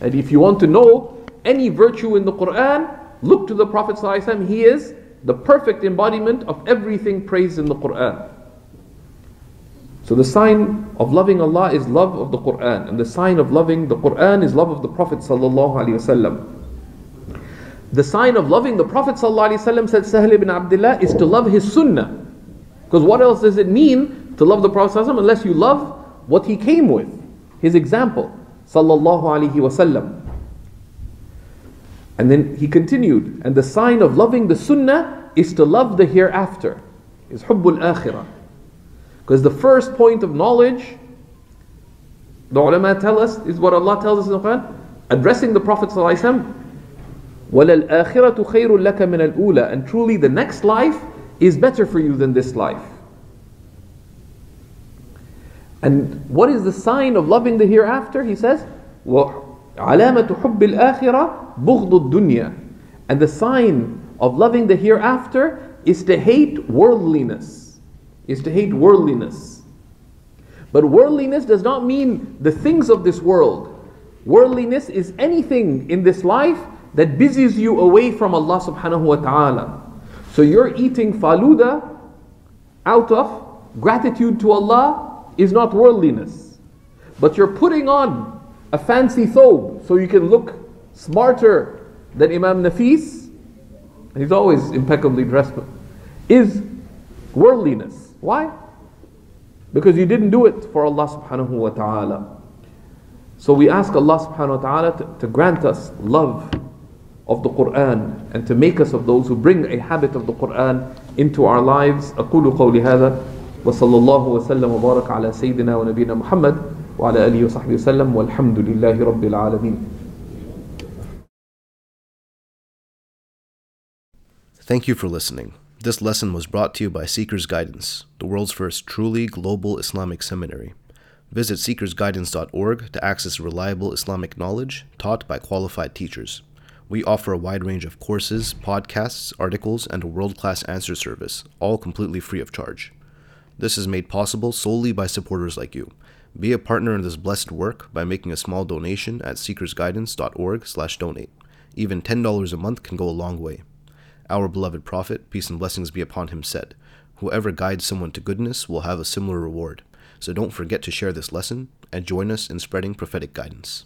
And 0.00 0.14
if 0.14 0.32
you 0.32 0.40
want 0.40 0.58
to 0.60 0.66
know 0.66 1.16
any 1.44 1.68
virtue 1.68 2.16
in 2.16 2.24
the 2.24 2.32
Quran, 2.32 2.88
look 3.22 3.46
to 3.48 3.54
the 3.54 3.66
Prophet 3.66 3.96
ﷺ. 3.96 4.46
He 4.48 4.64
is 4.64 4.94
the 5.24 5.34
perfect 5.34 5.84
embodiment 5.84 6.44
of 6.44 6.66
everything 6.66 7.24
praised 7.26 7.58
in 7.58 7.66
the 7.66 7.74
Quran. 7.74 8.28
So 10.09 10.15
the 10.15 10.23
sign 10.23 10.89
of 10.97 11.13
loving 11.13 11.39
Allah 11.39 11.71
is 11.71 11.87
love 11.87 12.15
of 12.17 12.31
the 12.31 12.39
Quran, 12.39 12.89
and 12.89 12.99
the 12.99 13.05
sign 13.05 13.37
of 13.37 13.51
loving 13.51 13.87
the 13.87 13.95
Quran 13.95 14.43
is 14.43 14.55
love 14.55 14.71
of 14.71 14.81
the 14.81 14.87
Prophet 14.87 15.19
The 17.93 18.03
sign 18.03 18.35
of 18.35 18.49
loving 18.49 18.75
the 18.75 18.85
Prophet 18.85 19.19
said 19.19 20.05
Sahl 20.07 20.31
ibn 20.31 20.49
Abdullah 20.49 20.97
is 20.99 21.13
to 21.13 21.27
love 21.27 21.51
his 21.51 21.71
sunnah. 21.71 22.25
Because 22.85 23.03
what 23.03 23.21
else 23.21 23.41
does 23.41 23.57
it 23.59 23.67
mean 23.67 24.33
to 24.37 24.45
love 24.45 24.63
the 24.63 24.69
Prophet 24.71 25.07
unless 25.07 25.45
you 25.45 25.53
love 25.53 26.03
what 26.25 26.43
he 26.43 26.57
came 26.57 26.87
with, 26.87 27.07
his 27.61 27.75
example 27.75 28.35
sallallahu 28.65 29.25
alaihi 29.25 29.53
wasallam. 29.53 30.27
And 32.17 32.31
then 32.31 32.55
he 32.55 32.67
continued, 32.67 33.43
and 33.45 33.53
the 33.53 33.61
sign 33.61 34.01
of 34.01 34.17
loving 34.17 34.47
the 34.47 34.55
sunnah 34.55 35.29
is 35.35 35.53
to 35.53 35.63
love 35.65 35.97
the 35.97 36.07
hereafter, 36.07 36.81
is 37.29 37.43
hubbul 37.43 37.77
akhirah. 37.77 38.25
Because 39.28 39.42
the 39.42 39.50
first 39.50 39.94
point 39.94 40.22
of 40.22 40.34
knowledge, 40.34 40.96
the 42.50 42.60
ulama 42.60 42.98
tell 43.00 43.18
us, 43.18 43.38
is 43.46 43.58
what 43.58 43.72
Allah 43.72 44.00
tells 44.02 44.20
us 44.20 44.26
in 44.26 44.32
the 44.32 44.40
Quran, 44.40 44.74
addressing 45.10 45.52
the 45.52 45.60
Prophet 45.60 45.88
ﷺ, 45.88 46.52
وَلَلْآخِرَةُ 47.52 48.36
خَيْرٌ 48.46 48.68
لَكَ 48.68 48.98
مِنَ 48.98 49.32
الْأُولَى 49.32 49.72
And 49.72 49.86
truly 49.86 50.16
the 50.16 50.28
next 50.28 50.64
life 50.64 51.00
is 51.40 51.56
better 51.56 51.86
for 51.86 52.00
you 52.00 52.14
than 52.16 52.32
this 52.32 52.54
life. 52.54 52.82
And 55.82 56.28
what 56.28 56.48
is 56.48 56.64
the 56.64 56.72
sign 56.72 57.16
of 57.16 57.28
loving 57.28 57.58
the 57.58 57.66
hereafter? 57.66 58.24
He 58.24 58.34
says, 58.34 58.64
وَعَلَامَةُ 59.06 60.26
حُبِّ 60.26 60.58
الْآخِرَةِ 60.58 61.64
بُغْضُ 61.64 61.90
الدُّنْيَا 61.90 62.54
And 63.08 63.20
the 63.20 63.28
sign 63.28 64.00
of 64.20 64.36
loving 64.36 64.66
the 64.66 64.76
hereafter 64.76 65.74
is 65.84 66.04
to 66.04 66.18
hate 66.18 66.68
worldliness. 66.68 67.57
Is 68.29 68.43
to 68.43 68.51
hate 68.51 68.71
worldliness. 68.71 69.63
But 70.71 70.85
worldliness 70.85 71.45
does 71.45 71.63
not 71.63 71.83
mean 71.83 72.37
the 72.39 72.51
things 72.51 72.91
of 72.91 73.03
this 73.03 73.21
world. 73.21 73.75
Worldliness 74.23 74.87
is 74.89 75.15
anything 75.17 75.89
in 75.89 76.03
this 76.03 76.23
life 76.23 76.59
that 76.93 77.17
busies 77.17 77.57
you 77.57 77.79
away 77.79 78.11
from 78.11 78.35
Allah 78.35 78.61
subhanahu 78.61 79.01
wa 79.01 79.15
ta'ala. 79.15 79.81
So 80.33 80.43
you're 80.43 80.75
eating 80.75 81.19
faluda 81.19 81.97
out 82.85 83.11
of 83.11 83.63
gratitude 83.81 84.39
to 84.41 84.51
Allah 84.51 85.25
is 85.39 85.51
not 85.51 85.73
worldliness. 85.73 86.59
But 87.19 87.35
you're 87.35 87.55
putting 87.57 87.89
on 87.89 88.39
a 88.71 88.77
fancy 88.77 89.25
thobe 89.25 89.87
so 89.87 89.95
you 89.95 90.07
can 90.07 90.29
look 90.29 90.53
smarter 90.93 91.87
than 92.13 92.31
Imam 92.31 92.61
Nafis, 92.61 93.31
he's 94.15 94.31
always 94.31 94.69
impeccably 94.69 95.23
dressed, 95.23 95.53
is 96.27 96.61
worldliness. 97.33 98.08
Why? 98.20 98.50
Because 99.72 99.96
you 99.96 100.06
didn't 100.06 100.30
do 100.30 100.46
it 100.46 100.64
for 100.72 100.84
Allah 100.84 101.08
subhanahu 101.08 101.50
wa 101.50 101.70
ta'ala. 101.70 102.40
So 103.38 103.52
we 103.52 103.68
ask 103.68 103.92
Allah 103.94 104.18
subhanahu 104.18 104.62
wa 104.62 104.62
ta'ala 104.62 104.98
to, 104.98 105.04
to 105.20 105.26
grant 105.26 105.64
us 105.64 105.90
love 106.00 106.48
of 107.26 107.42
the 107.42 107.48
Quran 107.50 108.30
and 108.34 108.46
to 108.46 108.54
make 108.54 108.80
us 108.80 108.92
of 108.92 109.06
those 109.06 109.26
who 109.28 109.34
bring 109.36 109.64
a 109.72 109.78
habit 109.78 110.14
of 110.14 110.26
the 110.26 110.32
Quran 110.32 110.94
into 111.16 111.44
our 111.44 111.60
lives. 111.60 112.12
أقول 112.12 112.56
قولي 112.56 112.82
هذا 112.82 113.18
وصلى 113.64 113.96
الله 113.96 114.22
وسلم 114.28 114.70
وبارك 114.70 115.10
على 115.10 115.32
سيدنا 115.32 115.76
ونبينا 115.76 116.14
محمد 116.14 116.56
وعلى 116.98 117.26
آله 117.26 117.44
وصحبه 117.44 117.74
وسلم 117.74 118.16
والحمد 118.16 118.58
لله 118.58 119.04
رب 119.04 119.24
العالمين 119.24 119.76
Thank 124.66 124.88
you 124.88 124.94
for 124.94 125.08
listening. 125.08 125.52
This 125.81 126.01
lesson 126.01 126.33
was 126.33 126.45
brought 126.45 126.73
to 126.75 126.83
you 126.83 126.89
by 126.89 127.05
SeekersGuidance, 127.05 128.03
the 128.19 128.25
world's 128.25 128.51
first 128.51 128.85
truly 128.85 129.27
global 129.27 129.77
Islamic 129.77 130.21
seminary. 130.21 130.73
Visit 131.31 131.53
seekersguidance.org 131.53 132.91
to 132.91 133.05
access 133.05 133.39
reliable 133.39 133.93
Islamic 133.93 134.37
knowledge 134.37 134.85
taught 134.97 135.25
by 135.25 135.39
qualified 135.39 135.95
teachers. 135.95 136.41
We 136.89 137.01
offer 137.05 137.31
a 137.31 137.37
wide 137.37 137.63
range 137.63 137.85
of 137.85 137.97
courses, 137.97 138.53
podcasts, 138.53 139.31
articles, 139.39 139.87
and 139.87 140.03
a 140.03 140.07
world 140.07 140.37
class 140.37 140.63
answer 140.63 140.95
service, 140.95 141.45
all 141.61 141.77
completely 141.77 142.19
free 142.19 142.41
of 142.41 142.51
charge. 142.51 142.91
This 143.57 143.77
is 143.77 143.87
made 143.87 144.09
possible 144.09 144.51
solely 144.51 144.91
by 144.91 145.07
supporters 145.07 145.55
like 145.55 145.75
you. 145.75 145.89
Be 146.37 146.51
a 146.51 146.59
partner 146.59 146.93
in 146.93 147.03
this 147.03 147.15
blessed 147.15 147.53
work 147.53 147.87
by 147.93 148.03
making 148.03 148.33
a 148.33 148.37
small 148.37 148.65
donation 148.65 149.21
at 149.21 149.37
seekersguidance.org/donate. 149.37 151.29
Even 151.77 152.01
$10 152.01 152.51
a 152.51 152.57
month 152.57 152.83
can 152.83 152.97
go 152.97 153.07
a 153.07 153.11
long 153.11 153.39
way. 153.39 153.63
Our 154.29 154.47
beloved 154.47 154.85
prophet, 154.85 155.29
peace 155.29 155.49
and 155.49 155.57
blessings 155.57 155.91
be 155.91 156.01
upon 156.01 156.27
him, 156.27 156.43
said, 156.43 156.75
"Whoever 157.17 157.51
guides 157.51 157.85
someone 157.85 158.11
to 158.11 158.21
goodness 158.21 158.69
will 158.69 158.81
have 158.81 158.99
a 158.99 159.05
similar 159.05 159.39
reward." 159.39 159.81
So 160.19 160.33
don't 160.33 160.53
forget 160.53 160.81
to 160.83 160.91
share 160.91 161.11
this 161.11 161.31
lesson 161.31 161.69
and 161.91 162.05
join 162.05 162.29
us 162.29 162.49
in 162.49 162.59
spreading 162.59 162.93
prophetic 162.93 163.33
guidance. 163.33 163.85